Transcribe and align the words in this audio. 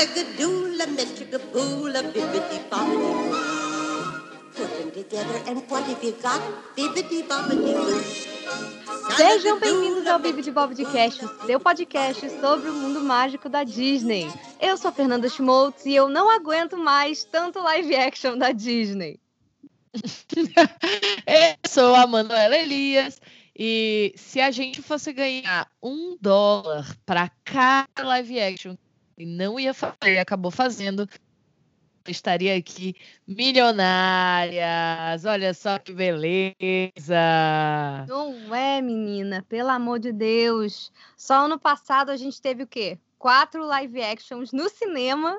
Bibbidi 0.00 0.46
bobbidi 0.46 1.36
boo. 1.52 1.92
Put 4.54 4.70
them 4.78 4.90
together 4.92 5.38
and 5.46 5.60
what 5.68 5.84
have 5.84 6.02
you 6.02 6.12
got? 6.22 6.40
Bibbidi 6.74 7.22
bobbidi 7.28 7.74
boo. 7.74 8.00
Sejam 9.14 9.60
bem-vindos 9.60 10.06
ao 10.06 10.18
Bibi 10.18 10.40
de 10.40 10.50
Bob 10.50 10.74
de 10.74 10.86
Cash, 10.86 11.22
o 11.22 11.46
seu 11.46 11.60
podcast 11.60 12.30
sobre 12.40 12.70
o 12.70 12.72
mundo 12.72 13.00
mágico 13.00 13.50
da 13.50 13.62
Disney. 13.62 14.26
Eu 14.58 14.78
sou 14.78 14.88
a 14.88 14.92
Fernanda 14.92 15.28
Schmoltz 15.28 15.84
e 15.84 15.94
eu 15.94 16.08
não 16.08 16.30
aguento 16.30 16.78
mais 16.78 17.22
tanto 17.24 17.60
live 17.60 17.94
action 17.94 18.38
da 18.38 18.52
Disney. 18.52 19.20
eu 21.26 21.68
sou 21.68 21.94
a 21.94 22.06
Manuela 22.06 22.56
Elias 22.56 23.20
e 23.54 24.14
se 24.16 24.40
a 24.40 24.50
gente 24.50 24.80
fosse 24.80 25.12
ganhar 25.12 25.70
um 25.82 26.16
dólar 26.18 26.96
para 27.04 27.30
cada 27.44 28.02
live 28.02 28.40
action 28.40 28.76
e 29.20 29.26
não 29.26 29.60
ia 29.60 29.74
fazer, 29.74 30.18
acabou 30.18 30.50
fazendo, 30.50 31.06
estaria 32.08 32.56
aqui 32.56 32.96
milionárias. 33.28 35.26
Olha 35.26 35.52
só 35.52 35.78
que 35.78 35.92
beleza. 35.92 36.54
Não 38.08 38.54
é, 38.54 38.80
menina, 38.80 39.44
pelo 39.46 39.68
amor 39.68 39.98
de 39.98 40.10
Deus. 40.10 40.90
Só 41.18 41.44
ano 41.44 41.58
passado 41.58 42.08
a 42.08 42.16
gente 42.16 42.40
teve 42.40 42.62
o 42.62 42.66
quê? 42.66 42.98
Quatro 43.18 43.62
live 43.66 44.00
actions 44.00 44.52
no 44.52 44.70
cinema 44.70 45.38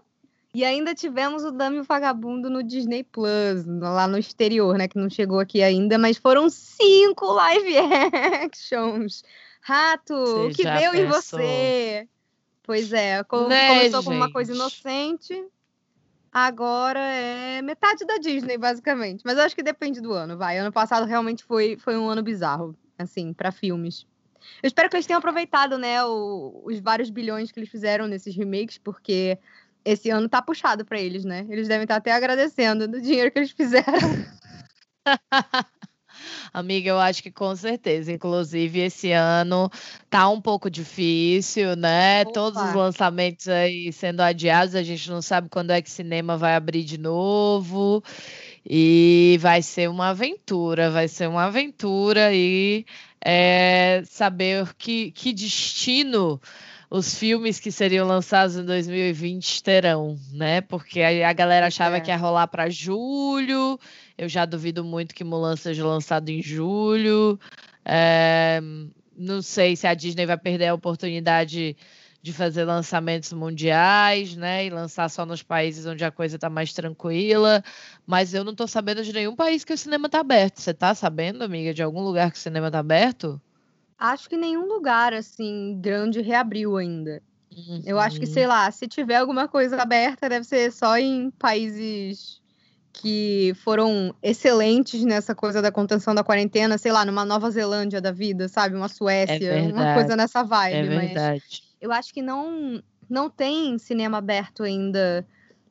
e 0.53 0.63
ainda 0.63 0.93
tivemos 0.93 1.43
o 1.43 1.51
Dame 1.51 1.81
Vagabundo 1.81 2.51
no 2.51 2.61
Disney 2.61 3.03
Plus, 3.03 3.65
lá 3.65 4.07
no 4.07 4.19
exterior, 4.19 4.77
né? 4.77 4.87
Que 4.87 4.99
não 4.99 5.09
chegou 5.09 5.39
aqui 5.39 5.63
ainda, 5.63 5.97
mas 5.97 6.17
foram 6.17 6.51
cinco 6.51 7.25
live 7.33 7.77
actions. 8.45 9.23
Rato, 9.63 10.13
o 10.13 10.53
que 10.53 10.63
deu 10.63 10.93
em 10.93 11.07
você? 11.07 12.07
Pois 12.63 12.93
é, 12.93 13.23
com, 13.23 13.47
né, 13.47 13.67
começou 13.67 14.01
gente? 14.01 14.05
como 14.05 14.17
uma 14.17 14.31
coisa 14.31 14.53
inocente, 14.53 15.45
agora 16.31 16.99
é 16.99 17.61
metade 17.61 18.05
da 18.05 18.17
Disney, 18.17 18.57
basicamente. 18.57 19.23
Mas 19.25 19.37
eu 19.37 19.43
acho 19.43 19.55
que 19.55 19.63
depende 19.63 19.99
do 19.99 20.13
ano, 20.13 20.37
vai. 20.37 20.57
Ano 20.57 20.71
passado 20.71 21.05
realmente 21.05 21.43
foi, 21.43 21.77
foi 21.77 21.97
um 21.97 22.09
ano 22.09 22.21
bizarro, 22.21 22.75
assim, 22.97 23.33
para 23.33 23.51
filmes. 23.51 24.05
Eu 24.61 24.67
espero 24.67 24.89
que 24.89 24.95
eles 24.95 25.05
tenham 25.05 25.19
aproveitado, 25.19 25.77
né, 25.77 26.03
o, 26.03 26.61
os 26.65 26.79
vários 26.79 27.09
bilhões 27.09 27.51
que 27.51 27.59
eles 27.59 27.69
fizeram 27.69 28.07
nesses 28.07 28.35
remakes, 28.35 28.77
porque 28.77 29.37
esse 29.83 30.09
ano 30.09 30.29
tá 30.29 30.41
puxado 30.41 30.85
para 30.85 30.99
eles, 30.99 31.25
né? 31.25 31.45
Eles 31.49 31.67
devem 31.67 31.83
estar 31.83 31.95
até 31.95 32.11
agradecendo 32.11 32.87
do 32.87 33.01
dinheiro 33.01 33.31
que 33.31 33.39
eles 33.39 33.51
fizeram. 33.51 33.85
Amiga, 36.53 36.89
eu 36.89 36.99
acho 36.99 37.23
que 37.23 37.31
com 37.31 37.55
certeza. 37.55 38.11
Inclusive, 38.11 38.79
esse 38.79 39.11
ano 39.11 39.69
tá 40.09 40.29
um 40.29 40.41
pouco 40.41 40.69
difícil, 40.69 41.75
né? 41.75 42.21
Opa. 42.21 42.31
Todos 42.31 42.61
os 42.61 42.73
lançamentos 42.73 43.47
aí 43.47 43.91
sendo 43.93 44.21
adiados, 44.21 44.75
a 44.75 44.83
gente 44.83 45.09
não 45.09 45.21
sabe 45.21 45.49
quando 45.49 45.71
é 45.71 45.81
que 45.81 45.89
o 45.89 45.93
cinema 45.93 46.37
vai 46.37 46.55
abrir 46.55 46.83
de 46.83 46.97
novo. 46.97 48.03
E 48.65 49.37
vai 49.41 49.61
ser 49.61 49.89
uma 49.89 50.09
aventura, 50.09 50.91
vai 50.91 51.07
ser 51.07 51.27
uma 51.27 51.45
aventura 51.45 52.31
e 52.33 52.85
é, 53.23 54.03
saber 54.05 54.73
que, 54.77 55.11
que 55.11 55.33
destino 55.33 56.39
os 56.89 57.15
filmes 57.15 57.57
que 57.57 57.71
seriam 57.71 58.05
lançados 58.05 58.57
em 58.57 58.65
2020 58.65 59.63
terão, 59.63 60.17
né? 60.33 60.59
Porque 60.59 61.01
a, 61.01 61.29
a 61.29 61.33
galera 61.33 61.67
achava 61.67 61.97
é. 61.97 61.99
que 62.01 62.11
ia 62.11 62.17
rolar 62.17 62.47
para 62.47 62.69
julho 62.69 63.79
eu 64.21 64.29
já 64.29 64.45
duvido 64.45 64.83
muito 64.83 65.15
que 65.15 65.23
Mulan 65.23 65.55
seja 65.55 65.83
lançado 65.83 66.29
em 66.29 66.43
julho. 66.43 67.39
É, 67.83 68.61
não 69.17 69.41
sei 69.41 69.75
se 69.75 69.87
a 69.87 69.95
Disney 69.95 70.27
vai 70.27 70.37
perder 70.37 70.67
a 70.67 70.75
oportunidade 70.75 71.75
de 72.21 72.31
fazer 72.31 72.63
lançamentos 72.63 73.33
mundiais, 73.33 74.35
né? 74.35 74.67
E 74.67 74.69
lançar 74.69 75.09
só 75.09 75.25
nos 75.25 75.41
países 75.41 75.87
onde 75.87 76.05
a 76.05 76.11
coisa 76.11 76.35
está 76.35 76.51
mais 76.51 76.71
tranquila. 76.71 77.63
Mas 78.05 78.35
eu 78.35 78.43
não 78.43 78.51
estou 78.51 78.67
sabendo 78.67 79.03
de 79.03 79.11
nenhum 79.11 79.35
país 79.35 79.63
que 79.63 79.73
o 79.73 79.77
cinema 79.77 80.05
está 80.05 80.19
aberto. 80.19 80.61
Você 80.61 80.69
está 80.69 80.93
sabendo, 80.93 81.43
amiga, 81.43 81.73
de 81.73 81.81
algum 81.81 82.03
lugar 82.03 82.29
que 82.29 82.37
o 82.37 82.41
cinema 82.41 82.67
está 82.67 82.77
aberto? 82.77 83.41
Acho 83.97 84.29
que 84.29 84.37
nenhum 84.37 84.67
lugar, 84.67 85.15
assim, 85.15 85.79
grande 85.81 86.21
reabriu 86.21 86.77
ainda. 86.77 87.23
Uhum. 87.57 87.81
Eu 87.83 87.99
acho 87.99 88.19
que, 88.19 88.27
sei 88.27 88.45
lá, 88.45 88.69
se 88.69 88.87
tiver 88.87 89.15
alguma 89.15 89.47
coisa 89.47 89.81
aberta, 89.81 90.29
deve 90.29 90.45
ser 90.45 90.71
só 90.71 90.95
em 90.95 91.31
países 91.31 92.40
que 92.93 93.53
foram 93.63 94.13
excelentes 94.21 95.03
nessa 95.03 95.33
coisa 95.33 95.61
da 95.61 95.71
contenção 95.71 96.13
da 96.13 96.23
quarentena, 96.23 96.77
sei 96.77 96.91
lá, 96.91 97.05
numa 97.05 97.23
Nova 97.25 97.49
Zelândia 97.49 98.01
da 98.01 98.11
vida, 98.11 98.47
sabe? 98.47 98.75
Uma 98.75 98.89
Suécia, 98.89 99.53
é 99.53 99.71
uma 99.71 99.93
coisa 99.93 100.15
nessa 100.15 100.43
vibe. 100.43 100.75
É 100.75 100.83
verdade. 100.83 101.43
Mas 101.49 101.63
eu 101.79 101.91
acho 101.91 102.13
que 102.13 102.21
não, 102.21 102.81
não 103.09 103.29
tem 103.29 103.77
cinema 103.77 104.17
aberto 104.17 104.63
ainda 104.63 105.25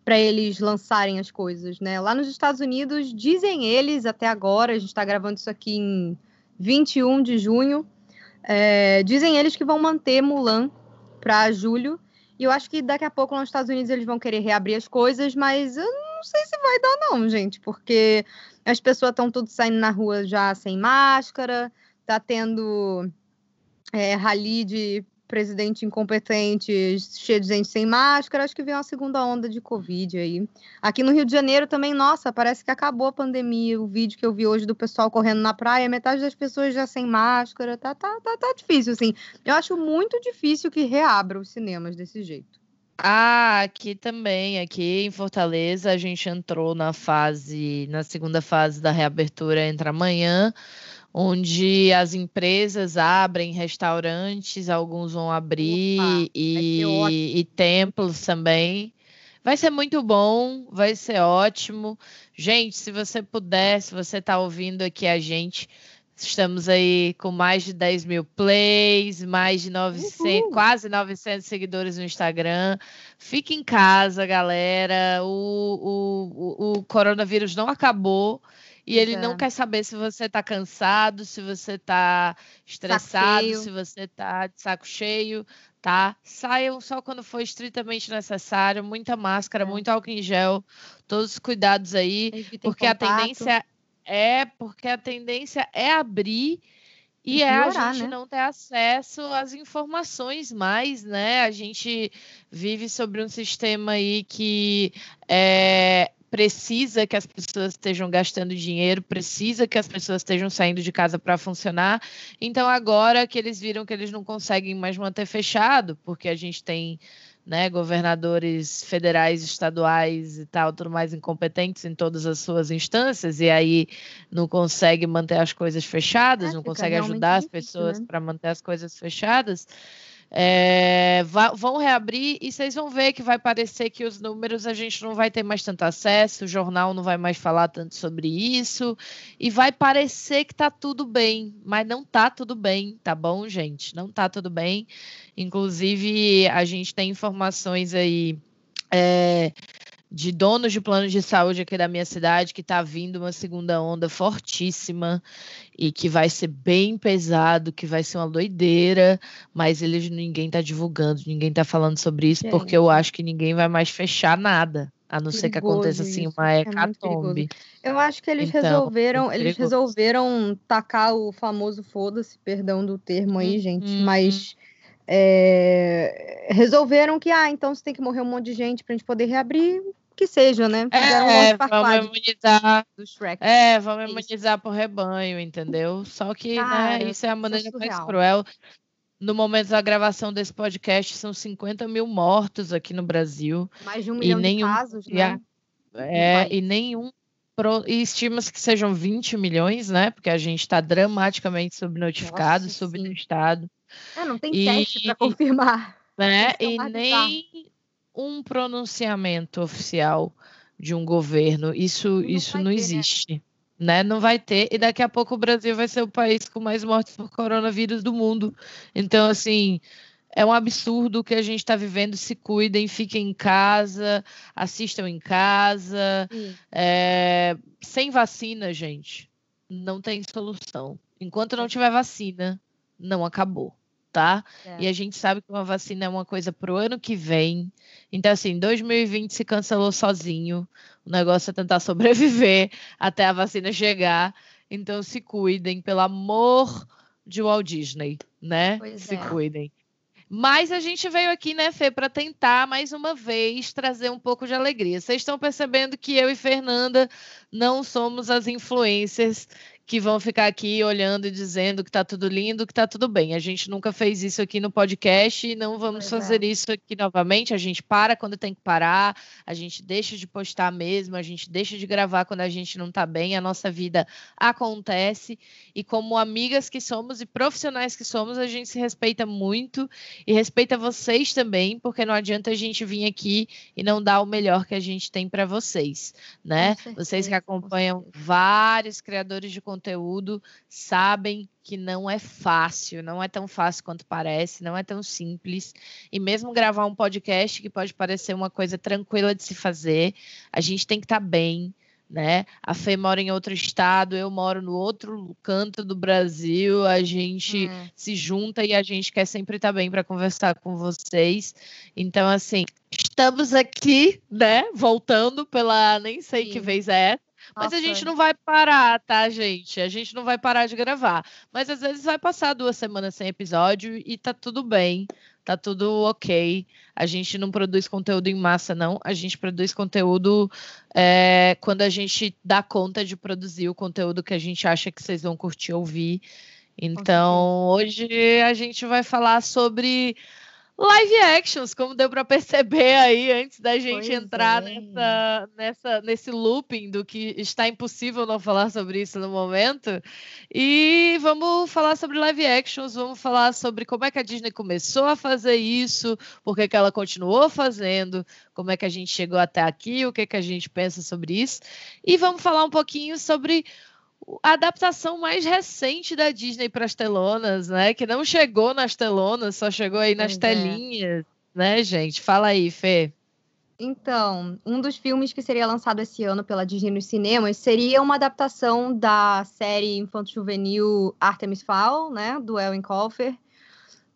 para 0.04 0.18
eles 0.18 0.58
lançarem 0.58 1.20
as 1.20 1.30
coisas, 1.30 1.78
né? 1.78 2.00
Lá 2.00 2.14
nos 2.14 2.26
Estados 2.26 2.60
Unidos, 2.60 3.14
dizem 3.14 3.66
eles 3.66 4.06
até 4.06 4.26
agora, 4.26 4.72
a 4.72 4.78
gente 4.78 4.88
está 4.88 5.04
gravando 5.04 5.38
isso 5.38 5.50
aqui 5.50 5.76
em 5.76 6.18
21 6.58 7.22
de 7.22 7.38
junho, 7.38 7.86
é, 8.42 9.02
dizem 9.02 9.36
eles 9.36 9.54
que 9.54 9.64
vão 9.64 9.78
manter 9.78 10.22
Mulan 10.22 10.70
para 11.20 11.52
julho. 11.52 12.00
E 12.38 12.44
eu 12.44 12.50
acho 12.50 12.70
que 12.70 12.80
daqui 12.80 13.04
a 13.04 13.10
pouco 13.10 13.34
lá 13.34 13.40
nos 13.40 13.50
Estados 13.50 13.68
Unidos 13.68 13.90
eles 13.90 14.06
vão 14.06 14.18
querer 14.18 14.40
reabrir 14.40 14.74
as 14.74 14.88
coisas, 14.88 15.34
mas 15.34 15.76
eu 15.76 15.84
não 15.84 16.09
sei 16.22 16.44
se 16.44 16.58
vai 16.58 16.78
dar, 16.80 16.96
não, 17.00 17.28
gente, 17.28 17.60
porque 17.60 18.24
as 18.64 18.80
pessoas 18.80 19.10
estão 19.10 19.30
tudo 19.30 19.48
saindo 19.48 19.78
na 19.78 19.90
rua 19.90 20.26
já 20.26 20.54
sem 20.54 20.78
máscara, 20.78 21.72
tá 22.06 22.20
tendo 22.20 23.10
é, 23.92 24.14
rally 24.14 24.64
de 24.64 25.04
presidente 25.30 25.86
incompetente, 25.86 26.98
cheio 26.98 27.40
de 27.40 27.46
gente 27.46 27.68
sem 27.68 27.86
máscara, 27.86 28.42
acho 28.42 28.54
que 28.54 28.64
vem 28.64 28.74
uma 28.74 28.82
segunda 28.82 29.24
onda 29.24 29.48
de 29.48 29.60
Covid 29.60 30.18
aí. 30.18 30.48
Aqui 30.82 31.04
no 31.04 31.12
Rio 31.12 31.24
de 31.24 31.30
Janeiro 31.30 31.68
também, 31.68 31.94
nossa, 31.94 32.32
parece 32.32 32.64
que 32.64 32.70
acabou 32.70 33.06
a 33.06 33.12
pandemia. 33.12 33.80
O 33.80 33.86
vídeo 33.86 34.18
que 34.18 34.26
eu 34.26 34.34
vi 34.34 34.44
hoje 34.44 34.66
do 34.66 34.74
pessoal 34.74 35.08
correndo 35.08 35.40
na 35.40 35.54
praia, 35.54 35.88
metade 35.88 36.20
das 36.20 36.34
pessoas 36.34 36.74
já 36.74 36.84
sem 36.84 37.06
máscara, 37.06 37.78
tá, 37.78 37.94
tá, 37.94 38.20
tá, 38.20 38.36
tá 38.36 38.52
difícil, 38.56 38.92
assim. 38.92 39.14
Eu 39.44 39.54
acho 39.54 39.76
muito 39.76 40.20
difícil 40.20 40.68
que 40.68 40.82
reabra 40.82 41.38
os 41.38 41.50
cinemas 41.50 41.94
desse 41.94 42.24
jeito. 42.24 42.59
Ah, 43.02 43.62
aqui 43.62 43.94
também, 43.94 44.60
aqui 44.60 45.04
em 45.04 45.10
Fortaleza, 45.10 45.90
a 45.90 45.96
gente 45.96 46.28
entrou 46.28 46.74
na 46.74 46.92
fase, 46.92 47.86
na 47.90 48.02
segunda 48.02 48.42
fase 48.42 48.80
da 48.80 48.90
reabertura 48.90 49.66
entra 49.66 49.90
amanhã, 49.90 50.52
onde 51.12 51.92
as 51.92 52.12
empresas 52.14 52.96
abrem 52.96 53.52
restaurantes, 53.52 54.68
alguns 54.68 55.12
vão 55.12 55.30
abrir 55.30 55.98
Opa, 55.98 56.30
e, 56.34 57.32
e 57.36 57.44
templos 57.44 58.20
também. 58.20 58.92
Vai 59.42 59.56
ser 59.56 59.70
muito 59.70 60.02
bom, 60.02 60.66
vai 60.70 60.94
ser 60.94 61.20
ótimo. 61.20 61.98
Gente, 62.34 62.76
se 62.76 62.92
você 62.92 63.22
puder, 63.22 63.80
se 63.80 63.94
você 63.94 64.18
está 64.18 64.38
ouvindo 64.38 64.82
aqui 64.82 65.06
a 65.06 65.18
gente, 65.18 65.66
Estamos 66.22 66.68
aí 66.68 67.14
com 67.18 67.30
mais 67.30 67.62
de 67.62 67.72
10 67.72 68.04
mil 68.04 68.24
plays, 68.24 69.24
mais 69.24 69.62
de 69.62 69.70
900, 69.70 70.52
quase 70.52 70.88
900 70.88 71.46
seguidores 71.46 71.96
no 71.96 72.04
Instagram. 72.04 72.78
Fique 73.18 73.54
em 73.54 73.64
casa, 73.64 74.26
galera. 74.26 75.22
O, 75.22 76.28
o, 76.36 76.72
o 76.78 76.84
coronavírus 76.84 77.56
não 77.56 77.68
acabou. 77.68 78.42
E 78.86 78.98
ele 78.98 79.16
não 79.16 79.36
quer 79.36 79.50
saber 79.50 79.84
se 79.84 79.94
você 79.94 80.24
está 80.24 80.42
cansado, 80.42 81.24
se 81.24 81.40
você 81.40 81.74
está 81.74 82.34
estressado, 82.66 83.54
se 83.56 83.70
você 83.70 84.00
está 84.02 84.48
de 84.48 84.60
saco 84.60 84.86
cheio, 84.86 85.46
tá? 85.80 86.16
Saiam 86.24 86.80
só 86.80 87.00
quando 87.00 87.22
for 87.22 87.40
estritamente 87.40 88.10
necessário, 88.10 88.82
muita 88.82 89.16
máscara, 89.16 89.62
é. 89.64 89.66
muito 89.66 89.88
álcool 89.88 90.10
em 90.10 90.20
gel, 90.20 90.64
todos 91.06 91.32
os 91.32 91.38
cuidados 91.38 91.94
aí, 91.94 92.46
porque 92.60 92.86
contato. 92.86 93.04
a 93.04 93.16
tendência 93.18 93.64
é 94.10 94.44
porque 94.44 94.88
a 94.88 94.98
tendência 94.98 95.68
é 95.72 95.92
abrir 95.92 96.60
e, 97.24 97.36
e 97.36 97.44
piorar, 97.44 97.76
é 97.76 97.78
a 97.78 97.92
gente 97.92 98.02
né? 98.02 98.08
não 98.08 98.26
ter 98.26 98.38
acesso 98.38 99.20
às 99.20 99.54
informações 99.54 100.50
mais, 100.50 101.04
né? 101.04 101.42
A 101.42 101.50
gente 101.52 102.10
vive 102.50 102.88
sobre 102.88 103.22
um 103.22 103.28
sistema 103.28 103.92
aí 103.92 104.24
que 104.24 104.92
é, 105.28 106.10
precisa 106.30 107.06
que 107.06 107.16
as 107.16 107.26
pessoas 107.26 107.74
estejam 107.74 108.08
gastando 108.10 108.54
dinheiro, 108.54 109.02
precisa 109.02 109.68
que 109.68 109.78
as 109.78 109.86
pessoas 109.86 110.22
estejam 110.22 110.50
saindo 110.50 110.82
de 110.82 110.90
casa 110.90 111.18
para 111.18 111.36
funcionar. 111.36 112.02
Então, 112.40 112.68
agora 112.68 113.26
que 113.26 113.38
eles 113.38 113.60
viram 113.60 113.86
que 113.86 113.92
eles 113.92 114.10
não 114.10 114.24
conseguem 114.24 114.74
mais 114.74 114.96
manter 114.96 115.26
fechado, 115.26 115.96
porque 116.04 116.28
a 116.28 116.34
gente 116.34 116.64
tem 116.64 116.98
né, 117.46 117.68
governadores 117.68 118.84
federais, 118.84 119.42
estaduais 119.42 120.38
e 120.38 120.46
tal, 120.46 120.72
tudo 120.72 120.90
mais 120.90 121.12
incompetentes 121.12 121.84
em 121.84 121.94
todas 121.94 122.26
as 122.26 122.38
suas 122.38 122.70
instâncias, 122.70 123.40
e 123.40 123.50
aí 123.50 123.88
não 124.30 124.46
consegue 124.46 125.06
manter 125.06 125.38
as 125.38 125.52
coisas 125.52 125.84
fechadas, 125.84 126.50
é, 126.50 126.52
não 126.54 126.62
consegue 126.62 126.96
ajudar 126.96 127.36
as 127.36 127.46
pessoas 127.46 127.98
né? 127.98 128.06
para 128.06 128.20
manter 128.20 128.48
as 128.48 128.60
coisas 128.60 128.98
fechadas. 128.98 129.66
É, 130.32 131.24
vão 131.56 131.76
reabrir 131.76 132.38
e 132.40 132.52
vocês 132.52 132.74
vão 132.74 132.88
ver 132.88 133.12
que 133.12 133.22
vai 133.22 133.36
parecer 133.36 133.90
que 133.90 134.04
os 134.04 134.20
números 134.20 134.64
a 134.64 134.72
gente 134.72 135.02
não 135.02 135.12
vai 135.12 135.28
ter 135.28 135.42
mais 135.42 135.62
tanto 135.62 135.82
acesso, 135.82 136.44
o 136.44 136.48
jornal 136.48 136.94
não 136.94 137.02
vai 137.02 137.16
mais 137.16 137.36
falar 137.36 137.66
tanto 137.66 137.96
sobre 137.96 138.28
isso, 138.28 138.96
e 139.40 139.50
vai 139.50 139.72
parecer 139.72 140.44
que 140.44 140.54
tá 140.54 140.70
tudo 140.70 141.04
bem, 141.04 141.54
mas 141.64 141.86
não 141.86 142.04
tá 142.04 142.30
tudo 142.30 142.54
bem, 142.54 142.96
tá 143.02 143.14
bom, 143.14 143.48
gente? 143.48 143.94
Não 143.96 144.08
tá 144.08 144.28
tudo 144.28 144.48
bem. 144.48 144.86
Inclusive, 145.36 146.46
a 146.48 146.64
gente 146.64 146.94
tem 146.94 147.10
informações 147.10 147.92
aí 147.92 148.38
é, 148.90 149.52
de 150.10 150.32
donos 150.32 150.72
de 150.72 150.80
planos 150.80 151.12
de 151.12 151.22
saúde 151.22 151.62
aqui 151.62 151.78
da 151.78 151.86
minha 151.86 152.04
cidade 152.04 152.52
que 152.52 152.62
está 152.62 152.82
vindo 152.82 153.16
uma 153.16 153.30
segunda 153.30 153.80
onda 153.80 154.08
fortíssima 154.08 155.22
e 155.78 155.92
que 155.92 156.08
vai 156.08 156.28
ser 156.28 156.48
bem 156.48 156.98
pesado, 156.98 157.72
que 157.72 157.86
vai 157.86 158.02
ser 158.02 158.18
uma 158.18 158.28
doideira, 158.28 159.20
mas 159.54 159.82
eles 159.82 160.10
ninguém 160.10 160.46
está 160.46 160.60
divulgando, 160.60 161.22
ninguém 161.26 161.50
está 161.50 161.64
falando 161.64 161.98
sobre 161.98 162.28
isso, 162.28 162.42
Gente. 162.42 162.50
porque 162.50 162.76
eu 162.76 162.90
acho 162.90 163.12
que 163.12 163.22
ninguém 163.22 163.54
vai 163.54 163.68
mais 163.68 163.88
fechar 163.88 164.36
nada. 164.36 164.92
A 165.08 165.16
não 165.16 165.30
perigoso 165.30 165.40
ser 165.40 165.50
que 165.50 165.58
aconteça 165.58 166.02
assim 166.02 166.26
uma 166.28 166.52
é 166.52 166.60
hecatombe. 166.60 167.48
É 167.82 167.90
eu 167.90 167.98
acho 167.98 168.22
que 168.22 168.30
eles 168.30 168.48
então, 168.48 168.62
resolveram, 168.62 169.32
eles 169.32 169.56
resolveram 169.56 170.56
tacar 170.68 171.14
o 171.14 171.32
famoso 171.32 171.82
foda-se, 171.82 172.38
perdão 172.38 172.86
do 172.86 172.96
termo 172.96 173.38
aí, 173.38 173.58
gente, 173.58 173.90
uhum. 173.90 174.04
mas 174.04 174.56
é, 175.06 176.46
resolveram 176.50 177.18
que, 177.18 177.30
ah, 177.30 177.50
então 177.50 177.74
você 177.74 177.82
tem 177.82 177.92
que 177.92 178.00
morrer 178.00 178.20
um 178.20 178.26
monte 178.26 178.44
de 178.46 178.52
gente 178.52 178.84
pra 178.84 178.94
gente 178.94 179.04
poder 179.04 179.24
reabrir, 179.24 179.82
que 180.20 180.26
seja, 180.26 180.68
né? 180.68 180.86
Fizeram 180.92 181.30
é, 181.30 181.54
um 181.54 181.56
vamos 181.56 182.06
imunizar 182.06 182.86
do 182.94 183.06
Shrek. 183.06 183.42
É, 183.42 183.80
vamos 183.80 184.04
é 184.04 184.08
imunizar 184.10 184.60
por 184.60 184.70
rebanho, 184.70 185.40
entendeu? 185.40 186.04
Só 186.04 186.34
que, 186.34 186.56
né, 186.56 186.62
Cara, 186.62 186.98
né, 186.98 187.10
isso 187.10 187.24
é 187.24 187.30
a 187.30 187.36
maneira 187.36 187.70
é 187.70 187.78
mais 187.78 188.00
cruel. 188.04 188.44
No 189.18 189.34
momento 189.34 189.68
da 189.68 189.80
gravação 189.80 190.30
desse 190.30 190.52
podcast, 190.52 191.16
são 191.16 191.32
50 191.32 191.88
mil 191.88 192.06
mortos 192.06 192.70
aqui 192.70 192.92
no 192.92 193.02
Brasil. 193.02 193.70
Mais 193.82 194.04
de 194.04 194.12
um 194.12 194.16
milhão 194.16 194.38
nenhum, 194.38 194.68
de 194.68 194.74
casos, 194.74 195.06
né? 195.06 195.40
É, 195.94 196.54
e 196.54 196.60
nenhum 196.60 197.10
e 197.86 198.00
estima-se 198.02 198.52
que 198.52 198.60
sejam 198.60 198.94
20 198.94 199.36
milhões, 199.36 199.88
né? 199.88 200.10
Porque 200.10 200.30
a 200.30 200.38
gente 200.38 200.60
está 200.60 200.80
dramaticamente 200.80 201.76
subnotificado, 201.76 202.64
Nossa, 202.64 202.76
subnotado. 202.76 203.70
É, 204.16 204.24
não 204.24 204.38
tem 204.38 204.54
e, 204.54 204.64
teste 204.64 205.02
para 205.02 205.14
confirmar. 205.14 205.96
Né? 206.16 206.52
E 206.60 206.78
nem 206.90 207.70
um 208.20 208.42
pronunciamento 208.42 209.60
oficial 209.60 210.32
de 210.78 210.94
um 210.94 211.04
governo. 211.04 211.74
Isso 211.74 212.08
não, 212.08 212.22
isso 212.22 212.58
não 212.58 212.64
ter, 212.64 212.70
né? 212.70 212.74
existe. 212.74 213.42
Né? 213.78 214.02
Não 214.02 214.20
vai 214.20 214.38
ter. 214.38 214.68
E 214.70 214.78
daqui 214.78 215.02
a 215.02 215.08
pouco 215.08 215.34
o 215.34 215.38
Brasil 215.38 215.74
vai 215.74 215.88
ser 215.88 216.02
o 216.02 216.08
país 216.08 216.48
com 216.48 216.60
mais 216.60 216.84
mortes 216.84 217.16
por 217.16 217.30
coronavírus 217.30 218.02
do 218.02 218.12
mundo. 218.12 218.54
Então, 218.94 219.28
assim, 219.28 219.80
é 220.34 220.44
um 220.44 220.52
absurdo 220.52 221.24
que 221.24 221.34
a 221.34 221.42
gente 221.42 221.60
está 221.60 221.76
vivendo. 221.76 222.16
Se 222.16 222.34
cuidem, 222.34 222.86
fiquem 222.86 223.30
em 223.30 223.34
casa, 223.34 224.24
assistam 224.54 225.08
em 225.08 225.18
casa. 225.18 226.28
É, 226.70 227.56
sem 227.80 228.10
vacina, 228.10 228.72
gente, 228.72 229.30
não 229.68 230.00
tem 230.00 230.22
solução. 230.22 230.98
Enquanto 231.20 231.56
não 231.56 231.68
tiver 231.68 231.90
vacina, 231.90 232.60
não 232.98 233.24
acabou 233.24 233.74
tá? 234.12 234.44
É. 234.64 234.76
E 234.80 234.88
a 234.88 234.92
gente 234.92 235.16
sabe 235.16 235.40
que 235.40 235.50
uma 235.50 235.64
vacina 235.64 236.04
é 236.04 236.08
uma 236.08 236.24
coisa 236.24 236.52
pro 236.52 236.76
ano 236.76 236.98
que 236.98 237.14
vem. 237.14 237.72
Então, 238.12 238.32
assim, 238.32 238.58
2020 238.58 239.32
se 239.32 239.44
cancelou 239.44 239.92
sozinho. 239.92 240.66
O 241.04 241.10
negócio 241.10 241.50
é 241.50 241.54
tentar 241.54 241.80
sobreviver 241.80 242.70
até 242.98 243.26
a 243.26 243.32
vacina 243.32 243.72
chegar. 243.72 244.34
Então, 244.70 245.02
se 245.02 245.20
cuidem, 245.20 245.80
pelo 245.80 246.00
amor 246.00 246.86
de 247.26 247.42
Walt 247.42 247.66
Disney, 247.66 248.18
né? 248.40 248.78
Pois 248.78 249.02
se 249.02 249.14
é. 249.14 249.28
cuidem. 249.28 249.72
Mas 250.32 250.70
a 250.70 250.78
gente 250.78 251.08
veio 251.08 251.28
aqui, 251.32 251.54
né, 251.54 251.72
Fê, 251.72 251.90
para 251.90 252.08
tentar 252.08 252.64
mais 252.64 252.92
uma 252.92 253.16
vez 253.16 253.72
trazer 253.72 254.10
um 254.10 254.18
pouco 254.18 254.46
de 254.46 254.54
alegria. 254.54 255.00
Vocês 255.00 255.22
estão 255.22 255.36
percebendo 255.36 255.98
que 255.98 256.16
eu 256.16 256.30
e 256.30 256.36
Fernanda 256.36 257.10
não 257.50 257.82
somos 257.82 258.30
as 258.30 258.46
influências 258.46 259.48
que 259.90 259.98
vão 259.98 260.20
ficar 260.20 260.46
aqui 260.46 260.84
olhando 260.84 261.26
e 261.26 261.32
dizendo 261.32 261.82
que 261.82 261.90
tá 261.90 262.04
tudo 262.04 262.28
lindo, 262.28 262.64
que 262.64 262.72
tá 262.72 262.86
tudo 262.86 263.08
bem. 263.08 263.34
A 263.34 263.40
gente 263.40 263.68
nunca 263.68 263.90
fez 263.90 264.22
isso 264.22 264.40
aqui 264.40 264.60
no 264.60 264.70
podcast 264.70 265.48
e 265.48 265.56
não 265.56 265.80
vamos 265.80 266.08
pois 266.08 266.22
fazer 266.22 266.44
é. 266.44 266.46
isso 266.46 266.70
aqui 266.70 266.94
novamente. 266.94 267.52
A 267.52 267.58
gente 267.58 267.82
para 267.82 268.14
quando 268.14 268.36
tem 268.36 268.54
que 268.54 268.60
parar, 268.60 269.16
a 269.44 269.52
gente 269.52 269.82
deixa 269.82 270.16
de 270.16 270.28
postar 270.28 270.70
mesmo, 270.70 271.16
a 271.16 271.22
gente 271.22 271.50
deixa 271.50 271.76
de 271.76 271.88
gravar 271.88 272.24
quando 272.24 272.42
a 272.42 272.48
gente 272.48 272.78
não 272.78 272.92
tá 272.92 273.04
bem, 273.04 273.36
a 273.36 273.40
nossa 273.40 273.68
vida 273.68 274.06
acontece. 274.36 275.36
E 275.74 275.82
como 275.82 276.16
amigas 276.16 276.68
que 276.68 276.80
somos 276.80 277.20
e 277.20 277.26
profissionais 277.26 277.96
que 277.96 278.04
somos, 278.04 278.38
a 278.38 278.46
gente 278.46 278.68
se 278.68 278.78
respeita 278.78 279.26
muito 279.26 279.90
e 280.24 280.32
respeita 280.32 280.78
vocês 280.78 281.34
também, 281.34 281.80
porque 281.80 282.06
não 282.06 282.14
adianta 282.14 282.52
a 282.52 282.54
gente 282.54 282.84
vir 282.84 283.06
aqui 283.06 283.48
e 283.76 283.82
não 283.82 284.00
dar 284.00 284.20
o 284.20 284.26
melhor 284.26 284.66
que 284.66 284.74
a 284.76 284.80
gente 284.80 285.10
tem 285.10 285.28
para 285.28 285.44
vocês, 285.44 286.14
né? 286.44 286.76
Vocês 286.94 287.26
que 287.26 287.34
acompanham 287.34 288.06
vários 288.14 289.00
criadores 289.00 289.50
de 289.50 289.60
conteúdo 289.60 289.79
conteúdo 289.80 290.42
sabem 290.68 291.48
que 291.62 291.76
não 291.76 292.08
é 292.08 292.18
fácil, 292.18 293.02
não 293.02 293.22
é 293.22 293.28
tão 293.28 293.48
fácil 293.48 293.82
quanto 293.82 294.04
parece, 294.04 294.62
não 294.62 294.76
é 294.76 294.82
tão 294.82 295.02
simples. 295.02 295.74
E 296.12 296.20
mesmo 296.20 296.52
gravar 296.52 296.84
um 296.84 296.94
podcast 296.94 297.62
que 297.62 297.70
pode 297.70 297.94
parecer 297.94 298.34
uma 298.34 298.50
coisa 298.50 298.76
tranquila 298.76 299.34
de 299.34 299.42
se 299.42 299.54
fazer, 299.54 300.14
a 300.52 300.60
gente 300.60 300.86
tem 300.86 301.00
que 301.00 301.06
estar 301.06 301.20
tá 301.20 301.26
bem, 301.26 301.72
né? 302.10 302.44
A 302.62 302.74
Fê 302.74 302.96
mora 302.96 303.22
em 303.22 303.30
outro 303.30 303.54
estado, 303.54 304.16
eu 304.16 304.30
moro 304.30 304.60
no 304.60 304.72
outro 304.72 305.34
canto 305.42 305.82
do 305.82 305.94
Brasil, 305.94 306.84
a 306.84 307.02
gente 307.02 307.68
é. 307.68 307.90
se 307.94 308.14
junta 308.14 308.64
e 308.64 308.74
a 308.74 308.82
gente 308.82 309.12
quer 309.12 309.24
sempre 309.24 309.56
estar 309.56 309.68
tá 309.68 309.72
bem 309.72 309.90
para 309.90 310.04
conversar 310.04 310.56
com 310.56 310.76
vocês. 310.76 311.54
Então, 311.96 312.28
assim, 312.28 312.64
estamos 312.90 313.54
aqui, 313.54 314.20
né? 314.30 314.64
Voltando 314.74 315.46
pela 315.46 315.98
nem 316.00 316.20
sei 316.20 316.46
Sim. 316.46 316.50
que 316.50 316.60
vez 316.60 316.88
é 316.88 317.12
essa 317.12 317.29
mas 317.56 317.72
a 317.72 317.80
gente 317.80 318.04
não 318.04 318.16
vai 318.16 318.34
parar, 318.34 319.00
tá, 319.00 319.28
gente? 319.28 319.80
A 319.80 319.88
gente 319.88 320.14
não 320.14 320.24
vai 320.24 320.38
parar 320.38 320.66
de 320.66 320.76
gravar. 320.76 321.24
Mas 321.52 321.68
às 321.70 321.80
vezes 321.80 322.04
vai 322.04 322.18
passar 322.18 322.54
duas 322.54 322.76
semanas 322.76 323.14
sem 323.14 323.28
episódio 323.28 324.00
e 324.04 324.16
tá 324.16 324.32
tudo 324.32 324.62
bem, 324.62 325.06
tá 325.44 325.56
tudo 325.56 326.04
ok. 326.04 326.66
A 326.94 327.06
gente 327.06 327.38
não 327.38 327.50
produz 327.50 327.88
conteúdo 327.88 328.28
em 328.28 328.34
massa, 328.34 328.74
não. 328.74 328.98
A 329.04 329.12
gente 329.12 329.38
produz 329.38 329.72
conteúdo 329.72 330.50
é, 330.94 331.56
quando 331.60 331.82
a 331.82 331.88
gente 331.88 332.36
dá 332.44 332.62
conta 332.62 333.04
de 333.04 333.16
produzir 333.16 333.68
o 333.68 333.74
conteúdo 333.74 334.22
que 334.22 334.34
a 334.34 334.38
gente 334.38 334.66
acha 334.66 334.90
que 334.90 335.02
vocês 335.02 335.22
vão 335.22 335.36
curtir 335.36 335.72
ouvir. 335.72 336.20
Então, 336.82 337.68
hoje 337.68 338.08
a 338.40 338.54
gente 338.54 338.86
vai 338.86 339.02
falar 339.02 339.42
sobre 339.42 340.16
live 340.82 341.16
actions, 341.36 341.74
como 341.74 341.94
deu 341.94 342.08
para 342.08 342.24
perceber 342.24 342.94
aí 342.94 343.30
antes 343.30 343.60
da 343.60 343.78
gente 343.78 344.08
pois 344.08 344.22
entrar 344.22 344.66
é. 344.66 344.80
nessa, 344.80 345.48
nessa, 345.54 346.00
nesse 346.00 346.30
looping 346.30 346.90
do 346.90 347.04
que 347.04 347.34
está 347.36 347.68
impossível 347.68 348.24
não 348.24 348.40
falar 348.40 348.70
sobre 348.70 349.02
isso 349.02 349.18
no 349.18 349.28
momento. 349.28 349.90
E 350.52 351.18
vamos 351.20 351.70
falar 351.70 351.96
sobre 351.96 352.18
live 352.18 352.46
actions, 352.46 352.94
vamos 352.94 353.20
falar 353.20 353.52
sobre 353.52 353.84
como 353.84 354.06
é 354.06 354.10
que 354.10 354.18
a 354.18 354.22
Disney 354.22 354.50
começou 354.50 355.04
a 355.04 355.14
fazer 355.14 355.56
isso, 355.56 356.16
por 356.42 356.56
que, 356.56 356.74
ela 356.74 356.90
continuou 356.90 357.50
fazendo, 357.50 358.24
como 358.54 358.70
é 358.70 358.76
que 358.76 358.86
a 358.86 358.88
gente 358.88 359.12
chegou 359.12 359.38
até 359.38 359.60
aqui, 359.60 360.06
o 360.06 360.12
que, 360.12 360.26
que 360.26 360.36
a 360.36 360.40
gente 360.40 360.70
pensa 360.70 361.02
sobre 361.02 361.42
isso. 361.42 361.60
E 362.02 362.16
vamos 362.16 362.40
falar 362.40 362.64
um 362.64 362.70
pouquinho 362.70 363.18
sobre 363.18 363.66
a 364.42 364.52
adaptação 364.52 365.18
mais 365.18 365.44
recente 365.44 366.14
da 366.14 366.30
Disney 366.30 366.68
para 366.68 366.84
as 366.84 366.94
telonas, 366.94 367.68
né? 367.68 367.94
Que 367.94 368.06
não 368.06 368.24
chegou 368.24 368.74
nas 368.74 368.94
telonas, 368.94 369.56
só 369.56 369.70
chegou 369.70 369.98
aí 369.98 370.14
nas 370.14 370.36
pois 370.36 370.52
é. 370.52 370.54
telinhas, 370.54 371.20
é. 371.20 371.24
né, 371.54 371.82
gente? 371.82 372.20
Fala 372.20 372.48
aí, 372.48 372.70
Fê. 372.70 373.12
Então, 373.82 374.58
um 374.66 374.78
dos 374.78 374.96
filmes 374.96 375.32
que 375.32 375.40
seria 375.40 375.66
lançado 375.66 376.00
esse 376.00 376.22
ano 376.22 376.44
pela 376.44 376.66
Disney 376.66 376.90
nos 376.90 377.06
cinemas 377.06 377.56
seria 377.56 378.02
uma 378.02 378.16
adaptação 378.16 378.94
da 378.94 379.42
série 379.46 379.96
infanto-juvenil 379.96 381.16
Artemis 381.18 381.62
Fowl, 381.62 382.10
né, 382.10 382.38
do 382.38 382.60
Ellen 382.60 382.82
Colfer, 382.82 383.34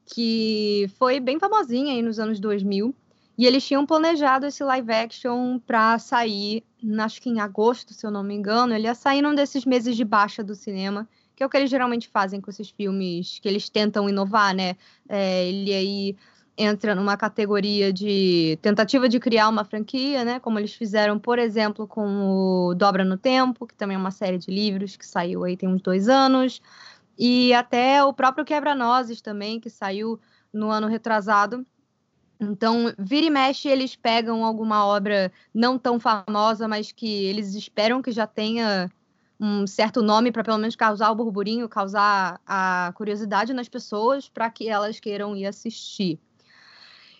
que 0.04 0.90
foi 0.99 1.18
bem 1.18 1.38
famosinha 1.38 1.94
aí 1.94 2.02
nos 2.02 2.18
anos 2.18 2.38
2000. 2.38 2.94
E 3.38 3.47
eles 3.47 3.66
tinham 3.66 3.87
planejado 3.87 4.47
esse 4.47 4.62
live 4.62 4.92
action 4.92 5.59
para 5.59 5.99
sair, 5.99 6.62
acho 7.00 7.21
que 7.21 7.29
em 7.31 7.41
agosto, 7.41 7.95
se 7.95 8.07
eu 8.07 8.11
não 8.11 8.23
me 8.23 8.35
engano. 8.35 8.75
Ele 8.75 8.87
ia 8.87 8.95
sair 8.95 9.23
num 9.23 9.35
desses 9.35 9.64
meses 9.64 9.97
de 9.97 10.05
baixa 10.05 10.43
do 10.43 10.55
cinema, 10.55 11.09
que 11.35 11.43
é 11.43 11.47
o 11.47 11.49
que 11.49 11.57
eles 11.57 11.71
geralmente 11.71 12.09
fazem 12.09 12.41
com 12.41 12.50
esses 12.50 12.71
filmes 12.71 13.38
que 13.41 13.49
eles 13.49 13.69
tentam 13.69 14.09
inovar, 14.09 14.55
né? 14.55 14.76
É, 15.09 15.47
ele 15.49 15.73
aí 15.73 16.17
entra 16.57 16.95
numa 16.95 17.17
categoria 17.17 17.93
de 17.93 18.59
tentativa 18.62 19.09
de 19.09 19.19
criar 19.19 19.49
uma 19.49 19.64
franquia, 19.64 20.25
né? 20.25 20.38
Como 20.41 20.59
eles 20.59 20.75
fizeram, 20.75 21.19
por 21.19 21.38
exemplo, 21.38 21.87
com 21.87 22.69
o 22.69 22.75
Dobra 22.75 23.05
no 23.05 23.17
Tempo, 23.17 23.67
que 23.67 23.75
também 23.75 23.97
é 23.97 23.99
uma 23.99 24.12
série 24.12 24.38
de 24.38 24.50
livros 24.50 24.97
que 24.97 25.07
saiu 25.07 25.45
aí 25.45 25.57
tem 25.57 25.69
uns 25.69 25.83
dois 25.83 26.09
anos. 26.09 26.61
E 27.19 27.53
até 27.55 28.03
o 28.05 28.12
próprio 28.12 28.45
Quebra-Nozes 28.45 29.21
também, 29.21 29.61
que 29.61 29.71
saiu 29.71 30.19
no 30.53 30.71
ano 30.71 30.87
retrasado 30.87 31.67
então, 32.41 32.93
vira 32.99 33.26
e 33.26 33.31
mexe, 33.31 33.69
eles 33.69 33.95
pegam 33.97 34.45
alguma 34.45 34.85
obra 34.85 35.33
não 35.53 35.79
tão 35.79 36.00
famosa, 36.00 36.67
mas 36.67 36.93
que 36.93 37.25
eles 37.25 37.55
esperam 37.55 38.03
que 38.03 38.11
já 38.11 38.26
tenha 38.26 38.91
um 39.38 39.67
certo 39.67 40.03
nome 40.03 40.33
para 40.33 40.45
pelo 40.45 40.59
menos 40.59 40.76
causar 40.76 41.11
o 41.11 41.14
burburinho, 41.14 41.69
causar 41.69 42.41
a 42.47 42.93
curiosidade 42.97 43.53
nas 43.53 43.69
pessoas 43.69 44.29
para 44.29 44.50
que 44.50 44.69
elas 44.69 45.00
queiram 45.00 45.37
ir 45.37 45.47
assistir. 45.47 46.19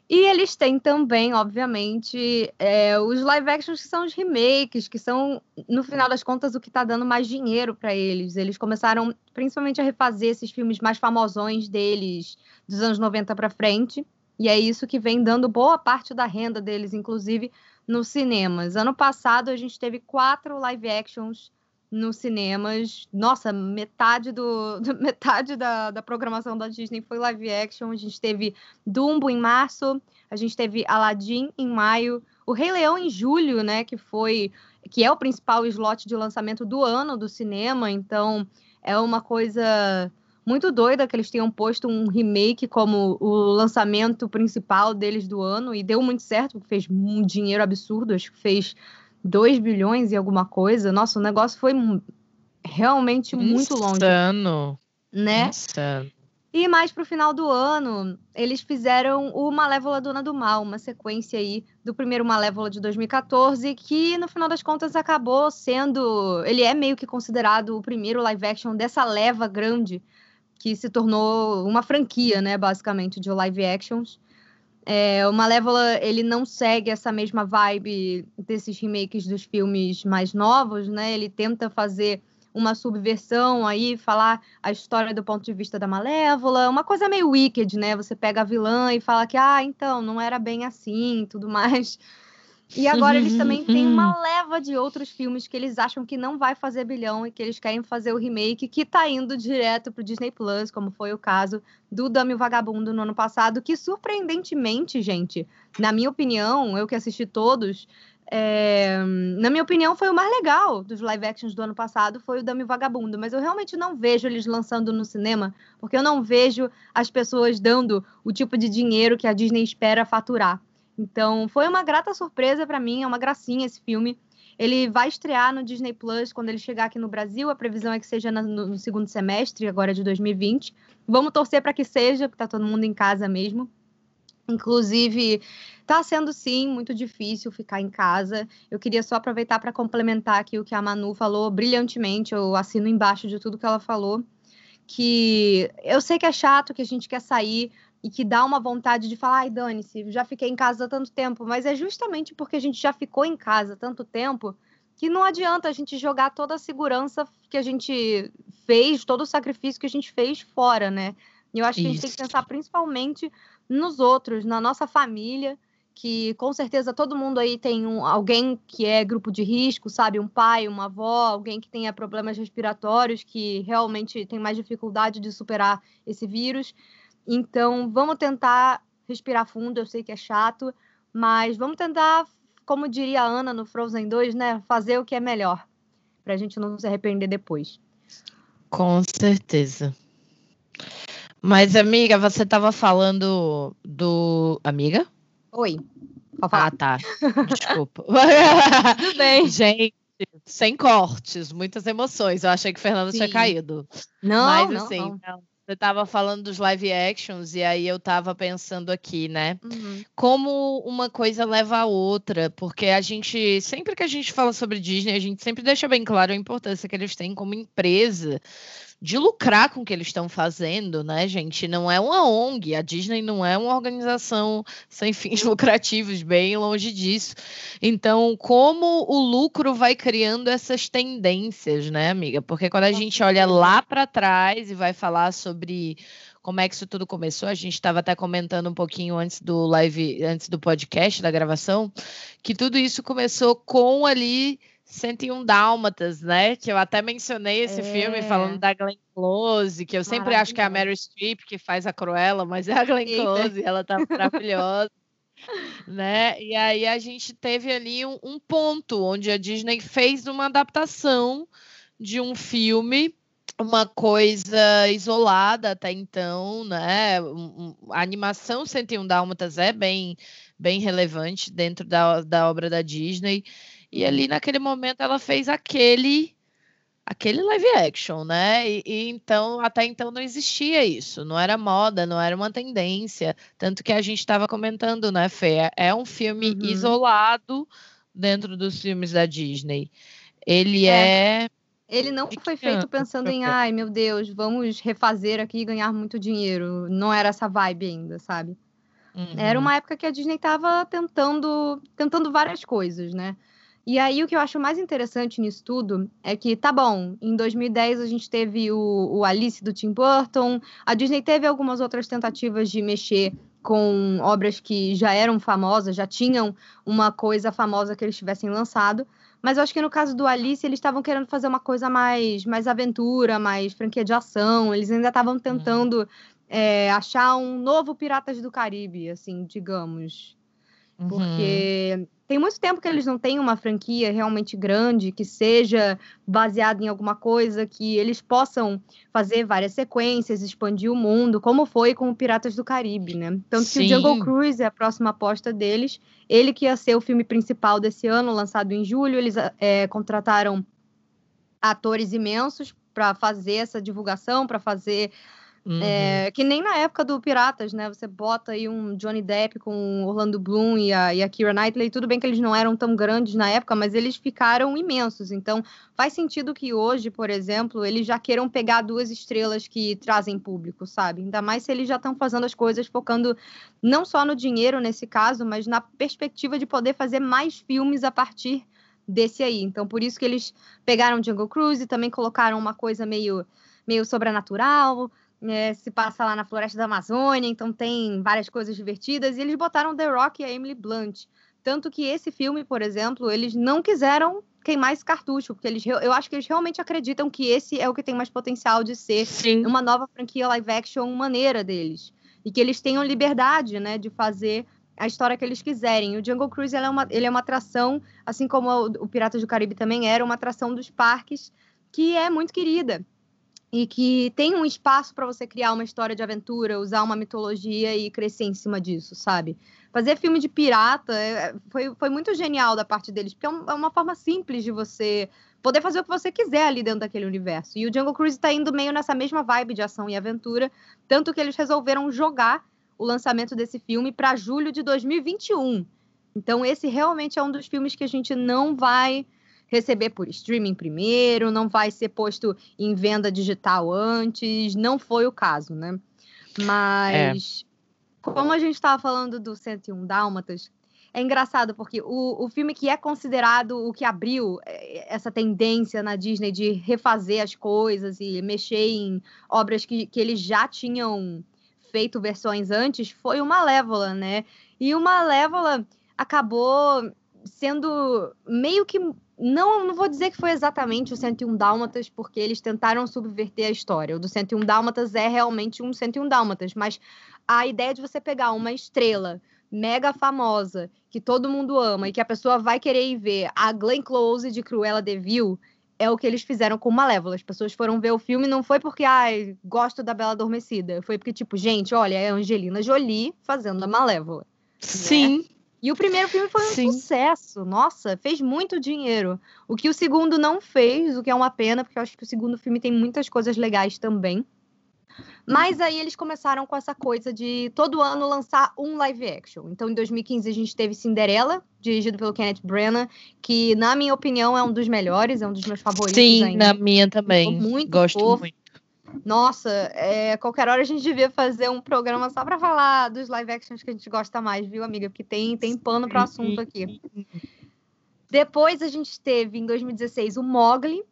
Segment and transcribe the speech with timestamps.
[0.09, 5.41] E eles têm também, obviamente, é, os live actions que são os remakes, que são,
[5.67, 8.37] no final das contas, o que está dando mais dinheiro para eles.
[8.37, 12.37] Eles começaram principalmente a refazer esses filmes mais famosões deles,
[12.69, 14.07] dos anos 90 para frente
[14.39, 17.53] E é isso que vem dando boa parte da renda deles, inclusive
[17.87, 18.77] nos cinemas.
[18.77, 21.53] Ano passado a gente teve quatro live actions
[21.91, 23.09] nos cinemas.
[23.13, 27.91] Nossa, metade do metade da, da programação da Disney foi live action.
[27.91, 30.01] A gente teve Dumbo em março,
[30.31, 34.51] a gente teve Aladdin em maio, o Rei Leão em julho, né, que foi
[34.91, 37.91] que é o principal slot de lançamento do ano do cinema.
[37.91, 38.47] Então
[38.83, 40.13] é uma coisa
[40.47, 45.75] muito doida que eles tenham posto um remake como o lançamento principal deles do ano
[45.75, 48.75] e deu muito certo, porque fez um dinheiro absurdo, acho que fez
[49.25, 50.93] 2 bilhões e alguma coisa.
[50.93, 51.73] Nossa, o negócio foi
[52.65, 53.97] realmente muito longe.
[53.97, 54.79] Insano.
[55.13, 55.49] Né?
[55.49, 56.11] Insano.
[56.57, 61.37] E mais pro final do ano, eles fizeram o Malévola Dona do Mal, uma sequência
[61.37, 66.45] aí do primeiro Malévola de 2014, que no final das contas acabou sendo.
[66.45, 70.01] Ele é meio que considerado o primeiro live action dessa leva grande
[70.65, 74.19] que se tornou uma franquia, né, basicamente, de live actions.
[74.87, 80.89] É, o Malévola, ele não segue essa mesma vibe desses remakes dos filmes mais novos,
[80.89, 81.13] né?
[81.13, 82.23] Ele tenta fazer
[82.55, 87.29] uma subversão aí, falar a história do ponto de vista da Malévola, uma coisa meio
[87.29, 87.95] wicked, né?
[87.95, 91.99] Você pega a vilã e fala que, ah, então, não era bem assim, tudo mais.
[92.77, 96.39] E agora eles também têm uma leva de outros filmes que eles acham que não
[96.39, 100.03] vai fazer bilhão e que eles querem fazer o remake que tá indo direto pro
[100.03, 105.47] Disney Plus, como foi o caso do Dame Vagabundo no ano passado, que surpreendentemente, gente,
[105.79, 107.87] na minha opinião, eu que assisti todos,
[108.29, 108.99] é...
[109.39, 112.43] na minha opinião, foi o mais legal dos live actions do ano passado, foi o
[112.43, 116.69] Dame Vagabundo, mas eu realmente não vejo eles lançando no cinema, porque eu não vejo
[116.93, 120.61] as pessoas dando o tipo de dinheiro que a Disney espera faturar.
[120.99, 124.19] Então, foi uma grata surpresa para mim, é uma gracinha esse filme.
[124.59, 127.51] Ele vai estrear no Disney Plus quando ele chegar aqui no Brasil.
[127.51, 130.75] A previsão é que seja no, segundo semestre, agora de 2020.
[131.07, 133.69] Vamos torcer para que seja, porque tá todo mundo em casa mesmo.
[134.49, 135.41] Inclusive,
[135.81, 138.47] está sendo sim muito difícil ficar em casa.
[138.71, 142.35] Eu queria só aproveitar para complementar aqui o que a Manu falou brilhantemente.
[142.35, 144.23] Eu assino embaixo de tudo que ela falou.
[144.87, 147.73] Que eu sei que é chato, que a gente quer sair,
[148.05, 151.11] e que dá uma vontade de falar, ai, dane-se, já fiquei em casa há tanto
[151.11, 154.55] tempo, mas é justamente porque a gente já ficou em casa tanto tempo
[154.95, 158.31] que não adianta a gente jogar toda a segurança que a gente
[158.67, 161.17] fez, todo o sacrifício que a gente fez fora, né?
[161.55, 161.89] E eu acho que Isso.
[161.89, 163.33] a gente tem que pensar principalmente
[163.67, 165.59] nos outros, na nossa família,
[165.95, 170.21] que com certeza todo mundo aí tem um, alguém que é grupo de risco, sabe?
[170.21, 175.33] Um pai, uma avó, alguém que tenha problemas respiratórios, que realmente tem mais dificuldade de
[175.33, 176.75] superar esse vírus.
[177.27, 179.79] Então, vamos tentar respirar fundo.
[179.79, 180.75] Eu sei que é chato,
[181.13, 182.27] mas vamos tentar,
[182.65, 184.63] como diria a Ana no Frozen 2, né?
[184.67, 185.67] Fazer o que é melhor,
[186.23, 187.81] para a gente não se arrepender depois.
[188.69, 189.95] Com certeza.
[191.41, 194.61] Mas, amiga, você estava falando do.
[194.65, 195.07] Amiga?
[195.53, 195.79] Oi.
[196.41, 196.99] Ah, tá.
[197.47, 198.03] Desculpa.
[198.99, 199.47] Tudo bem.
[199.49, 199.95] Gente,
[200.45, 202.45] sem cortes, muitas emoções.
[202.45, 203.19] Eu achei que o Fernando Sim.
[203.19, 203.87] tinha caído.
[204.23, 205.43] Não, Mas, não, assim, não.
[205.67, 209.59] Você estava falando dos live actions, e aí eu estava pensando aqui, né?
[209.65, 210.05] Uhum.
[210.15, 214.79] Como uma coisa leva a outra, porque a gente, sempre que a gente fala sobre
[214.79, 218.39] Disney, a gente sempre deixa bem claro a importância que eles têm como empresa
[219.05, 221.69] de lucrar com o que eles estão fazendo, né, gente?
[221.69, 226.91] Não é uma ONG, a Disney não é uma organização sem fins lucrativos, bem longe
[226.91, 227.35] disso.
[227.83, 232.41] Então, como o lucro vai criando essas tendências, né, amiga?
[232.41, 235.99] Porque quando a gente olha lá para trás e vai falar sobre
[236.41, 237.47] como é que isso tudo começou.
[237.47, 241.93] A gente estava até comentando um pouquinho antes do live, antes do podcast, da gravação,
[242.43, 244.59] que tudo isso começou com ali
[244.95, 246.55] 101 Dálmatas, né?
[246.55, 247.85] Que eu até mencionei esse é.
[247.85, 251.59] filme falando da Glenn Close, que eu sempre acho que é a Mary Streep que
[251.59, 253.23] faz a Cruella, mas é a Glenn Eita.
[253.23, 254.91] Close, ela tá maravilhosa.
[255.87, 256.41] né?
[256.41, 261.47] E aí a gente teve ali um, um, ponto onde a Disney fez uma adaptação
[261.99, 263.13] de um filme,
[263.61, 267.19] uma coisa isolada até então, né?
[267.91, 270.17] A animação 101 Dálmatas é bem,
[270.57, 273.45] bem relevante dentro da, da obra da Disney.
[273.95, 276.35] E ali naquele momento ela fez aquele
[277.07, 278.69] aquele live action, né?
[278.69, 283.37] E, e, então até então não existia isso, não era moda, não era uma tendência,
[283.57, 285.71] tanto que a gente estava comentando, né, Fê?
[285.77, 286.65] É um filme uhum.
[286.65, 287.69] isolado
[288.13, 289.89] dentro dos filmes da Disney.
[290.45, 291.49] Ele é, é...
[291.89, 296.19] ele não foi feito pensando em, ai meu Deus, vamos refazer aqui e ganhar muito
[296.19, 296.89] dinheiro.
[296.91, 298.59] Não era essa vibe ainda, sabe?
[299.15, 299.35] Uhum.
[299.37, 303.37] Era uma época que a Disney estava tentando, tentando várias coisas, né?
[303.87, 307.37] E aí o que eu acho mais interessante nisso tudo é que, tá bom, em
[307.37, 312.07] 2010 a gente teve o, o Alice do Tim Burton, a Disney teve algumas outras
[312.09, 318.05] tentativas de mexer com obras que já eram famosas, já tinham uma coisa famosa que
[318.05, 319.07] eles tivessem lançado.
[319.43, 322.47] Mas eu acho que no caso do Alice, eles estavam querendo fazer uma coisa mais,
[322.47, 324.75] mais aventura, mais franquia de ação.
[324.75, 325.39] Eles ainda estavam uhum.
[325.39, 326.09] tentando
[326.49, 330.37] é, achar um novo Piratas do Caribe, assim, digamos.
[330.99, 331.09] Uhum.
[331.09, 336.83] Porque tem muito tempo que eles não têm uma franquia realmente grande, que seja baseada
[336.83, 338.81] em alguma coisa, que eles possam
[339.13, 343.39] fazer várias sequências, expandir o mundo, como foi com o Piratas do Caribe, né?
[343.51, 343.81] Tanto Sim.
[343.81, 346.01] que o Jungle Cruise é a próxima aposta deles.
[346.29, 350.65] Ele que ia ser o filme principal desse ano, lançado em julho, eles é, contrataram
[351.61, 355.11] atores imensos para fazer essa divulgação, para fazer
[355.67, 355.81] Uhum.
[355.83, 357.89] É, que nem na época do Piratas, né?
[357.89, 361.89] Você bota aí um Johnny Depp com Orlando Bloom e a, e a Keira Knightley.
[361.89, 365.33] Tudo bem que eles não eram tão grandes na época, mas eles ficaram imensos.
[365.33, 370.39] Então, faz sentido que hoje, por exemplo, eles já queiram pegar duas estrelas que trazem
[370.39, 371.23] público, sabe?
[371.23, 373.35] Ainda mais se eles já estão fazendo as coisas focando
[373.83, 378.11] não só no dinheiro nesse caso, mas na perspectiva de poder fazer mais filmes a
[378.11, 378.67] partir
[379.09, 379.63] desse aí.
[379.63, 380.53] Então, por isso que eles
[380.85, 383.47] pegaram Jungle Cruise e também colocaram uma coisa meio
[383.87, 385.11] meio sobrenatural,
[385.51, 389.37] é, se passa lá na floresta da Amazônia, então tem várias coisas divertidas.
[389.37, 391.27] E eles botaram The Rock e a Emily Blunt.
[391.63, 396.13] Tanto que esse filme, por exemplo, eles não quiseram queimar esse cartucho, porque eles, eu
[396.13, 399.27] acho que eles realmente acreditam que esse é o que tem mais potencial de ser
[399.27, 399.67] Sim.
[399.67, 402.13] uma nova franquia live action maneira deles.
[402.45, 406.17] E que eles tenham liberdade, né, de fazer a história que eles quiserem.
[406.17, 409.47] O Jungle Cruise é uma, ele é uma atração, assim como o, o Piratas do
[409.47, 411.53] Caribe também era, uma atração dos parques
[411.93, 413.05] que é muito querida
[413.75, 417.97] e que tem um espaço para você criar uma história de aventura, usar uma mitologia
[417.97, 419.59] e crescer em cima disso, sabe?
[419.93, 423.75] Fazer filme de pirata é, foi, foi muito genial da parte deles, porque é, é
[423.75, 425.29] uma forma simples de você
[425.61, 427.77] poder fazer o que você quiser ali dentro daquele universo.
[427.77, 430.71] E o Jungle Cruise está indo meio nessa mesma vibe de ação e aventura,
[431.09, 432.65] tanto que eles resolveram jogar
[432.97, 435.85] o lançamento desse filme para julho de 2021.
[436.37, 439.27] Então, esse realmente é um dos filmes que a gente não vai
[439.67, 445.33] receber por streaming primeiro, não vai ser posto em venda digital antes, não foi o
[445.33, 445.99] caso, né?
[446.61, 448.31] Mas, é.
[448.31, 450.71] como a gente estava falando do 101 Dálmatas,
[451.13, 456.03] é engraçado porque o, o filme que é considerado o que abriu é, essa tendência
[456.03, 461.45] na Disney de refazer as coisas e mexer em obras que, que eles já tinham
[461.93, 464.45] feito versões antes foi o Malévola, né?
[464.81, 465.87] E o Malévola
[466.19, 467.13] acabou
[467.45, 468.99] sendo meio que
[469.39, 473.71] não, não vou dizer que foi exatamente o 101 Dálmatas, porque eles tentaram subverter a
[473.71, 474.17] história.
[474.17, 477.01] O do 101 Dálmatas é realmente um 101 Dálmatas, mas
[477.47, 482.21] a ideia de você pegar uma estrela mega famosa, que todo mundo ama e que
[482.21, 485.59] a pessoa vai querer ir ver, a Glenn Close de Cruella de Vil,
[485.99, 487.35] é o que eles fizeram com Malévola.
[487.35, 491.03] As pessoas foram ver o filme não foi porque, ai, gosto da Bela Adormecida.
[491.03, 494.47] Foi porque, tipo, gente, olha, é Angelina Jolie fazendo a Malévola.
[494.81, 495.39] Sim.
[495.39, 495.45] Né?
[495.85, 496.93] E o primeiro filme foi um Sim.
[496.93, 497.63] sucesso.
[497.63, 499.39] Nossa, fez muito dinheiro.
[499.69, 502.23] O que o segundo não fez, o que é uma pena, porque eu acho que
[502.23, 504.47] o segundo filme tem muitas coisas legais também.
[505.47, 509.69] Mas aí eles começaram com essa coisa de todo ano lançar um live action.
[509.71, 513.07] Então, em 2015, a gente teve Cinderela, dirigido pelo Kenneth Branagh,
[513.43, 516.15] que, na minha opinião, é um dos melhores, é um dos meus favoritos.
[516.15, 516.73] Sim, ainda.
[516.73, 517.61] na minha também.
[517.61, 518.41] Muito Gosto fofo.
[518.41, 518.64] muito.
[519.25, 523.53] Nossa, é, qualquer hora a gente devia fazer um programa só para falar dos live
[523.53, 525.11] actions que a gente gosta mais, viu, amiga?
[525.11, 527.01] Porque tem, tem pano para o assunto aqui.
[528.31, 531.05] Depois a gente teve, em 2016, o Mogli,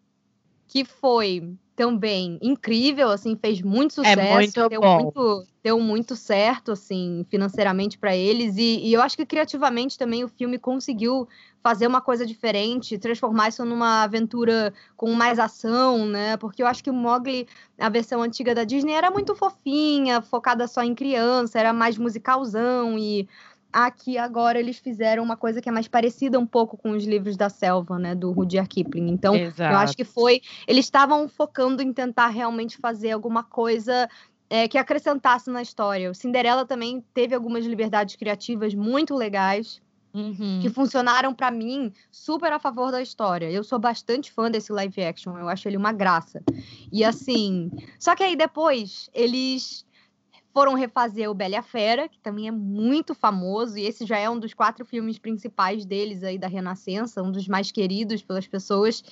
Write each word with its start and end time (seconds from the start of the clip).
que 0.72 0.86
foi 0.86 1.54
também 1.76 2.38
incrível, 2.40 3.10
assim, 3.10 3.36
fez 3.36 3.60
muito 3.60 4.00
é 4.00 4.08
sucesso, 4.08 4.20
é 4.20 4.34
muito 4.34 4.68
deu, 4.70 4.80
bom. 4.80 5.02
Muito, 5.02 5.46
deu 5.62 5.78
muito 5.78 6.16
certo, 6.16 6.72
assim, 6.72 7.26
financeiramente 7.28 7.98
para 7.98 8.16
eles, 8.16 8.56
e, 8.56 8.80
e, 8.82 8.90
eu 8.90 9.02
acho 9.02 9.14
que 9.14 9.26
criativamente 9.26 9.98
também 9.98 10.24
o 10.24 10.28
filme 10.28 10.58
conseguiu 10.58 11.28
fazer 11.62 11.86
uma 11.86 12.00
coisa 12.00 12.24
diferente, 12.24 12.96
transformar 12.96 13.50
isso 13.50 13.62
numa 13.66 14.02
aventura 14.02 14.72
com 14.96 15.12
mais 15.12 15.38
ação, 15.38 16.06
né, 16.06 16.38
porque 16.38 16.62
eu 16.62 16.66
acho 16.66 16.82
que 16.82 16.90
o 16.90 16.94
Mogli, 16.94 17.46
a 17.78 17.90
versão 17.90 18.22
antiga 18.22 18.54
da 18.54 18.64
Disney, 18.64 18.94
era 18.94 19.10
muito 19.10 19.34
fofinha, 19.34 20.22
focada 20.22 20.66
só 20.66 20.82
em 20.82 20.94
criança, 20.94 21.58
era 21.58 21.72
mais 21.74 21.98
musicalzão, 21.98 22.98
e 22.98 23.28
aqui 23.72 24.18
agora 24.18 24.58
eles 24.58 24.78
fizeram 24.78 25.22
uma 25.22 25.36
coisa 25.36 25.60
que 25.60 25.68
é 25.68 25.72
mais 25.72 25.88
parecida 25.88 26.38
um 26.38 26.46
pouco 26.46 26.76
com 26.76 26.90
os 26.90 27.04
livros 27.04 27.36
da 27.36 27.48
selva, 27.48 27.98
né, 27.98 28.14
do 28.14 28.30
Rudyard 28.30 28.68
Kipling. 28.68 29.08
Então, 29.08 29.34
Exato. 29.34 29.72
eu 29.72 29.78
acho 29.78 29.96
que 29.96 30.04
foi, 30.04 30.42
eles 30.66 30.84
estavam 30.84 31.28
focando 31.28 31.82
em 31.82 31.92
tentar 31.92 32.28
realmente 32.28 32.76
fazer 32.76 33.12
alguma 33.12 33.42
coisa 33.42 34.08
é, 34.50 34.68
que 34.68 34.76
acrescentasse 34.76 35.50
na 35.50 35.62
história. 35.62 36.10
O 36.10 36.14
Cinderela 36.14 36.66
também 36.66 37.02
teve 37.14 37.34
algumas 37.34 37.64
liberdades 37.64 38.16
criativas 38.16 38.74
muito 38.74 39.14
legais. 39.14 39.80
Uhum. 40.14 40.58
Que 40.60 40.68
funcionaram 40.68 41.32
para 41.32 41.50
mim 41.50 41.90
super 42.10 42.52
a 42.52 42.58
favor 42.58 42.92
da 42.92 43.00
história. 43.00 43.50
Eu 43.50 43.64
sou 43.64 43.78
bastante 43.78 44.30
fã 44.30 44.50
desse 44.50 44.70
live 44.70 45.02
action, 45.02 45.38
eu 45.38 45.48
acho 45.48 45.66
ele 45.66 45.78
uma 45.78 45.90
graça. 45.90 46.42
E 46.92 47.02
assim. 47.02 47.70
Só 47.98 48.14
que 48.14 48.22
aí 48.22 48.36
depois 48.36 49.08
eles 49.14 49.86
foram 50.52 50.74
refazer 50.74 51.30
o 51.30 51.34
Bela 51.34 51.54
e 51.54 51.56
a 51.56 51.62
Fera, 51.62 52.08
que 52.08 52.18
também 52.18 52.46
é 52.46 52.50
muito 52.50 53.14
famoso, 53.14 53.78
e 53.78 53.86
esse 53.86 54.04
já 54.04 54.18
é 54.18 54.28
um 54.28 54.38
dos 54.38 54.52
quatro 54.52 54.84
filmes 54.84 55.18
principais 55.18 55.84
deles 55.84 56.22
aí 56.22 56.38
da 56.38 56.46
Renascença, 56.46 57.22
um 57.22 57.32
dos 57.32 57.48
mais 57.48 57.72
queridos 57.72 58.22
pelas 58.22 58.46
pessoas. 58.46 59.02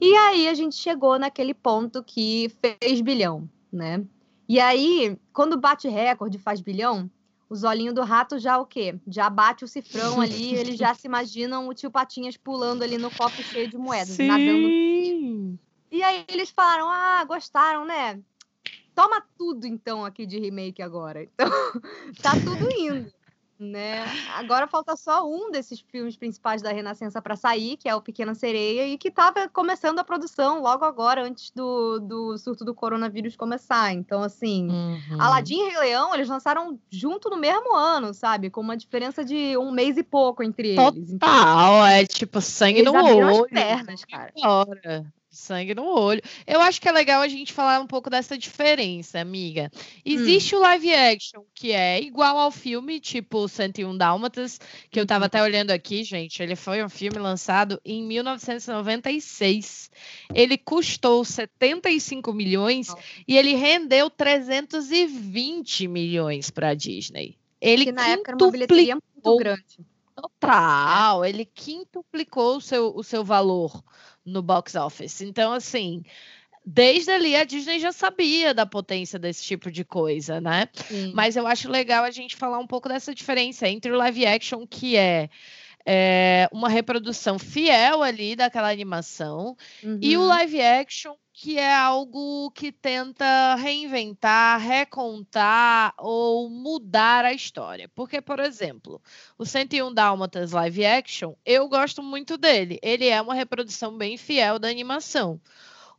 E 0.00 0.14
aí 0.14 0.48
a 0.48 0.54
gente 0.54 0.74
chegou 0.74 1.18
naquele 1.18 1.54
ponto 1.54 2.02
que 2.02 2.50
fez 2.60 3.00
bilhão, 3.00 3.48
né? 3.72 4.04
E 4.48 4.58
aí, 4.58 5.16
quando 5.32 5.58
bate 5.58 5.88
recorde, 5.88 6.38
faz 6.38 6.60
bilhão, 6.60 7.08
os 7.48 7.62
olhinhos 7.64 7.94
do 7.94 8.02
rato 8.02 8.38
já 8.38 8.58
o 8.58 8.66
quê? 8.66 8.98
Já 9.06 9.30
bate 9.30 9.64
o 9.64 9.68
cifrão 9.68 10.20
ali, 10.20 10.54
eles 10.56 10.76
já 10.76 10.94
se 10.94 11.06
imaginam 11.06 11.68
o 11.68 11.74
tio 11.74 11.90
Patinhas 11.90 12.36
pulando 12.36 12.82
ali 12.82 12.98
no 12.98 13.10
copo 13.10 13.42
cheio 13.42 13.68
de 13.68 13.78
moedas, 13.78 14.08
Sim. 14.08 14.26
nadando. 14.26 14.68
E 15.90 16.02
aí 16.02 16.24
eles 16.28 16.50
falaram: 16.50 16.88
"Ah, 16.88 17.24
gostaram, 17.24 17.84
né? 17.84 18.20
Toma 18.94 19.22
tudo 19.36 19.66
então 19.66 20.04
aqui 20.04 20.26
de 20.26 20.38
remake 20.38 20.82
agora. 20.82 21.22
Então, 21.22 21.48
tá 22.22 22.32
tudo 22.32 22.70
indo 22.72 23.12
né? 23.62 24.04
Agora 24.34 24.66
falta 24.66 24.96
só 24.96 25.26
um 25.26 25.50
desses 25.50 25.80
filmes 25.80 26.16
principais 26.16 26.60
da 26.60 26.72
Renascença 26.72 27.22
para 27.22 27.36
sair, 27.36 27.76
que 27.76 27.88
é 27.88 27.94
o 27.94 28.02
Pequena 28.02 28.34
Sereia, 28.34 28.86
e 28.86 28.98
que 28.98 29.08
estava 29.08 29.48
começando 29.48 29.98
a 29.98 30.04
produção 30.04 30.60
logo 30.60 30.84
agora, 30.84 31.22
antes 31.22 31.50
do, 31.52 32.00
do 32.00 32.36
surto 32.38 32.64
do 32.64 32.74
coronavírus 32.74 33.36
começar. 33.36 33.92
Então, 33.92 34.22
assim, 34.22 34.68
uhum. 34.68 35.20
Aladdin 35.20 35.60
e 35.60 35.68
Rei 35.70 35.78
Leão, 35.78 36.14
eles 36.14 36.28
lançaram 36.28 36.78
junto 36.90 37.30
no 37.30 37.36
mesmo 37.36 37.74
ano, 37.76 38.12
sabe? 38.12 38.50
Com 38.50 38.60
uma 38.60 38.76
diferença 38.76 39.24
de 39.24 39.56
um 39.56 39.70
mês 39.70 39.96
e 39.96 40.02
pouco 40.02 40.42
entre 40.42 40.74
Total, 40.74 40.96
eles. 40.96 41.10
Total, 41.12 41.86
é 41.86 42.04
tipo 42.04 42.40
sangue 42.40 42.82
no 42.82 42.92
olho. 42.92 43.44
As 43.44 43.50
pernas, 43.50 44.04
cara. 44.04 44.32
Hora 44.44 45.12
sangue 45.32 45.74
no 45.74 45.84
olho. 45.84 46.20
Eu 46.46 46.60
acho 46.60 46.80
que 46.80 46.88
é 46.88 46.92
legal 46.92 47.22
a 47.22 47.28
gente 47.28 47.52
falar 47.52 47.80
um 47.80 47.86
pouco 47.86 48.10
dessa 48.10 48.36
diferença, 48.36 49.18
amiga. 49.18 49.72
Existe 50.04 50.54
hum. 50.54 50.58
o 50.58 50.62
live 50.62 50.94
action, 50.94 51.42
que 51.54 51.72
é 51.72 52.00
igual 52.00 52.38
ao 52.38 52.50
filme, 52.50 53.00
tipo 53.00 53.48
101 53.48 53.96
Dálmatas, 53.96 54.60
que 54.90 55.00
eu 55.00 55.06
tava 55.06 55.24
uhum. 55.24 55.26
até 55.26 55.42
olhando 55.42 55.70
aqui, 55.70 56.04
gente. 56.04 56.42
Ele 56.42 56.54
foi 56.54 56.84
um 56.84 56.88
filme 56.88 57.18
lançado 57.18 57.80
em 57.84 58.02
1996. 58.04 59.90
Ele 60.34 60.58
custou 60.58 61.24
75 61.24 62.32
milhões 62.32 62.94
e 63.26 63.36
ele 63.36 63.54
rendeu 63.54 64.10
320 64.10 65.88
milhões 65.88 66.50
para 66.50 66.74
Disney. 66.74 67.38
Ele 67.60 67.86
que 67.86 67.92
na 67.92 68.08
época 68.08 68.32
era 68.32 68.44
uma 68.44 68.50
bilheteria 68.50 68.96
muito 68.96 69.36
grande. 69.38 69.78
Total, 70.14 71.24
ele 71.24 71.44
quintuplicou 71.44 72.58
o 72.58 72.60
seu, 72.60 72.94
o 72.94 73.02
seu 73.02 73.24
valor 73.24 73.82
no 74.24 74.42
box 74.42 74.74
office. 74.74 75.20
Então, 75.20 75.52
assim, 75.52 76.02
desde 76.64 77.10
ali 77.10 77.34
a 77.34 77.44
Disney 77.44 77.78
já 77.78 77.92
sabia 77.92 78.54
da 78.54 78.64
potência 78.66 79.18
desse 79.18 79.44
tipo 79.44 79.70
de 79.70 79.84
coisa, 79.84 80.40
né? 80.40 80.68
Sim. 80.72 81.12
Mas 81.14 81.36
eu 81.36 81.46
acho 81.46 81.70
legal 81.70 82.04
a 82.04 82.10
gente 82.10 82.36
falar 82.36 82.58
um 82.58 82.66
pouco 82.66 82.88
dessa 82.88 83.14
diferença 83.14 83.68
entre 83.68 83.90
o 83.90 83.96
live 83.96 84.26
action, 84.26 84.66
que 84.66 84.96
é 84.96 85.28
é, 85.84 86.48
uma 86.52 86.68
reprodução 86.68 87.38
fiel 87.38 88.02
ali 88.02 88.36
daquela 88.36 88.70
animação 88.70 89.56
uhum. 89.82 89.98
e 90.00 90.16
o 90.16 90.20
uhum. 90.20 90.26
live 90.26 90.60
action 90.60 91.14
que 91.42 91.58
é 91.58 91.74
algo 91.74 92.52
que 92.52 92.70
tenta 92.70 93.56
reinventar, 93.56 94.60
recontar 94.60 95.92
ou 95.98 96.48
mudar 96.48 97.24
a 97.24 97.32
história. 97.32 97.88
Porque, 97.96 98.20
por 98.20 98.38
exemplo, 98.38 99.02
o 99.36 99.44
101 99.44 99.92
Dálmatas 99.92 100.52
live 100.52 100.86
action, 100.86 101.34
eu 101.44 101.68
gosto 101.68 102.00
muito 102.00 102.38
dele. 102.38 102.78
Ele 102.80 103.08
é 103.08 103.20
uma 103.20 103.34
reprodução 103.34 103.98
bem 103.98 104.16
fiel 104.16 104.56
da 104.60 104.68
animação. 104.68 105.40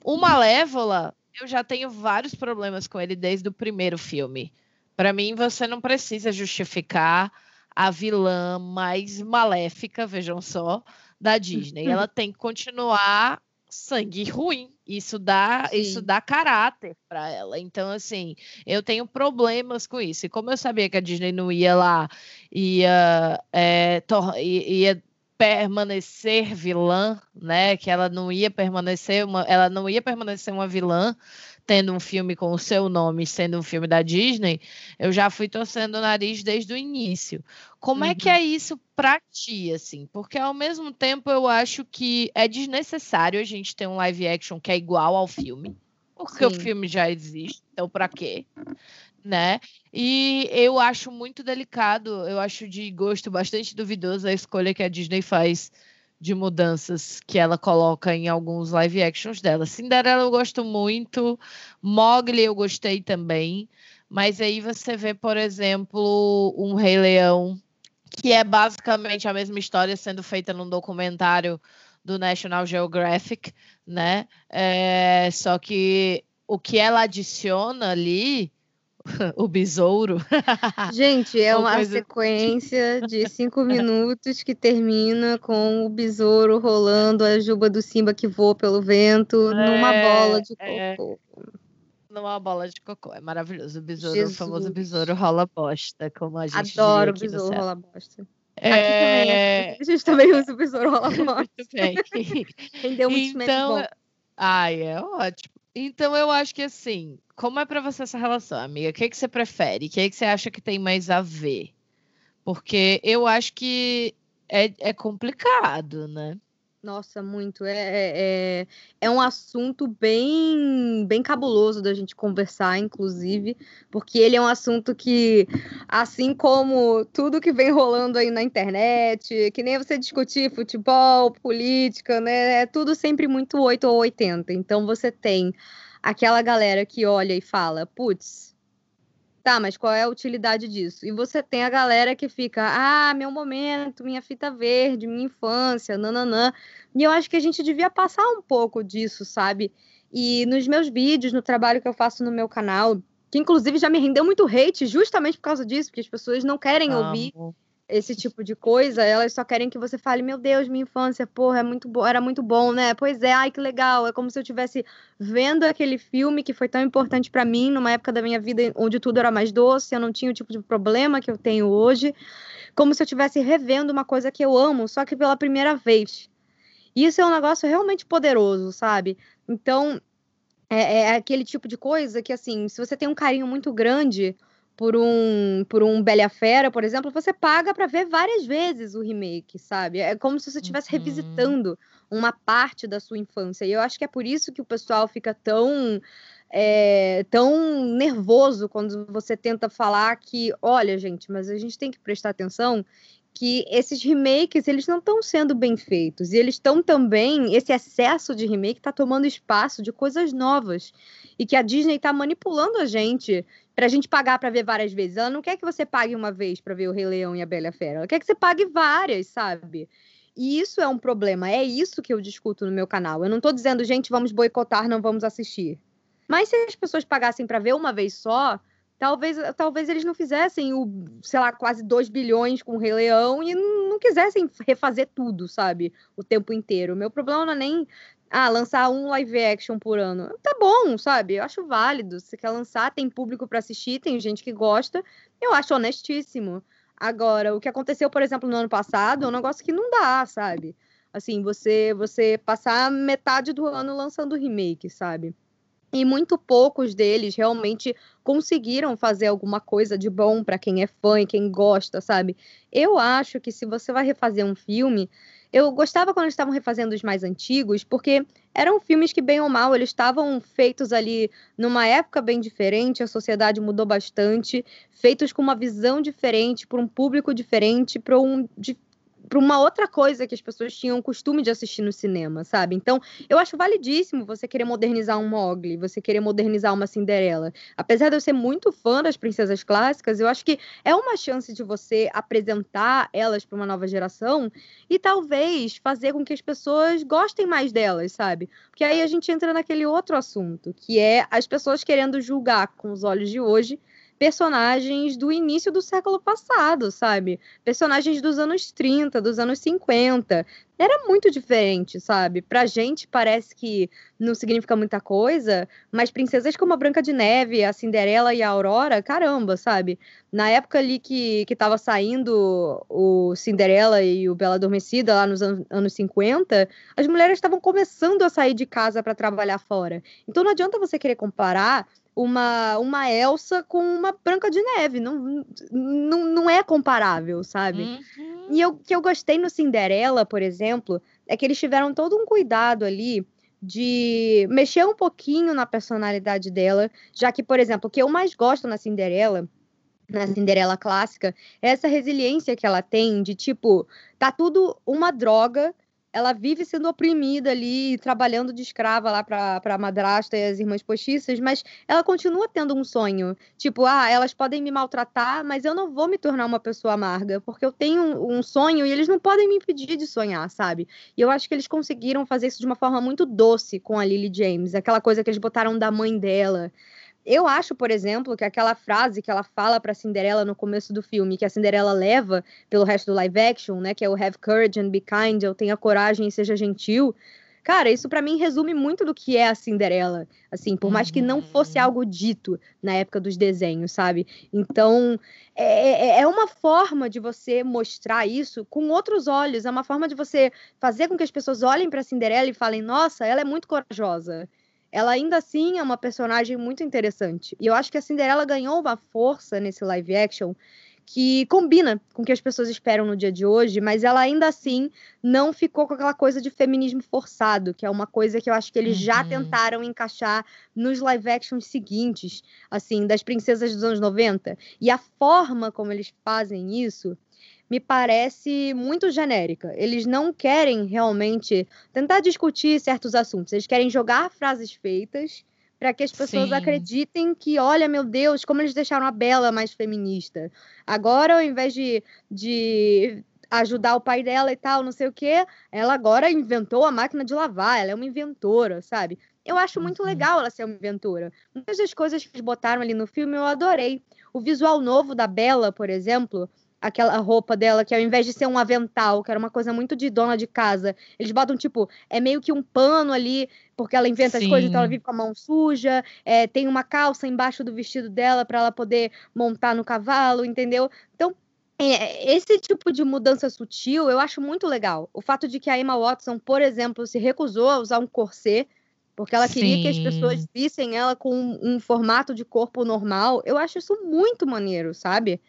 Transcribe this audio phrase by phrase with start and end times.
[0.02, 4.50] O Malévola, eu já tenho vários problemas com ele desde o primeiro filme.
[4.96, 7.30] Para mim, você não precisa justificar
[7.76, 10.82] a vilã mais maléfica, vejam só,
[11.20, 11.86] da Disney.
[11.86, 14.73] Ela tem que continuar sangue ruim.
[14.86, 17.58] Isso dá, isso dá caráter para ela.
[17.58, 20.26] Então, assim, eu tenho problemas com isso.
[20.26, 22.10] E como eu sabia que a Disney não ia lá,
[22.52, 24.04] ia, é,
[24.38, 25.02] ia
[25.38, 27.76] permanecer vilã, né?
[27.78, 31.16] Que ela não ia permanecer uma, ela não ia permanecer uma vilã
[31.66, 34.60] tendo um filme com o seu nome, sendo um filme da Disney,
[35.00, 37.44] eu já fui torcendo o nariz desde o início.
[37.80, 38.12] Como uhum.
[38.12, 40.08] é que é isso para ti, assim?
[40.12, 44.60] Porque ao mesmo tempo eu acho que é desnecessário a gente ter um live action
[44.60, 45.76] que é igual ao filme,
[46.16, 46.56] porque Sim.
[46.56, 48.46] o filme já existe, então para quê?
[49.24, 49.60] Né?
[49.94, 54.90] E eu acho muito delicado, eu acho de gosto bastante duvidoso a escolha que a
[54.90, 55.72] Disney faz
[56.24, 59.66] de mudanças que ela coloca em alguns live actions dela.
[59.66, 61.38] Cinderela eu gosto muito,
[61.82, 63.68] Mogli eu gostei também,
[64.10, 67.60] mas aí você vê, por exemplo, um Rei Leão,
[68.10, 71.60] que é basicamente a mesma história sendo feita num documentário
[72.06, 73.52] do National Geographic,
[73.86, 74.26] né?
[74.50, 78.50] É, só que o que ela adiciona ali
[79.36, 80.18] o besouro.
[80.94, 81.98] Gente, é uma coisa...
[81.98, 88.28] sequência de cinco minutos que termina com o besouro rolando a juba do Simba que
[88.28, 90.96] voa pelo vento é, numa bola de é.
[90.96, 91.20] cocô.
[91.38, 91.44] É,
[92.10, 93.14] numa bola de cocô.
[93.14, 93.80] É maravilhoso.
[93.80, 94.36] O besouro, Jesus.
[94.36, 98.28] o famoso besouro rola bosta, como a gente Adoro o besouro rola bosta.
[98.56, 98.72] É...
[98.72, 101.50] Aqui também, é, a gente também usa o besouro rola bosta.
[101.58, 102.46] Muito bem.
[102.76, 103.86] Rendeu muito então,
[104.38, 105.63] Ai, é ótimo.
[105.76, 108.90] Então eu acho que assim, como é para você essa relação, amiga?
[108.90, 109.88] O que, é que você prefere?
[109.88, 111.74] O que, é que você acha que tem mais a ver?
[112.44, 114.14] Porque eu acho que
[114.48, 116.38] é, é complicado, né?
[116.84, 117.64] Nossa, muito.
[117.64, 118.68] É, é, é,
[119.00, 123.56] é um assunto bem, bem cabuloso da gente conversar, inclusive,
[123.90, 125.48] porque ele é um assunto que,
[125.88, 132.20] assim como tudo que vem rolando aí na internet, que nem você discutir futebol, política,
[132.20, 132.64] né?
[132.64, 134.52] É tudo sempre muito 8 ou 80.
[134.52, 135.54] Então você tem
[136.02, 138.53] aquela galera que olha e fala, putz,
[139.44, 141.06] tá, mas qual é a utilidade disso?
[141.06, 145.98] E você tem a galera que fica, ah, meu momento, minha fita verde, minha infância,
[145.98, 146.54] nananã.
[146.96, 149.72] E eu acho que a gente devia passar um pouco disso, sabe?
[150.12, 153.90] E nos meus vídeos, no trabalho que eu faço no meu canal, que inclusive já
[153.90, 157.34] me rendeu muito hate justamente por causa disso, porque as pessoas não querem ouvir
[157.88, 161.60] esse tipo de coisa, elas só querem que você fale, meu Deus, minha infância, porra,
[161.60, 162.94] é muito era muito bom, né?
[162.94, 164.08] Pois é, ai que legal.
[164.08, 164.86] É como se eu estivesse
[165.20, 169.00] vendo aquele filme que foi tão importante para mim numa época da minha vida onde
[169.00, 172.16] tudo era mais doce, eu não tinha o tipo de problema que eu tenho hoje,
[172.74, 176.30] como se eu estivesse revendo uma coisa que eu amo, só que pela primeira vez.
[176.96, 179.18] Isso é um negócio realmente poderoso, sabe?
[179.48, 180.00] Então,
[180.70, 184.36] é, é aquele tipo de coisa que, assim, se você tem um carinho muito grande
[184.76, 189.02] por um por um Bela Fera, por exemplo, você paga para ver várias vezes o
[189.02, 190.00] remake, sabe?
[190.00, 191.00] É como se você estivesse uhum.
[191.00, 191.78] revisitando
[192.10, 193.66] uma parte da sua infância.
[193.66, 196.02] E eu acho que é por isso que o pessoal fica tão
[196.52, 202.00] é, tão nervoso quando você tenta falar que, olha, gente, mas a gente tem que
[202.00, 202.86] prestar atenção
[203.34, 208.36] que esses remakes eles não estão sendo bem feitos e eles estão também esse excesso
[208.36, 210.94] de remake está tomando espaço de coisas novas
[211.38, 213.44] e que a Disney está manipulando a gente
[213.76, 215.18] para a gente pagar para ver várias vezes.
[215.18, 217.46] Ela não quer que você pague uma vez para ver o Rei Leão e a
[217.46, 218.00] Bela Fera.
[218.00, 219.90] Ela quer que você pague várias, sabe?
[220.36, 221.50] E isso é um problema.
[221.50, 223.24] É isso que eu discuto no meu canal.
[223.24, 225.80] Eu não estou dizendo, gente, vamos boicotar, não vamos assistir.
[226.28, 228.60] Mas se as pessoas pagassem para ver uma vez só,
[228.98, 230.88] talvez, talvez eles não fizessem o,
[231.22, 235.94] sei lá, quase 2 bilhões com o Rei Leão e não quisessem refazer tudo, sabe?
[236.16, 236.94] O tempo inteiro.
[236.94, 237.88] O meu problema não é nem
[238.36, 240.36] ah, lançar um live action por ano.
[240.42, 241.36] Tá bom, sabe?
[241.36, 242.20] Eu acho válido.
[242.20, 245.04] Se quer lançar, tem público para assistir, tem gente que gosta.
[245.40, 246.64] Eu acho honestíssimo.
[246.98, 250.26] Agora, o que aconteceu, por exemplo, no ano passado, é um negócio que não dá,
[250.26, 250.76] sabe?
[251.14, 255.36] Assim, você você passar metade do ano lançando remake, sabe?
[255.94, 261.22] E muito poucos deles realmente conseguiram fazer alguma coisa de bom para quem é fã
[261.22, 262.36] e quem gosta, sabe?
[262.72, 265.08] Eu acho que se você vai refazer um filme,
[265.54, 269.48] eu gostava quando eles estavam refazendo os mais antigos, porque eram filmes que, bem ou
[269.48, 275.44] mal, eles estavam feitos ali numa época bem diferente, a sociedade mudou bastante, feitos com
[275.44, 278.50] uma visão diferente, para um público diferente, para um,
[279.34, 282.76] para uma outra coisa que as pessoas tinham costume de assistir no cinema, sabe?
[282.76, 287.52] Então, eu acho validíssimo você querer modernizar um Mowgli, você querer modernizar uma Cinderela.
[287.76, 291.52] Apesar de eu ser muito fã das princesas clássicas, eu acho que é uma chance
[291.52, 294.52] de você apresentar elas para uma nova geração
[294.88, 298.48] e talvez fazer com que as pessoas gostem mais delas, sabe?
[298.70, 302.92] Porque aí a gente entra naquele outro assunto, que é as pessoas querendo julgar com
[302.92, 303.80] os olhos de hoje
[304.24, 307.42] personagens do início do século passado, sabe?
[307.62, 310.46] Personagens dos anos 30, dos anos 50.
[310.80, 312.42] Era muito diferente, sabe?
[312.42, 317.66] Pra gente parece que não significa muita coisa, mas princesas como a Branca de Neve,
[317.66, 320.00] a Cinderela e a Aurora, caramba, sabe?
[320.32, 325.42] Na época ali que, que tava saindo o Cinderela e o Bela Adormecida, lá nos
[325.42, 330.02] an anos 50, as mulheres estavam começando a sair de casa para trabalhar fora.
[330.26, 335.00] Então não adianta você querer comparar uma, uma Elsa com uma Branca de Neve.
[335.00, 337.84] Não, não, não é comparável, sabe?
[337.84, 338.48] Uhum.
[338.52, 342.26] E o que eu gostei no Cinderela, por exemplo, é que eles tiveram todo um
[342.26, 343.26] cuidado ali
[343.62, 348.36] de mexer um pouquinho na personalidade dela, já que, por exemplo, o que eu mais
[348.36, 349.48] gosto na Cinderela
[350.10, 353.88] na Cinderela clássica, é essa resiliência que ela tem de tipo,
[354.20, 355.74] tá tudo uma droga,
[356.14, 360.84] ela vive sendo oprimida ali, trabalhando de escrava lá para a madrasta e as irmãs
[360.84, 363.36] postiças, mas ela continua tendo um sonho.
[363.58, 367.42] Tipo, ah, elas podem me maltratar, mas eu não vou me tornar uma pessoa amarga,
[367.42, 370.88] porque eu tenho um, um sonho e eles não podem me impedir de sonhar, sabe?
[371.18, 374.06] E eu acho que eles conseguiram fazer isso de uma forma muito doce com a
[374.06, 376.72] Lily James, aquela coisa que eles botaram da mãe dela.
[377.26, 381.02] Eu acho, por exemplo, que aquela frase que ela fala para Cinderela no começo do
[381.02, 384.38] filme, que a Cinderela leva pelo resto do live action, né, que é o have
[384.38, 387.16] courage and be kind, eu tenha coragem e seja gentil.
[387.64, 391.22] Cara, isso para mim resume muito do que é a Cinderela, assim, por mais que
[391.22, 391.86] não fosse uhum.
[391.86, 394.28] algo dito na época dos desenhos, sabe?
[394.52, 395.18] Então,
[395.56, 400.10] é, é, é uma forma de você mostrar isso com outros olhos, é uma forma
[400.10, 403.46] de você fazer com que as pessoas olhem para Cinderela e falem: "Nossa, ela é
[403.46, 404.50] muito corajosa"
[404.94, 407.58] ela ainda assim é uma personagem muito interessante.
[407.60, 410.54] E eu acho que a Cinderela ganhou uma força nesse live action
[411.04, 414.48] que combina com o que as pessoas esperam no dia de hoje, mas ela ainda
[414.48, 418.54] assim não ficou com aquela coisa de feminismo forçado, que é uma coisa que eu
[418.54, 419.04] acho que eles uhum.
[419.04, 424.56] já tentaram encaixar nos live actions seguintes, assim, das princesas dos anos 90.
[424.80, 427.18] E a forma como eles fazem isso
[427.70, 429.74] me parece muito genérica.
[429.76, 435.44] Eles não querem realmente tentar discutir certos assuntos, eles querem jogar frases feitas
[435.80, 436.56] para que as pessoas Sim.
[436.56, 440.50] acreditem que, olha, meu Deus, como eles deixaram a Bela mais feminista.
[440.88, 443.22] Agora, ao invés de, de
[443.52, 447.26] ajudar o pai dela e tal, não sei o quê, ela agora inventou a máquina
[447.26, 449.20] de lavar, ela é uma inventora, sabe?
[449.46, 450.06] Eu acho muito uhum.
[450.06, 451.32] legal ela ser uma inventora.
[451.54, 454.02] Muitas das coisas que eles botaram ali no filme eu adorei.
[454.32, 456.50] O visual novo da Bela, por exemplo,
[456.84, 459.96] aquela roupa dela, que ao invés de ser um avental, que era uma coisa muito
[459.96, 464.08] de dona de casa, eles botam, tipo, é meio que um pano ali, porque ela
[464.10, 464.44] inventa Sim.
[464.44, 467.74] as coisas, então ela vive com a mão suja, é, tem uma calça embaixo do
[467.74, 470.90] vestido dela para ela poder montar no cavalo, entendeu?
[471.16, 471.34] Então,
[471.80, 475.10] é, esse tipo de mudança sutil eu acho muito legal.
[475.14, 478.68] O fato de que a Emma Watson, por exemplo, se recusou a usar um corset
[479.16, 479.82] porque ela queria Sim.
[479.84, 483.44] que as pessoas vissem ela com um, um, formato de corpo normal.
[483.46, 485.40] Eu acho isso muito maneiro, sabe?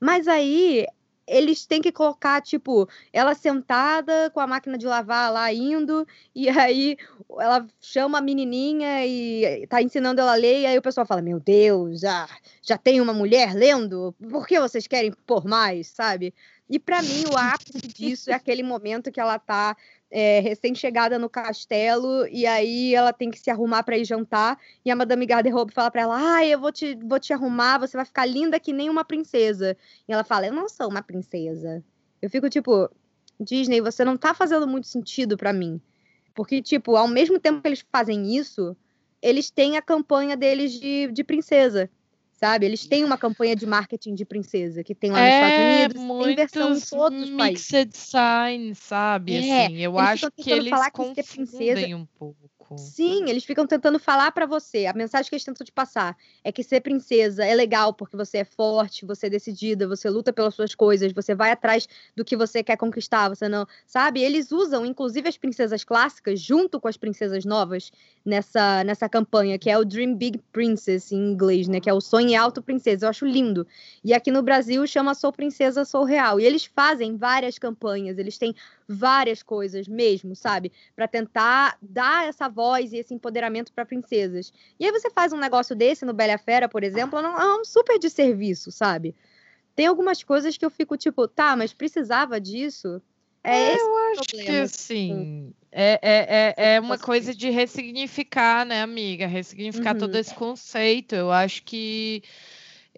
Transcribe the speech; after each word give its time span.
Mas 0.00 0.28
aí 0.28 0.86
eles 1.28 1.66
têm 1.66 1.82
que 1.82 1.92
colocar, 1.92 2.40
tipo, 2.40 2.88
ela 3.12 3.34
sentada 3.34 4.30
com 4.30 4.40
a 4.40 4.46
máquina 4.46 4.78
de 4.78 4.86
lavar 4.86 5.32
lá 5.32 5.52
indo, 5.52 6.06
e 6.34 6.48
aí 6.48 6.96
ela 7.38 7.66
chama 7.80 8.18
a 8.18 8.22
menininha 8.22 9.06
e 9.06 9.66
tá 9.66 9.82
ensinando 9.82 10.20
ela 10.20 10.32
a 10.32 10.36
ler, 10.36 10.62
e 10.62 10.66
aí 10.66 10.78
o 10.78 10.82
pessoal 10.82 11.06
fala: 11.06 11.22
Meu 11.22 11.38
Deus, 11.38 12.00
já, 12.00 12.28
já 12.62 12.78
tem 12.78 13.00
uma 13.00 13.12
mulher 13.12 13.54
lendo? 13.54 14.14
Por 14.30 14.46
que 14.46 14.58
vocês 14.58 14.86
querem 14.86 15.12
pôr 15.26 15.44
mais, 15.44 15.88
sabe? 15.88 16.34
E 16.68 16.78
para 16.78 17.00
mim, 17.02 17.24
o 17.32 17.36
ápice 17.36 17.78
disso 17.88 18.30
é 18.30 18.34
aquele 18.34 18.62
momento 18.62 19.10
que 19.10 19.20
ela 19.20 19.38
tá 19.38 19.76
é, 20.10 20.40
recém-chegada 20.40 21.18
no 21.18 21.28
castelo 21.28 22.26
e 22.28 22.46
aí 22.46 22.94
ela 22.94 23.12
tem 23.12 23.30
que 23.30 23.38
se 23.38 23.50
arrumar 23.50 23.82
para 23.82 23.96
ir 23.96 24.04
jantar 24.04 24.58
e 24.84 24.90
a 24.90 24.96
Madame 24.96 25.26
Garderobe 25.26 25.72
fala 25.72 25.90
para 25.90 26.02
ela: 26.02 26.36
"Ah, 26.36 26.46
eu 26.46 26.58
vou 26.58 26.72
te 26.72 26.94
vou 26.96 27.18
te 27.18 27.32
arrumar, 27.32 27.78
você 27.78 27.96
vai 27.96 28.06
ficar 28.06 28.26
linda 28.26 28.60
que 28.60 28.72
nem 28.72 28.90
uma 28.90 29.04
princesa". 29.04 29.76
E 30.06 30.12
ela 30.12 30.24
fala: 30.24 30.46
"Eu 30.46 30.52
não 30.52 30.68
sou 30.68 30.88
uma 30.88 31.02
princesa". 31.02 31.82
Eu 32.20 32.28
fico 32.28 32.50
tipo, 32.50 32.90
Disney, 33.40 33.80
você 33.80 34.04
não 34.04 34.16
tá 34.16 34.34
fazendo 34.34 34.66
muito 34.66 34.88
sentido 34.88 35.36
para 35.36 35.52
mim. 35.52 35.80
Porque 36.34 36.60
tipo, 36.62 36.96
ao 36.96 37.08
mesmo 37.08 37.38
tempo 37.38 37.60
que 37.62 37.68
eles 37.68 37.84
fazem 37.92 38.36
isso, 38.36 38.76
eles 39.22 39.50
têm 39.50 39.76
a 39.76 39.82
campanha 39.82 40.36
deles 40.36 40.72
de, 40.72 41.10
de 41.12 41.24
princesa 41.24 41.90
sabe? 42.38 42.66
Eles 42.66 42.86
têm 42.86 43.04
uma 43.04 43.18
campanha 43.18 43.54
de 43.56 43.66
marketing 43.66 44.14
de 44.14 44.24
princesa 44.24 44.84
que 44.84 44.94
tem 44.94 45.10
lá 45.10 45.18
nos 45.18 45.28
é, 45.28 45.34
Estados 45.34 46.00
Unidos, 46.00 46.26
tem 46.26 46.36
versão 46.36 46.76
em 46.76 46.80
todos 46.80 47.22
os 47.22 47.30
países. 47.30 47.70
Mixed 47.70 47.96
sign, 47.96 48.74
sabe? 48.74 49.34
É, 49.34 49.66
assim, 49.66 49.76
eu 49.78 49.98
acho 49.98 50.30
que 50.30 50.50
eles 50.50 50.72
confundem 50.92 51.14
que 51.14 51.22
princesa, 51.24 51.96
um 51.96 52.06
pouco. 52.06 52.38
Sim, 52.76 53.28
eles 53.28 53.44
ficam 53.44 53.66
tentando 53.66 53.98
falar 53.98 54.30
para 54.30 54.46
você. 54.46 54.86
A 54.86 54.92
mensagem 54.92 55.28
que 55.28 55.34
eles 55.34 55.44
tentam 55.44 55.64
te 55.64 55.72
passar 55.72 56.16
é 56.44 56.52
que 56.52 56.62
ser 56.62 56.80
princesa 56.80 57.44
é 57.44 57.54
legal 57.54 57.92
porque 57.92 58.16
você 58.16 58.38
é 58.38 58.44
forte, 58.44 59.04
você 59.04 59.26
é 59.26 59.30
decidida, 59.30 59.88
você 59.88 60.08
luta 60.08 60.32
pelas 60.32 60.54
suas 60.54 60.74
coisas, 60.74 61.12
você 61.12 61.34
vai 61.34 61.50
atrás 61.50 61.88
do 62.14 62.24
que 62.24 62.36
você 62.36 62.62
quer 62.62 62.76
conquistar, 62.76 63.28
você 63.30 63.48
não, 63.48 63.66
sabe? 63.86 64.20
Eles 64.22 64.52
usam 64.52 64.86
inclusive 64.86 65.28
as 65.28 65.36
princesas 65.36 65.82
clássicas 65.82 66.40
junto 66.40 66.80
com 66.80 66.86
as 66.86 66.96
princesas 66.96 67.44
novas 67.44 67.90
nessa 68.24 68.84
nessa 68.84 69.08
campanha, 69.08 69.58
que 69.58 69.70
é 69.70 69.76
o 69.78 69.84
Dream 69.84 70.14
Big 70.14 70.38
Princess 70.52 71.10
em 71.10 71.16
inglês, 71.16 71.66
né, 71.68 71.80
que 71.80 71.90
é 71.90 71.94
o 71.94 72.00
sonho 72.00 72.40
alto 72.40 72.62
princesa. 72.62 73.06
Eu 73.06 73.10
acho 73.10 73.26
lindo. 73.26 73.66
E 74.04 74.14
aqui 74.14 74.30
no 74.30 74.42
Brasil 74.42 74.86
chama 74.86 75.14
Sou 75.14 75.32
Princesa, 75.32 75.84
Sou 75.84 76.04
Real. 76.04 76.38
E 76.38 76.44
eles 76.44 76.64
fazem 76.64 77.16
várias 77.16 77.58
campanhas, 77.58 78.18
eles 78.18 78.38
têm 78.38 78.54
várias 78.88 79.42
coisas 79.42 79.86
mesmo, 79.86 80.34
sabe? 80.34 80.72
Para 80.96 81.06
tentar 81.06 81.76
dar 81.82 82.26
essa 82.26 82.48
voz 82.48 82.92
e 82.92 82.96
esse 82.96 83.12
empoderamento 83.12 83.72
para 83.72 83.84
princesas. 83.84 84.50
E 84.80 84.86
aí 84.86 84.90
você 84.90 85.10
faz 85.10 85.32
um 85.32 85.38
negócio 85.38 85.76
desse 85.76 86.06
no 86.06 86.14
Bela 86.14 86.38
Fera, 86.38 86.68
por 86.68 86.82
exemplo, 86.82 87.18
é 87.18 87.60
um 87.60 87.64
super 87.64 87.98
de 87.98 88.08
serviço, 88.08 88.72
sabe? 88.72 89.14
Tem 89.76 89.86
algumas 89.86 90.24
coisas 90.24 90.56
que 90.56 90.64
eu 90.64 90.70
fico 90.70 90.96
tipo, 90.96 91.28
tá, 91.28 91.54
mas 91.54 91.72
precisava 91.72 92.40
disso? 92.40 93.00
É, 93.44 93.72
é 93.72 93.76
eu 93.76 93.96
acho 94.12 94.22
que 94.30 94.50
assim, 94.58 95.52
é, 95.70 96.00
é, 96.02 96.54
é, 96.56 96.74
é 96.74 96.80
uma 96.80 96.98
coisa 96.98 97.34
de 97.34 97.50
ressignificar, 97.50 98.64
né, 98.64 98.82
amiga? 98.82 99.26
Ressignificar 99.26 99.92
uhum. 99.92 100.00
todo 100.00 100.16
esse 100.16 100.34
conceito. 100.34 101.14
Eu 101.14 101.30
acho 101.30 101.62
que 101.62 102.22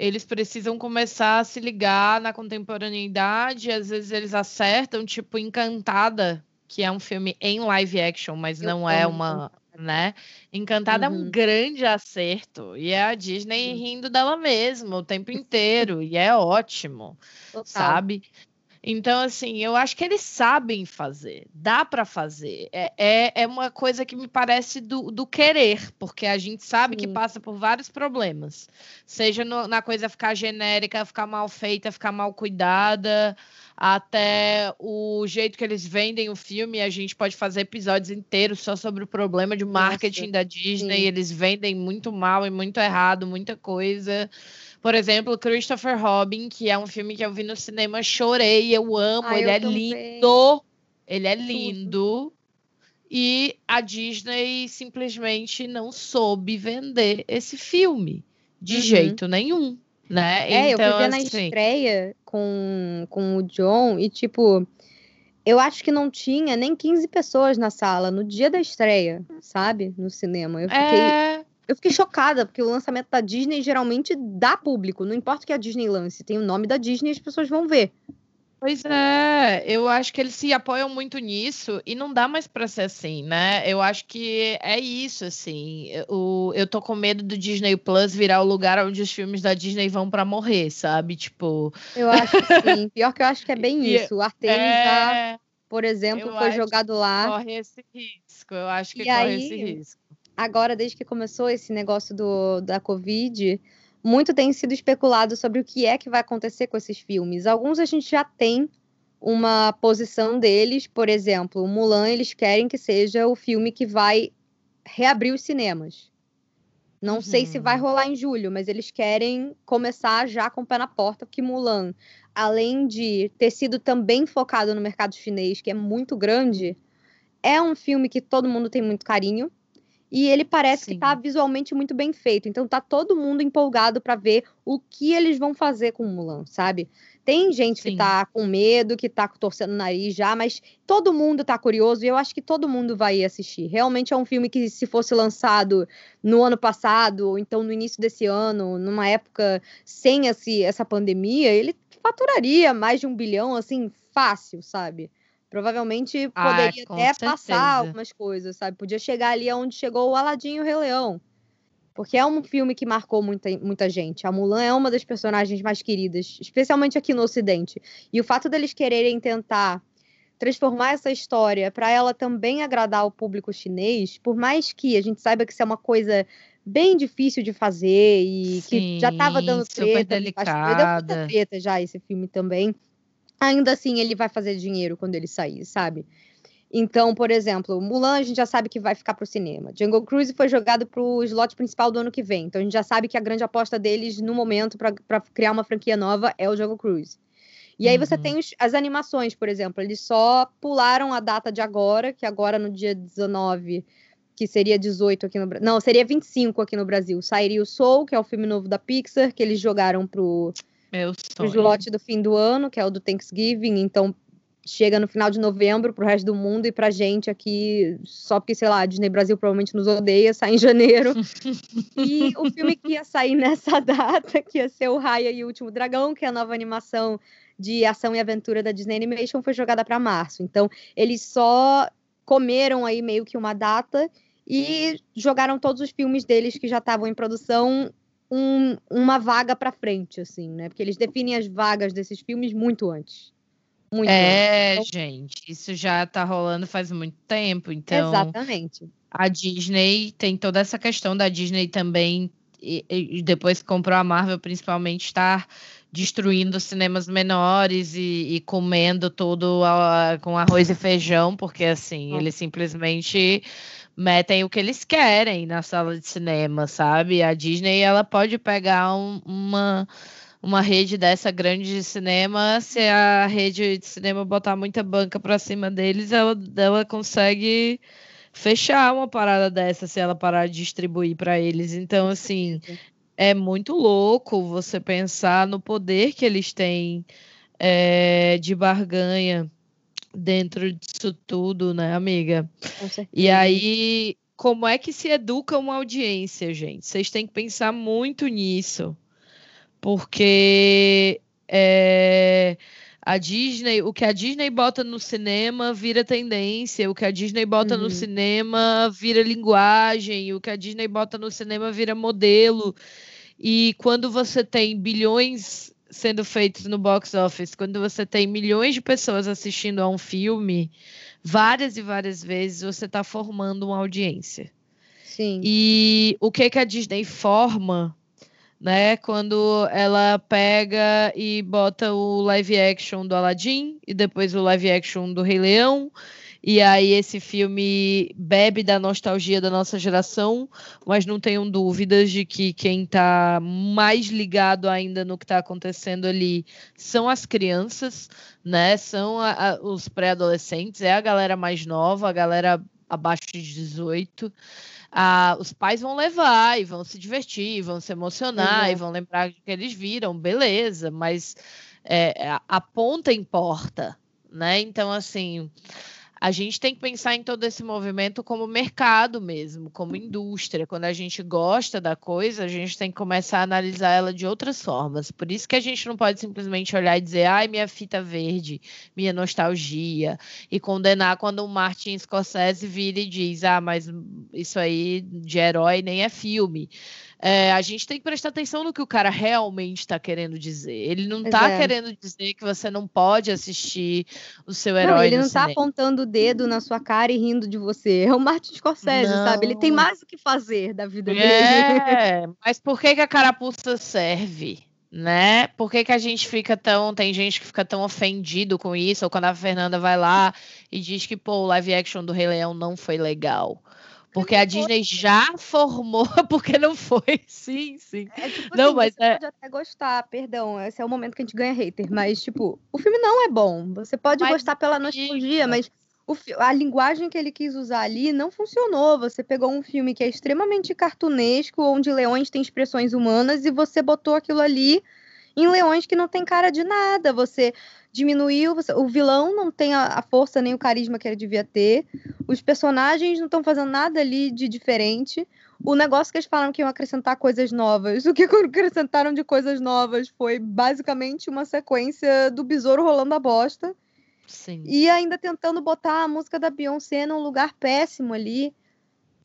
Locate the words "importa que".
75.14-75.52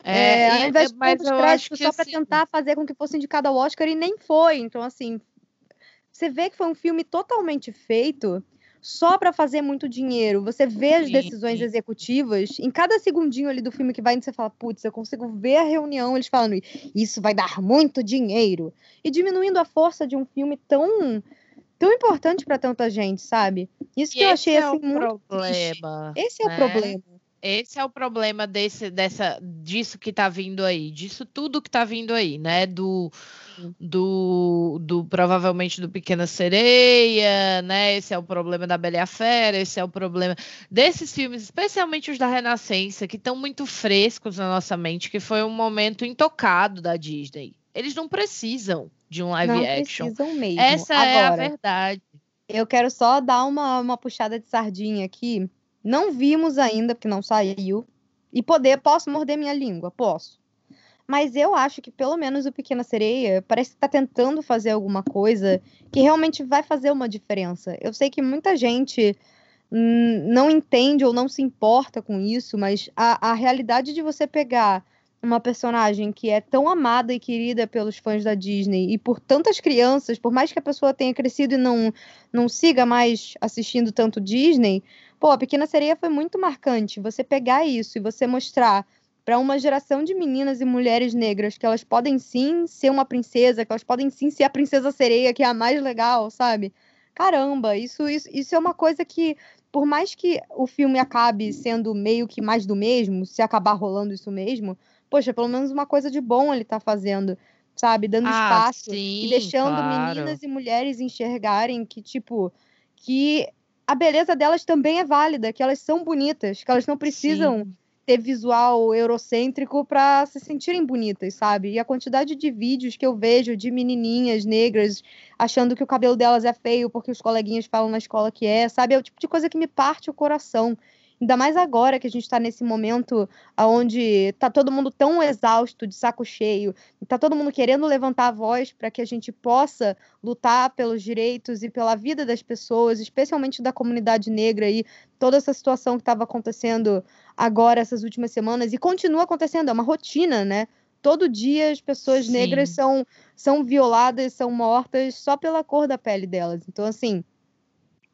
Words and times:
É, 0.04 0.42
é, 0.42 0.62
ao 0.62 0.70
invés 0.70 0.92
de 0.92 0.98
mas 0.98 1.20
eu 1.24 1.38
créditos 1.38 1.80
só 1.80 1.92
para 1.92 2.04
assim... 2.04 2.12
tentar 2.12 2.46
fazer 2.48 2.76
com 2.76 2.86
que 2.86 2.94
fosse 2.94 3.18
indicado 3.18 3.48
ao 3.48 3.56
Oscar 3.56 3.88
e 3.88 3.96
nem 3.96 4.18
foi. 4.18 4.58
Então, 4.58 4.84
assim, 4.84 5.20
você 6.12 6.30
vê 6.30 6.50
que 6.50 6.58
foi 6.58 6.68
um 6.68 6.76
filme 6.76 7.04
totalmente 7.04 7.72
feito 7.72 8.44
só 8.86 9.18
para 9.18 9.34
fazer 9.34 9.64
muito 9.64 9.90
dinheiro. 9.90 10.44
Você 10.44 10.68
vê 10.68 10.94
as 10.94 11.10
decisões 11.10 11.60
executivas, 11.60 12.60
em 12.60 12.70
cada 12.70 13.00
segundinho 13.00 13.50
ali 13.50 13.60
do 13.60 13.72
filme 13.72 13.92
que 13.92 14.02
vai, 14.02 14.16
você 14.22 14.32
fala, 14.32 14.52
putz, 14.52 14.86
eu 14.86 14.92
consigo 14.92 15.28
ver 15.28 15.56
a 15.56 15.64
reunião, 15.64 16.16
eles 16.16 16.28
falando, 16.28 16.62
isso 16.94 17.20
vai 17.20 17.34
dar 17.34 17.60
muito 17.60 18.04
dinheiro. 18.04 18.72
E 19.04 19.10
diminuindo 19.10 19.58
a 19.58 19.66
força 19.66 20.06
de 20.06 20.16
um 20.16 20.24
filme 20.24 20.56
tão 20.68 21.24
tão 21.80 21.92
importante 21.92 22.46
para 22.46 22.60
tanta 22.60 22.88
gente, 22.88 23.24
sabe? 23.24 23.68
Isso 23.98 24.14
e 24.14 24.20
que 24.20 24.24
eu 24.24 24.30
achei 24.30 24.54
é 24.54 24.60
assim 24.60 24.80
muito 24.80 25.00
problema. 25.00 26.14
Triste. 26.14 26.28
Esse 26.28 26.44
é 26.44 26.48
né? 26.48 26.54
o 26.54 26.58
problema. 26.58 27.04
Esse 27.42 27.80
é 27.80 27.86
o 27.86 27.90
problema 27.90 28.48
desse, 28.48 28.92
dessa, 28.92 29.40
disso 29.42 29.98
que 29.98 30.12
está 30.12 30.30
vindo 30.30 30.64
aí, 30.64 30.92
disso 30.92 31.26
tudo 31.26 31.62
que 31.62 31.70
está 31.70 31.84
vindo 31.84 32.14
aí, 32.14 32.38
né? 32.38 32.68
Do, 32.68 33.12
do, 33.80 34.80
do 34.82 35.06
provavelmente 35.06 35.82
do 35.82 35.90
Pequena 35.90 36.28
Sereia, 36.28 37.62
né? 37.62 37.96
Esse 37.96 38.14
é 38.14 38.18
o 38.18 38.24
problema 38.24 38.66
da 38.66 38.78
Bela 38.78 38.98
e 38.98 39.00
a 39.00 39.06
Fera, 39.06 39.58
esse 39.58 39.80
é 39.80 39.84
o 39.84 39.90
problema 39.90 40.36
desses 40.70 41.14
filmes, 41.14 41.44
especialmente 41.44 42.12
os 42.12 42.18
da 42.18 42.28
Renascença, 42.28 43.08
que 43.08 43.18
estão 43.18 43.36
muito 43.36 43.66
frescos 43.66 44.38
na 44.38 44.50
nossa 44.50 44.76
mente, 44.76 45.10
que 45.10 45.20
foi 45.20 45.44
um 45.44 45.50
momento 45.50 46.06
intocado 46.06 46.82
da 46.82 46.96
Disney. 46.96 47.56
Eles 47.74 47.94
não 47.94 48.08
precisam. 48.08 48.90
de 49.10 49.22
um 49.22 49.32
live 49.32 49.54
não 49.54 49.64
action. 49.64 50.08
precisam 50.08 50.34
mesmo. 50.36 50.62
Essa 50.62 50.94
é 50.94 50.98
a 50.98 51.28
Agora, 51.28 51.50
verdade. 51.50 52.02
Eu 52.48 52.66
quero 52.66 52.90
só 52.90 53.20
dar 53.20 53.44
uma, 53.46 53.80
uma 53.80 53.98
puxada 53.98 54.40
de 54.40 54.48
sardinha 54.48 55.06
aqui. 55.06 55.50
Não 55.84 56.12
vimos 56.12 56.58
ainda, 56.58 56.96
porque 56.96 57.08
não 57.08 57.22
saiu. 57.22 57.86
E 58.32 58.42
poder, 58.42 58.80
posso 58.82 59.10
morder 59.10 59.38
minha 59.38 59.54
língua? 59.54 59.92
Posso. 59.92 60.40
Mas 61.08 61.36
eu 61.36 61.54
acho 61.54 61.82
que 61.82 61.92
pelo 61.92 62.18
menos 62.18 62.46
o 62.46 62.52
Pequena 62.52 62.84
Sereia 62.84 63.44
parece 63.48 63.72
que 63.72 63.78
tá 63.78 63.88
tentando 63.88 64.42
fazer 64.42 64.72
alguma 64.72 65.04
coisa 65.04 65.62
que 65.92 66.02
realmente 66.02 66.44
vai 66.44 66.64
fazer 66.64 66.92
uma 66.92 67.08
diferença. 67.08 67.78
Eu 67.80 67.94
sei 67.94 68.10
que 68.10 68.22
muita 68.22 68.58
gente 68.58 69.16
hum, 69.72 70.26
não 70.28 70.50
entende 70.50 71.06
ou 71.06 71.14
não 71.14 71.28
se 71.28 71.44
importa 71.44 72.02
com 72.02 72.20
isso, 72.20 72.58
mas 72.58 72.90
a, 72.96 73.32
a 73.32 73.34
realidade 73.34 73.94
de 73.94 74.02
você 74.02 74.26
pegar 74.26 74.84
uma 75.22 75.40
personagem 75.40 76.12
que 76.12 76.30
é 76.30 76.40
tão 76.40 76.70
amada 76.70 77.14
e 77.14 77.20
querida 77.20 77.68
pelos 77.68 77.98
fãs 77.98 78.24
da 78.24 78.36
Disney 78.36 78.94
e 78.94 78.98
por 78.98 79.20
tantas 79.20 79.60
crianças, 79.60 80.20
por 80.20 80.32
mais 80.32 80.52
que 80.52 80.60
a 80.60 80.62
pessoa 80.62 80.94
tenha 80.94 81.14
crescido 81.14 81.56
e 81.56 81.58
não, 81.58 81.94
não 82.32 82.48
siga 82.48 82.86
mais 82.86 83.34
assistindo 83.42 83.92
tanto 83.92 84.22
Disney, 84.22 84.84
pô, 85.20 85.32
a 85.32 85.38
Pequena 85.38 85.66
Sereia 85.66 85.96
foi 85.96 86.10
muito 86.10 86.40
marcante. 86.40 87.00
Você 87.00 87.24
pegar 87.24 87.66
isso 87.66 87.98
e 87.98 88.02
você 88.02 88.28
mostrar 88.28 88.86
para 89.26 89.40
uma 89.40 89.58
geração 89.60 90.04
de 90.04 90.14
meninas 90.14 90.62
e 90.62 90.66
mulheres 90.66 91.14
negras 91.14 91.58
que 91.58 91.66
elas 91.66 91.84
podem 91.84 92.20
sim 92.20 92.68
ser 92.68 92.92
uma 92.92 93.04
princesa, 93.06 93.66
que 93.66 93.72
elas 93.72 93.84
podem 93.84 94.10
sim 94.10 94.30
ser 94.30 94.44
a 94.44 94.50
princesa 94.50 94.92
sereia, 94.92 95.34
que 95.34 95.44
é 95.44 95.48
a 95.48 95.54
mais 95.54 95.82
legal, 95.82 96.30
sabe? 96.30 96.72
Caramba, 97.14 97.76
isso, 97.78 98.08
isso, 98.10 98.30
isso 98.32 98.54
é 98.56 98.60
uma 98.60 98.74
coisa 98.74 99.04
que, 99.06 99.36
por 99.72 99.86
mais 99.86 100.14
que 100.14 100.40
o 100.56 100.68
filme 100.68 101.00
acabe 101.00 101.52
sendo 101.54 101.94
meio 101.96 102.28
que 102.28 102.42
mais 102.42 102.66
do 102.66 102.76
mesmo, 102.76 103.26
se 103.26 103.42
acabar 103.42 103.74
rolando 103.74 104.14
isso 104.14 104.30
mesmo, 104.32 104.78
poxa, 105.10 105.34
pelo 105.34 105.48
menos 105.48 105.72
uma 105.72 105.86
coisa 105.88 106.12
de 106.12 106.22
bom 106.22 106.54
ele 106.54 106.64
tá 106.66 106.80
fazendo, 106.80 107.38
sabe? 107.76 108.08
Dando 108.08 108.28
Ah, 108.28 108.30
espaço 108.30 108.92
sim, 108.92 109.22
e 109.22 109.28
deixando 109.28 109.84
claro. 109.84 109.84
meninas 109.84 110.44
e 110.44 110.48
mulheres 110.48 111.00
enxergarem 111.00 111.86
que, 111.86 112.02
tipo, 112.02 112.52
que 112.96 113.48
a 113.88 113.96
beleza 113.96 114.36
delas 114.36 114.66
também 114.66 115.00
é 115.00 115.06
válida, 115.06 115.54
que 115.54 115.64
elas 115.64 115.80
são 115.80 116.04
bonitas, 116.04 116.64
que 116.64 116.72
elas 116.72 116.86
não 116.86 116.98
precisam 116.98 117.64
Sim. 117.64 117.78
Ter 118.06 118.22
visual 118.22 118.94
eurocêntrico 118.94 119.84
para 119.84 120.26
se 120.28 120.40
sentirem 120.40 120.86
bonitas, 120.86 121.34
sabe? 121.34 121.72
E 121.72 121.80
a 121.80 121.86
quantidade 121.86 122.36
de 122.36 122.52
vídeos 122.52 122.96
que 122.96 123.06
eu 123.06 123.16
vejo 123.16 123.58
de 123.58 123.72
menininhas 123.72 124.46
negras 124.46 125.02
achando 125.40 125.76
que 125.76 125.84
o 125.84 125.88
cabelo 125.88 126.16
delas 126.16 126.46
é 126.46 126.54
feio 126.54 126.90
porque 126.90 127.12
os 127.12 127.22
coleguinhas 127.22 127.66
falam 127.66 127.90
na 127.90 127.98
escola 127.98 128.32
que 128.32 128.46
é, 128.46 128.70
sabe? 128.70 128.94
É 128.94 128.98
o 128.98 129.04
tipo 129.04 129.20
de 129.20 129.28
coisa 129.28 129.50
que 129.50 129.58
me 129.58 129.68
parte 129.68 130.10
o 130.10 130.14
coração. 130.14 130.78
Ainda 131.26 131.38
mais 131.38 131.58
agora 131.58 132.00
que 132.00 132.06
a 132.06 132.10
gente 132.10 132.22
está 132.22 132.40
nesse 132.40 132.64
momento 132.64 133.28
onde 133.58 134.32
tá 134.38 134.48
todo 134.48 134.72
mundo 134.72 134.92
tão 134.92 135.24
exausto, 135.24 135.88
de 135.88 135.96
saco 135.96 136.24
cheio, 136.24 136.76
tá 137.08 137.18
todo 137.18 137.36
mundo 137.36 137.52
querendo 137.52 137.88
levantar 137.88 138.28
a 138.28 138.32
voz 138.32 138.72
para 138.72 138.92
que 138.92 139.02
a 139.02 139.06
gente 139.06 139.32
possa 139.32 139.98
lutar 140.24 140.70
pelos 140.76 141.02
direitos 141.02 141.64
e 141.64 141.70
pela 141.72 141.96
vida 141.96 142.28
das 142.28 142.44
pessoas, 142.44 143.00
especialmente 143.00 143.60
da 143.60 143.74
comunidade 143.74 144.30
negra 144.30 144.70
e 144.70 144.86
toda 145.18 145.38
essa 145.38 145.52
situação 145.52 145.96
que 145.96 146.04
estava 146.04 146.26
acontecendo 146.26 147.04
agora 147.36 147.82
essas 147.82 148.04
últimas 148.04 148.30
semanas 148.30 148.72
e 148.72 148.78
continua 148.78 149.24
acontecendo, 149.24 149.70
é 149.70 149.74
uma 149.74 149.82
rotina, 149.82 150.46
né? 150.46 150.68
Todo 151.02 151.28
dia 151.28 151.72
as 151.72 151.82
pessoas 151.82 152.28
Sim. 152.28 152.34
negras 152.34 152.70
são, 152.70 153.04
são 153.36 153.64
violadas, 153.64 154.34
são 154.34 154.52
mortas 154.52 155.16
só 155.16 155.36
pela 155.36 155.64
cor 155.64 155.88
da 155.88 155.98
pele 155.98 156.28
delas. 156.28 156.62
Então, 156.70 156.86
assim, 156.86 157.24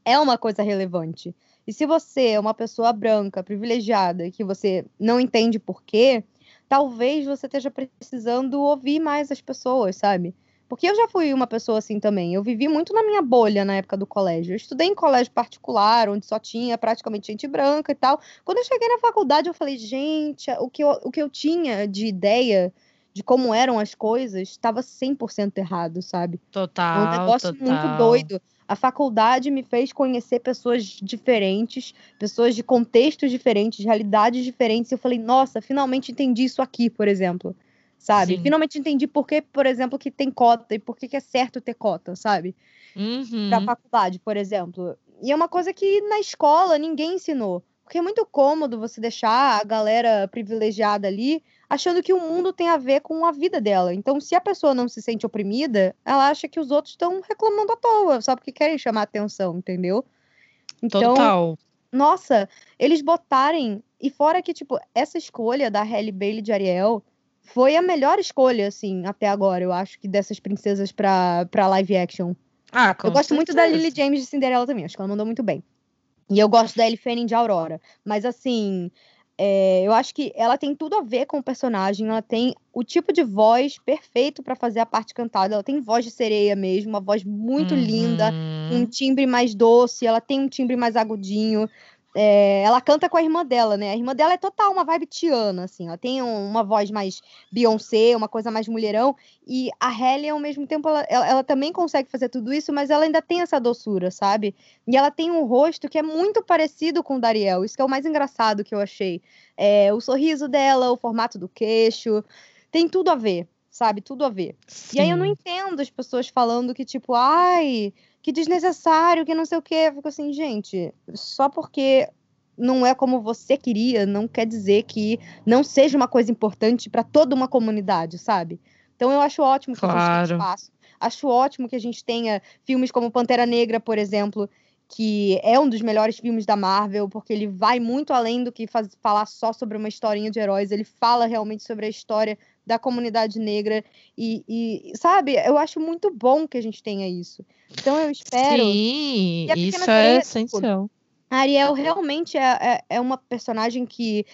é 0.05 0.18
uma 0.18 0.38
coisa 0.38 0.64
relevante. 0.64 1.36
E 1.68 1.74
se 1.74 1.86
você 1.86 2.30
é 2.30 2.39
uma 2.39 2.53
pessoa 2.53 2.91
branca, 2.91 3.43
privilegiada, 3.43 4.30
que 4.32 4.43
você 4.43 4.86
não 4.99 5.20
entende 5.20 5.59
por 5.59 5.84
quê, 5.84 6.24
talvez 6.68 7.26
você 7.26 7.45
esteja 7.45 7.72
precisando 7.72 8.62
ouvir 8.62 8.99
mais 8.99 9.32
as 9.32 9.41
pessoas, 9.41 9.95
sabe? 9.95 10.34
Porque 10.68 10.88
eu 10.88 10.95
já 10.95 11.05
fui 11.09 11.34
uma 11.34 11.45
pessoa 11.45 11.80
assim 11.80 11.99
também. 11.99 12.34
Eu 12.34 12.41
vivi 12.41 12.70
muito 12.70 12.93
na 12.93 13.03
minha 13.03 13.22
bolha 13.22 13.66
na 13.66 13.76
época 13.76 13.97
do 13.97 14.07
colégio. 14.07 14.53
Eu 14.53 14.55
estudei 14.55 14.88
em 14.88 14.95
colégio 14.95 15.30
particular, 15.34 16.07
onde 16.07 16.26
só 16.26 16.39
tinha 16.39 16.78
praticamente 16.78 17.28
gente 17.28 17.45
branca 17.45 17.91
e 17.91 17.95
tal. 17.95 18.22
Quando 18.45 18.59
eu 18.59 18.64
cheguei 18.64 18.88
na 18.88 18.97
faculdade, 18.97 19.49
eu 19.49 19.53
falei, 19.53 19.78
gente, 19.78 20.49
o 20.59 20.70
que 20.70 20.82
eu, 20.82 20.91
o 21.03 21.12
que 21.12 21.22
eu 21.22 21.30
tinha 21.30 21.86
de 21.86 22.05
ideia 22.05 22.74
de 23.14 23.22
como 23.22 23.53
eram 23.53 23.78
as 23.80 23.93
coisas 23.93 24.47
estava 24.47 24.82
100% 24.82 25.57
errado, 25.57 26.01
sabe? 26.01 26.38
É 26.38 26.51
Total. 26.53 27.05
um 27.05 27.12
negócio 27.12 27.53
total. 27.53 27.68
muito 27.68 27.97
doido. 27.97 28.41
A 28.72 28.76
faculdade 28.78 29.52
me 29.52 29.64
fez 29.64 29.92
conhecer 29.92 30.40
pessoas 30.40 30.86
diferentes, 30.86 31.94
pessoas 32.18 32.56
de 32.56 32.64
contextos 32.64 33.30
diferentes, 33.30 33.80
de 33.80 33.86
realidades 33.86 34.46
diferentes. 34.46 34.90
E 34.90 34.96
eu 34.96 34.98
falei, 34.98 35.20
nossa, 35.20 35.62
finalmente 35.62 36.14
entendi 36.14 36.46
isso 36.46 36.62
aqui, 36.62 36.90
por 36.90 37.06
exemplo. 37.06 37.54
Sabe? 38.00 38.38
Sim. 38.38 38.44
Finalmente 38.44 38.80
entendi 38.80 39.08
por 39.08 39.28
que, 39.28 39.42
por 39.42 39.66
exemplo, 39.66 40.00
que 40.00 40.10
tem 40.10 40.32
cota 40.32 40.74
e 40.74 40.80
por 40.80 40.96
que, 40.96 41.10
que 41.10 41.18
é 41.18 41.20
certo 41.20 41.60
ter 41.60 41.74
cota, 41.74 42.16
sabe? 42.16 42.56
Uhum. 42.96 43.50
Pra 43.50 43.60
faculdade, 43.60 44.20
por 44.20 44.38
exemplo. 44.38 44.98
E 45.22 45.34
é 45.34 45.36
uma 45.36 45.50
coisa 45.50 45.74
que 45.74 46.00
na 46.04 46.22
escola 46.22 46.78
ninguém 46.78 47.16
ensinou. 47.16 47.62
Porque 47.84 47.98
é 47.98 48.02
muito 48.02 48.26
cômodo 48.26 48.80
você 48.80 49.02
deixar 49.02 49.60
a 49.60 49.66
galera 49.66 50.30
privilegiada 50.30 51.10
ali 51.10 51.44
achando 51.72 52.04
que 52.04 52.12
o 52.12 52.20
mundo 52.20 52.52
tem 52.52 52.68
a 52.68 52.76
ver 52.76 53.00
com 53.00 53.26
a 53.26 53.32
vida 53.32 53.62
dela. 53.62 53.94
Então, 53.94 54.20
se 54.20 54.36
a 54.36 54.42
pessoa 54.42 54.76
não 54.76 54.90
se 54.90 55.02
sente 55.02 55.26
oprimida, 55.26 55.96
ela 56.04 56.28
acha 56.28 56.46
que 56.46 56.60
os 56.60 56.70
outros 56.70 56.92
estão 56.92 57.22
reclamando 57.22 57.72
à 57.72 57.78
toa, 57.78 58.20
só 58.20 58.36
porque 58.36 58.52
querem 58.52 58.78
chamar 58.78 59.04
atenção, 59.04 59.58
entendeu? 59.58 60.04
Então, 60.84 61.14
Total. 61.14 61.58
nossa, 61.90 62.50
eles 62.78 63.02
botarem. 63.02 63.82
E 64.02 64.10
fora 64.10 64.42
que, 64.42 64.54
tipo, 64.54 64.78
essa 64.94 65.18
escolha 65.18 65.72
da 65.72 65.82
Halle 65.82 66.12
Bailey 66.12 66.42
de 66.42 66.52
Ariel 66.52 67.02
foi 67.42 67.78
a 67.78 67.82
melhor 67.82 68.20
escolha, 68.20 68.68
assim, 68.68 69.06
até 69.06 69.30
agora, 69.30 69.64
eu 69.64 69.72
acho, 69.72 69.98
que 69.98 70.10
dessas 70.10 70.42
princesas 70.42 70.92
pra, 70.92 71.48
pra 71.50 71.68
live 71.68 71.96
action. 71.96 72.34
Ah, 72.70 72.94
com 72.94 73.08
eu 73.08 73.14
gosto 73.14 73.34
muito 73.34 73.54
da. 73.54 73.66
Lily 73.66 73.94
James 73.96 74.20
de 74.20 74.26
Cinderela 74.26 74.68
também, 74.68 74.84
acho 74.84 74.98
que 74.98 75.02
ela 75.02 75.08
mandou 75.08 75.26
muito 75.26 75.42
bem. 75.42 75.64
E 76.30 76.38
eu 76.38 76.48
gosto 76.50 76.76
da 76.78 76.86
Ellie 76.86 76.98
Fanning 76.98 77.26
de 77.26 77.36
Aurora. 77.36 77.80
Mas 78.06 78.24
assim, 78.24 78.90
é, 79.44 79.84
eu 79.84 79.92
acho 79.94 80.14
que 80.14 80.32
ela 80.36 80.58
tem 80.58 80.76
tudo 80.76 80.96
a 80.96 81.02
ver 81.02 81.26
com 81.26 81.39
o 81.39 81.44
personagem. 81.44 82.08
Ela 82.08 82.22
tem 82.22 82.54
o 82.74 82.84
tipo 82.84 83.12
de 83.12 83.24
voz 83.24 83.78
perfeito 83.80 84.44
pra 84.44 84.56
fazer 84.56 84.80
a 84.80 84.86
parte 84.86 85.14
cantada. 85.14 85.56
Ela 85.56 85.64
tem 85.64 85.82
voz 85.82 86.06
de 86.06 86.12
sereia 86.12 86.56
mesmo, 86.56 86.92
uma 86.92 87.02
voz 87.02 87.24
muito 87.24 87.74
linda, 87.76 88.34
um 88.70 88.82
Uhum. 88.82 88.86
timbre 88.86 89.26
mais 89.26 89.56
doce. 89.56 90.06
Ela 90.06 90.22
tem 90.22 90.39
um 90.42 90.48
timbre 90.50 90.76
mais 90.76 90.96
agudinho. 90.96 91.70
É, 92.14 92.64
ela 92.64 92.82
canta 92.82 93.07
com 93.07 93.16
a 93.16 93.24
irmã 93.24 93.45
dela, 93.45 93.78
né? 93.78 93.91
A 93.91 93.95
irmã 93.95 94.14
dela 94.14 94.34
é 94.34 94.38
total 94.38 94.72
uma 94.72 94.84
vibe 94.84 95.05
Tiana, 95.05 95.64
assim. 95.64 95.88
Ela 95.88 95.97
tem 95.97 96.22
um- 96.22 96.49
uma 96.49 96.64
voz 96.64 96.91
mais 96.91 97.22
Beyoncé, 97.51 98.16
uma 98.16 98.28
coisa 98.28 98.51
mais 98.51 98.68
mulherão. 98.68 99.16
E 99.47 99.70
a 99.80 99.88
Halle, 99.88 100.28
ao 100.30 100.39
mesmo 100.39 100.68
tempo, 100.68 100.89
ela, 100.89 101.05
ela, 101.09 101.28
ela 101.28 101.43
também 101.43 101.72
consegue 101.72 102.09
fazer 102.09 102.28
tudo 102.30 102.53
isso, 102.53 102.74
mas 102.74 102.89
ela 102.89 103.05
ainda 103.05 103.22
tem 103.22 103.41
essa 103.41 103.59
doçura, 103.59 104.12
sabe? 104.12 104.53
E 104.86 104.97
ela 104.97 105.09
tem 105.09 105.32
um 105.32 105.45
rosto 105.45 105.88
que 105.88 105.97
é 105.97 106.03
muito 106.03 106.43
parecido 106.43 107.01
com 107.01 107.16
o 107.16 107.20
Dariel. 107.20 107.64
Isso 107.64 107.76
que 107.76 107.82
é 107.82 107.86
o 107.86 107.89
mais 107.89 108.05
engraçado 108.05 108.64
que 108.64 108.76
eu 108.76 108.80
achei. 108.80 109.22
É, 109.55 109.93
o 109.93 110.01
sorriso 110.01 110.47
dela, 110.49 110.91
o 110.91 110.97
formato 110.97 111.39
do 111.39 111.47
queixo. 111.47 112.24
Tem 112.70 112.89
tudo 112.89 113.09
a 113.09 113.16
ver, 113.16 113.47
sabe? 113.70 114.01
Tudo 114.01 114.26
a 114.26 114.30
ver. 114.30 114.55
E 114.93 114.99
aí 114.99 115.09
eu 115.09 115.18
não 115.18 115.26
Sim. 115.26 115.32
entendo 115.32 115.82
as 115.82 115.89
pessoas 115.89 116.28
falando 116.28 116.74
que, 116.74 116.84
tipo, 116.84 117.14
ai, 117.14 117.93
que 118.22 118.32
desnecessário, 118.32 119.26
que 119.26 119.34
não 119.34 119.46
sei 119.46 119.58
o 119.58 119.62
quê. 119.62 119.76
Eu 119.88 119.94
fico 119.96 120.08
assim, 120.08 120.32
gente, 120.34 120.94
só 121.14 121.50
porque 121.50 122.08
não 122.58 122.86
é 122.86 122.94
como 122.94 123.22
você 123.22 123.58
queria, 123.58 124.06
não 124.06 124.28
quer 124.28 124.46
dizer 124.46 124.84
que 124.84 125.20
não 125.46 125.64
seja 125.64 125.98
uma 125.98 126.08
coisa 126.08 126.32
importante 126.32 126.90
para 126.90 127.04
toda 127.04 127.36
uma 127.36 127.48
comunidade, 127.48 128.18
sabe? 128.18 128.60
Então 128.96 129.12
eu 129.12 129.20
acho 129.22 129.42
ótimo 129.42 129.76
que 129.76 129.84
a 129.86 129.90
gente 129.90 129.98
Claro. 129.98 130.28
tenha 130.28 130.38
espaço. 130.38 130.72
Acho 131.00 131.28
ótimo 131.28 131.68
que 131.68 131.76
a 131.76 131.80
gente 131.80 132.04
tenha 132.06 132.42
filmes 132.64 132.92
como 132.92 133.10
Pantera 133.10 133.48
Negra, 133.48 133.80
por 133.80 133.98
exemplo, 133.98 134.48
que 134.88 135.40
é 135.42 135.60
um 135.60 135.68
dos 135.68 135.82
melhores 135.82 136.20
filmes 136.20 136.46
da 136.46 136.56
Marvel, 136.56 137.10
porque 137.10 137.34
ele 137.34 137.48
vai 137.48 137.80
muito 137.80 138.14
além 138.14 138.44
do 138.44 138.52
que 138.52 138.68
faz- 138.68 138.96
falar 139.02 139.26
só 139.26 139.52
sobre 139.54 139.78
uma 139.78 139.88
historinha 139.88 140.30
de 140.30 140.40
heróis, 140.40 140.70
ele 140.70 140.84
fala 140.84 141.26
realmente 141.26 141.64
sobre 141.64 141.88
a 141.88 141.90
história 141.90 142.38
da 142.66 142.78
comunidade 142.78 143.39
negra 143.39 143.84
e, 144.18 144.43
e, 144.47 144.97
sabe, 144.97 145.36
eu 145.36 145.57
acho 145.57 145.80
muito 145.80 146.12
bom 146.12 146.47
que 146.47 146.57
a 146.57 146.62
gente 146.62 146.82
tenha 146.82 147.07
isso. 147.07 147.45
Então 147.72 147.97
eu 147.97 148.12
espero. 148.12 148.64
Sim, 148.64 149.47
isso 149.55 149.89
é 149.89 150.18
essencial. 150.18 150.89
A 151.30 151.38
Ariel 151.38 151.74
realmente 151.74 152.38
é, 152.38 152.41
é, 152.41 152.82
é 152.89 153.01
uma 153.01 153.18
personagem 153.18 153.86
que 153.86 154.26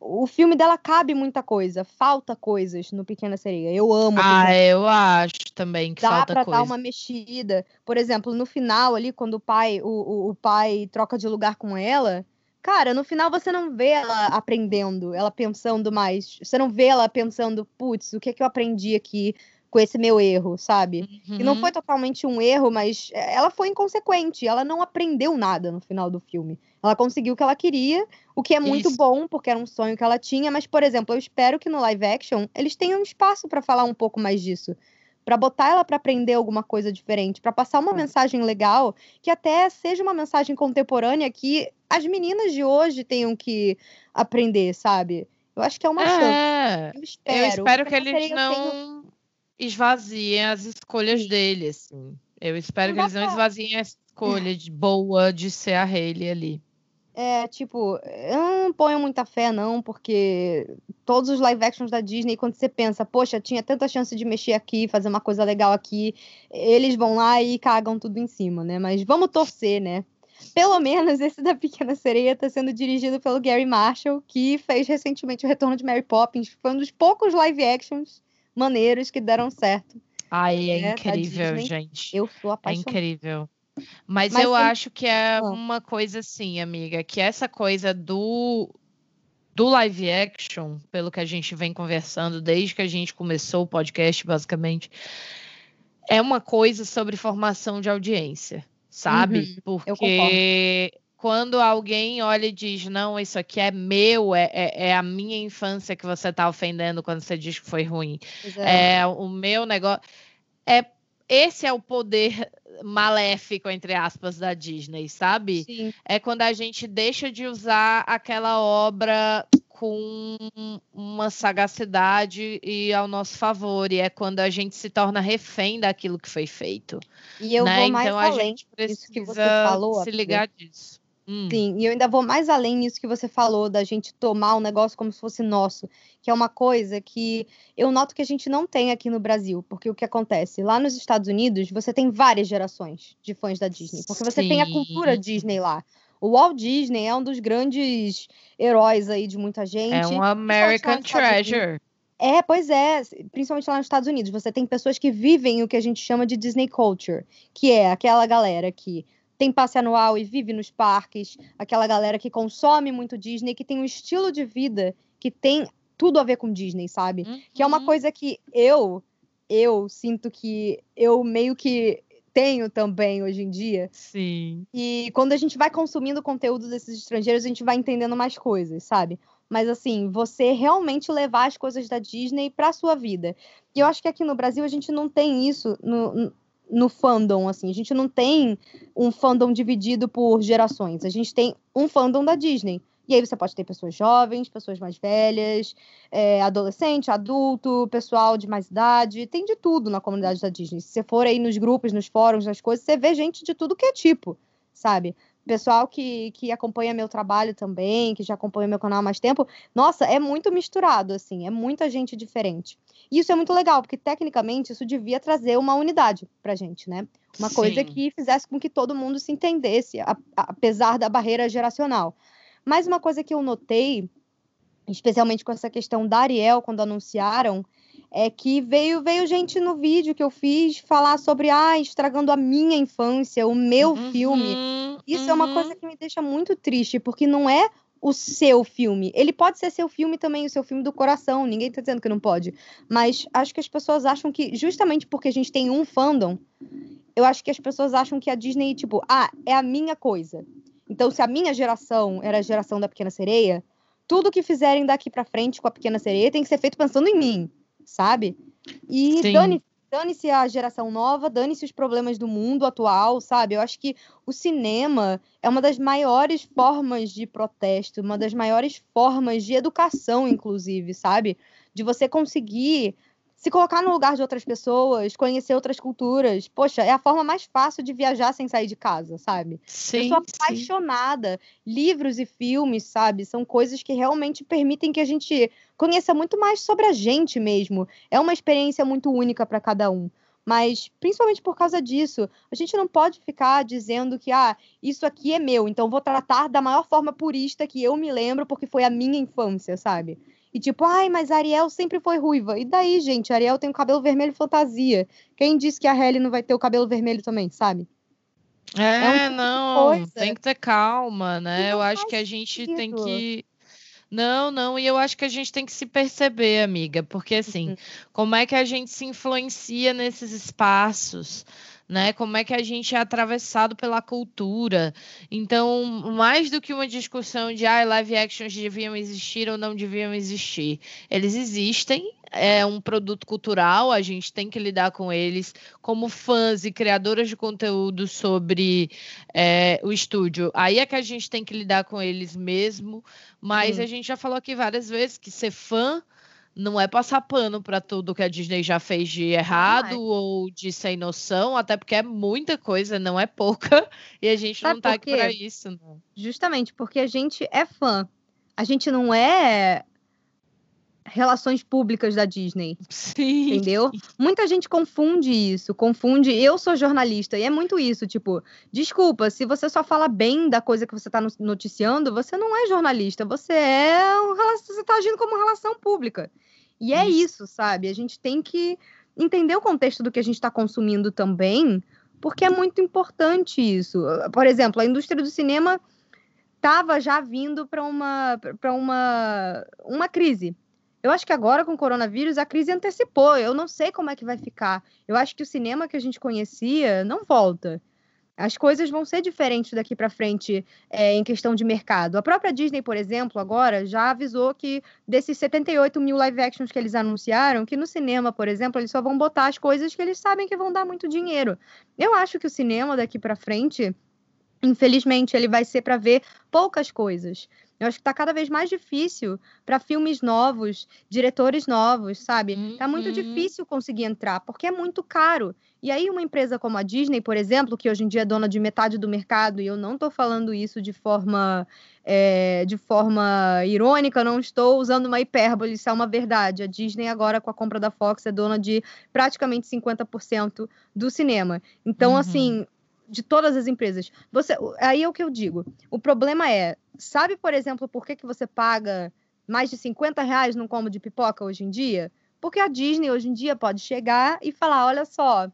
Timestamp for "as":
41.88-42.04, 50.44-50.64, 181.46-181.56, 243.58-243.66, 247.50-247.58, 398.34-398.56, 409.48-409.58, 443.56-443.66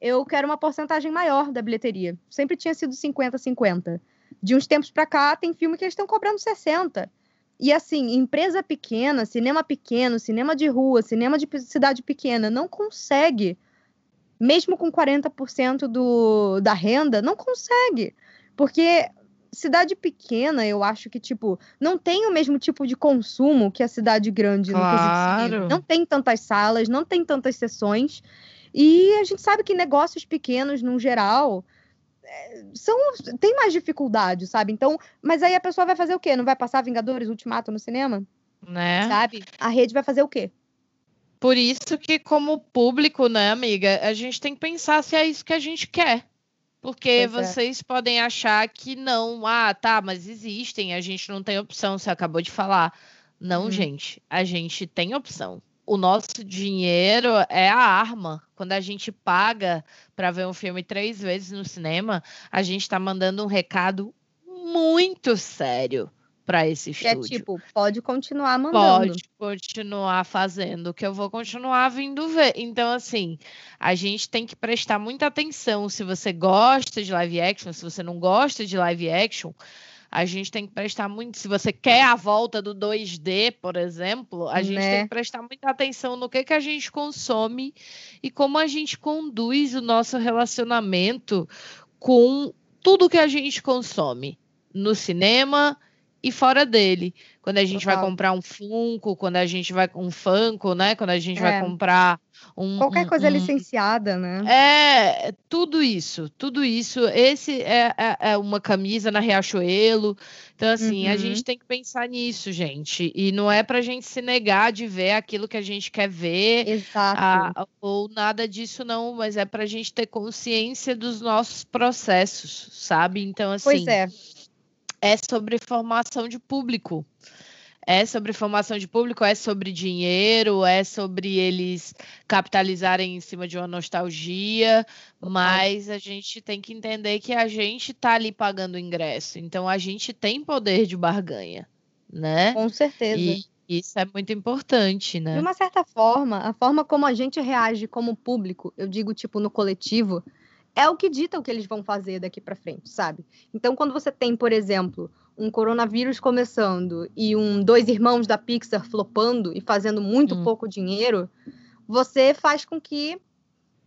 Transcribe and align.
eu 0.00 0.24
quero 0.24 0.46
uma 0.46 0.56
porcentagem 0.56 1.10
maior 1.10 1.52
da 1.52 1.60
bilheteria. 1.60 2.18
Sempre 2.30 2.56
tinha 2.56 2.74
sido 2.74 2.92
50-50. 2.92 4.00
De 4.42 4.54
uns 4.54 4.66
tempos 4.66 4.90
para 4.90 5.04
cá, 5.04 5.36
tem 5.36 5.52
filme 5.52 5.76
que 5.76 5.84
eles 5.84 5.92
estão 5.92 6.06
cobrando 6.06 6.38
60. 6.38 7.10
E 7.58 7.70
assim, 7.70 8.14
empresa 8.14 8.62
pequena, 8.62 9.26
cinema 9.26 9.62
pequeno, 9.62 10.18
cinema 10.18 10.56
de 10.56 10.66
rua, 10.66 11.02
cinema 11.02 11.36
de 11.36 11.46
cidade 11.60 12.02
pequena, 12.02 12.48
não 12.48 12.66
consegue 12.66 13.58
mesmo 14.40 14.76
com 14.76 14.90
40% 14.90 15.86
do, 15.86 16.60
da 16.60 16.72
renda, 16.72 17.20
não 17.20 17.36
consegue. 17.36 18.16
Porque 18.56 19.10
cidade 19.52 19.94
pequena, 19.94 20.66
eu 20.66 20.82
acho 20.82 21.10
que, 21.10 21.20
tipo, 21.20 21.58
não 21.78 21.98
tem 21.98 22.26
o 22.26 22.32
mesmo 22.32 22.58
tipo 22.58 22.86
de 22.86 22.96
consumo 22.96 23.70
que 23.70 23.82
a 23.82 23.88
cidade 23.88 24.30
grande 24.30 24.72
claro. 24.72 25.68
Não 25.68 25.82
tem 25.82 26.06
tantas 26.06 26.40
salas, 26.40 26.88
não 26.88 27.04
tem 27.04 27.24
tantas 27.24 27.56
sessões. 27.56 28.22
E 28.72 29.12
a 29.20 29.24
gente 29.24 29.42
sabe 29.42 29.62
que 29.62 29.74
negócios 29.74 30.24
pequenos, 30.24 30.80
no 30.80 30.98
geral, 30.98 31.64
é, 32.24 32.64
são 32.74 32.96
tem 33.38 33.54
mais 33.56 33.72
dificuldade, 33.72 34.46
sabe? 34.46 34.72
Então, 34.72 34.96
mas 35.20 35.42
aí 35.42 35.54
a 35.54 35.60
pessoa 35.60 35.84
vai 35.84 35.96
fazer 35.96 36.14
o 36.14 36.20
quê? 36.20 36.36
Não 36.36 36.44
vai 36.44 36.56
passar 36.56 36.82
Vingadores 36.82 37.28
Ultimato 37.28 37.72
no 37.72 37.78
cinema? 37.78 38.22
Né? 38.66 39.08
Sabe? 39.08 39.42
A 39.58 39.68
rede 39.68 39.92
vai 39.92 40.02
fazer 40.02 40.22
o 40.22 40.28
quê? 40.28 40.50
Por 41.40 41.56
isso 41.56 41.96
que, 41.98 42.18
como 42.18 42.60
público, 42.60 43.26
né, 43.26 43.50
amiga, 43.50 43.98
a 44.02 44.12
gente 44.12 44.38
tem 44.38 44.54
que 44.54 44.60
pensar 44.60 45.02
se 45.02 45.16
é 45.16 45.26
isso 45.26 45.42
que 45.42 45.54
a 45.54 45.58
gente 45.58 45.86
quer. 45.86 46.28
Porque 46.82 47.26
pois 47.30 47.34
é. 47.34 47.46
vocês 47.46 47.80
é. 47.80 47.82
podem 47.82 48.20
achar 48.20 48.68
que 48.68 48.94
não, 48.94 49.46
ah, 49.46 49.72
tá, 49.72 50.02
mas 50.02 50.28
existem, 50.28 50.94
a 50.94 51.00
gente 51.00 51.30
não 51.30 51.42
tem 51.42 51.58
opção, 51.58 51.96
você 51.98 52.10
acabou 52.10 52.42
de 52.42 52.50
falar. 52.50 52.92
Não, 53.40 53.66
hum. 53.66 53.70
gente, 53.70 54.22
a 54.28 54.44
gente 54.44 54.86
tem 54.86 55.14
opção. 55.14 55.62
O 55.86 55.96
nosso 55.96 56.44
dinheiro 56.44 57.30
é 57.48 57.70
a 57.70 57.78
arma. 57.78 58.42
Quando 58.54 58.72
a 58.72 58.80
gente 58.80 59.10
paga 59.10 59.82
para 60.14 60.30
ver 60.30 60.46
um 60.46 60.52
filme 60.52 60.82
três 60.82 61.22
vezes 61.22 61.52
no 61.52 61.64
cinema, 61.64 62.22
a 62.52 62.62
gente 62.62 62.82
está 62.82 62.98
mandando 62.98 63.42
um 63.42 63.46
recado 63.46 64.14
muito 64.46 65.38
sério 65.38 66.10
para 66.50 66.66
esse 66.66 66.90
estúdio. 66.90 67.20
Que 67.20 67.34
é 67.34 67.38
tipo, 67.38 67.62
pode 67.72 68.02
continuar 68.02 68.58
mandando. 68.58 69.14
Pode 69.14 69.22
continuar 69.38 70.24
fazendo, 70.24 70.92
que 70.92 71.06
eu 71.06 71.14
vou 71.14 71.30
continuar 71.30 71.88
vindo 71.90 72.26
ver. 72.26 72.54
Então, 72.56 72.90
assim, 72.90 73.38
a 73.78 73.94
gente 73.94 74.28
tem 74.28 74.44
que 74.44 74.56
prestar 74.56 74.98
muita 74.98 75.26
atenção. 75.26 75.88
Se 75.88 76.02
você 76.02 76.32
gosta 76.32 77.04
de 77.04 77.12
live 77.12 77.40
action, 77.40 77.72
se 77.72 77.84
você 77.84 78.02
não 78.02 78.18
gosta 78.18 78.66
de 78.66 78.76
live 78.76 79.08
action, 79.08 79.52
a 80.10 80.24
gente 80.24 80.50
tem 80.50 80.66
que 80.66 80.72
prestar 80.72 81.08
muito. 81.08 81.38
Se 81.38 81.46
você 81.46 81.72
quer 81.72 82.02
a 82.02 82.16
volta 82.16 82.60
do 82.60 82.74
2D, 82.74 83.54
por 83.62 83.76
exemplo, 83.76 84.48
a 84.48 84.60
gente 84.60 84.74
né? 84.74 84.96
tem 84.96 85.02
que 85.04 85.10
prestar 85.10 85.42
muita 85.42 85.70
atenção 85.70 86.16
no 86.16 86.28
que, 86.28 86.42
que 86.42 86.52
a 86.52 86.58
gente 86.58 86.90
consome 86.90 87.72
e 88.20 88.28
como 88.28 88.58
a 88.58 88.66
gente 88.66 88.98
conduz 88.98 89.72
o 89.76 89.80
nosso 89.80 90.18
relacionamento 90.18 91.48
com 91.96 92.52
tudo 92.82 93.08
que 93.08 93.18
a 93.18 93.28
gente 93.28 93.62
consome 93.62 94.36
no 94.74 94.96
cinema 94.96 95.78
e 96.22 96.30
fora 96.30 96.66
dele. 96.66 97.14
Quando 97.42 97.56
a 97.56 97.64
gente 97.64 97.84
Total. 97.84 97.96
vai 97.96 98.04
comprar 98.04 98.32
um 98.32 98.42
Funko, 98.42 99.16
quando 99.16 99.36
a 99.36 99.46
gente 99.46 99.72
vai 99.72 99.88
com 99.88 100.04
um 100.04 100.10
Funko, 100.10 100.74
né? 100.74 100.94
Quando 100.94 101.10
a 101.10 101.18
gente 101.18 101.38
é. 101.38 101.42
vai 101.42 101.60
comprar 101.60 102.20
um. 102.54 102.76
Qualquer 102.76 103.06
um, 103.06 103.08
coisa 103.08 103.28
um... 103.28 103.30
licenciada, 103.30 104.18
né? 104.18 104.44
É, 104.46 105.32
tudo 105.48 105.82
isso, 105.82 106.28
tudo 106.36 106.62
isso. 106.62 107.00
Esse 107.08 107.62
é, 107.62 107.94
é, 107.96 108.32
é 108.32 108.36
uma 108.36 108.60
camisa 108.60 109.10
na 109.10 109.20
Riachuelo. 109.20 110.16
Então, 110.54 110.68
assim, 110.68 111.06
uhum. 111.06 111.12
a 111.14 111.16
gente 111.16 111.42
tem 111.42 111.58
que 111.58 111.64
pensar 111.64 112.06
nisso, 112.06 112.52
gente. 112.52 113.10
E 113.14 113.32
não 113.32 113.50
é 113.50 113.62
pra 113.62 113.80
gente 113.80 114.04
se 114.04 114.20
negar 114.20 114.70
de 114.70 114.86
ver 114.86 115.12
aquilo 115.12 115.48
que 115.48 115.56
a 115.56 115.62
gente 115.62 115.90
quer 115.90 116.10
ver. 116.10 116.68
Exato. 116.68 117.20
A, 117.22 117.66
ou 117.80 118.06
nada 118.10 118.46
disso, 118.46 118.84
não, 118.84 119.14
mas 119.14 119.38
é 119.38 119.46
pra 119.46 119.64
gente 119.64 119.94
ter 119.94 120.06
consciência 120.06 120.94
dos 120.94 121.22
nossos 121.22 121.64
processos, 121.64 122.68
sabe? 122.72 123.22
Então, 123.22 123.52
assim. 123.52 123.64
Pois 123.64 123.86
é 123.86 124.08
é 125.00 125.16
sobre 125.16 125.58
formação 125.58 126.28
de 126.28 126.38
público. 126.38 127.04
É 127.86 128.04
sobre 128.04 128.32
formação 128.34 128.78
de 128.78 128.86
público, 128.86 129.24
é 129.24 129.34
sobre 129.34 129.72
dinheiro, 129.72 130.64
é 130.64 130.84
sobre 130.84 131.38
eles 131.38 131.94
capitalizarem 132.28 133.16
em 133.16 133.20
cima 133.20 133.48
de 133.48 133.56
uma 133.56 133.66
nostalgia, 133.66 134.86
mas 135.18 135.88
a 135.88 135.96
gente 135.96 136.42
tem 136.42 136.60
que 136.60 136.74
entender 136.74 137.18
que 137.20 137.32
a 137.32 137.48
gente 137.48 137.92
está 137.92 138.12
ali 138.12 138.30
pagando 138.30 138.78
ingresso, 138.78 139.38
então 139.38 139.66
a 139.66 139.78
gente 139.78 140.12
tem 140.12 140.44
poder 140.44 140.84
de 140.86 140.96
barganha, 140.96 141.66
né? 142.12 142.52
Com 142.52 142.68
certeza. 142.68 143.18
E 143.18 143.78
isso 143.78 143.98
é 143.98 144.04
muito 144.04 144.30
importante, 144.30 145.18
né? 145.18 145.34
De 145.34 145.40
uma 145.40 145.54
certa 145.54 145.82
forma, 145.82 146.38
a 146.38 146.52
forma 146.52 146.84
como 146.84 147.06
a 147.06 147.14
gente 147.14 147.40
reage 147.40 147.88
como 147.88 148.14
público, 148.14 148.74
eu 148.76 148.86
digo 148.86 149.14
tipo 149.14 149.40
no 149.40 149.50
coletivo, 149.50 150.22
é 150.74 150.88
o 150.88 150.96
que 150.96 151.08
dita 151.08 151.38
o 151.38 151.42
que 151.42 151.50
eles 151.50 151.66
vão 151.66 151.82
fazer 151.82 152.20
daqui 152.20 152.40
para 152.40 152.56
frente, 152.56 152.88
sabe? 152.88 153.24
Então, 153.52 153.74
quando 153.74 153.92
você 153.92 154.10
tem, 154.10 154.36
por 154.36 154.52
exemplo, 154.52 155.10
um 155.36 155.50
coronavírus 155.50 156.20
começando 156.20 157.10
e 157.16 157.34
um 157.34 157.62
dois 157.62 157.88
irmãos 157.88 158.26
da 158.26 158.38
Pixar 158.38 158.84
flopando 158.88 159.52
e 159.56 159.60
fazendo 159.60 160.00
muito 160.00 160.34
hum. 160.34 160.44
pouco 160.44 160.68
dinheiro, 160.68 161.28
você 161.88 162.34
faz 162.34 162.64
com 162.64 162.80
que 162.80 163.20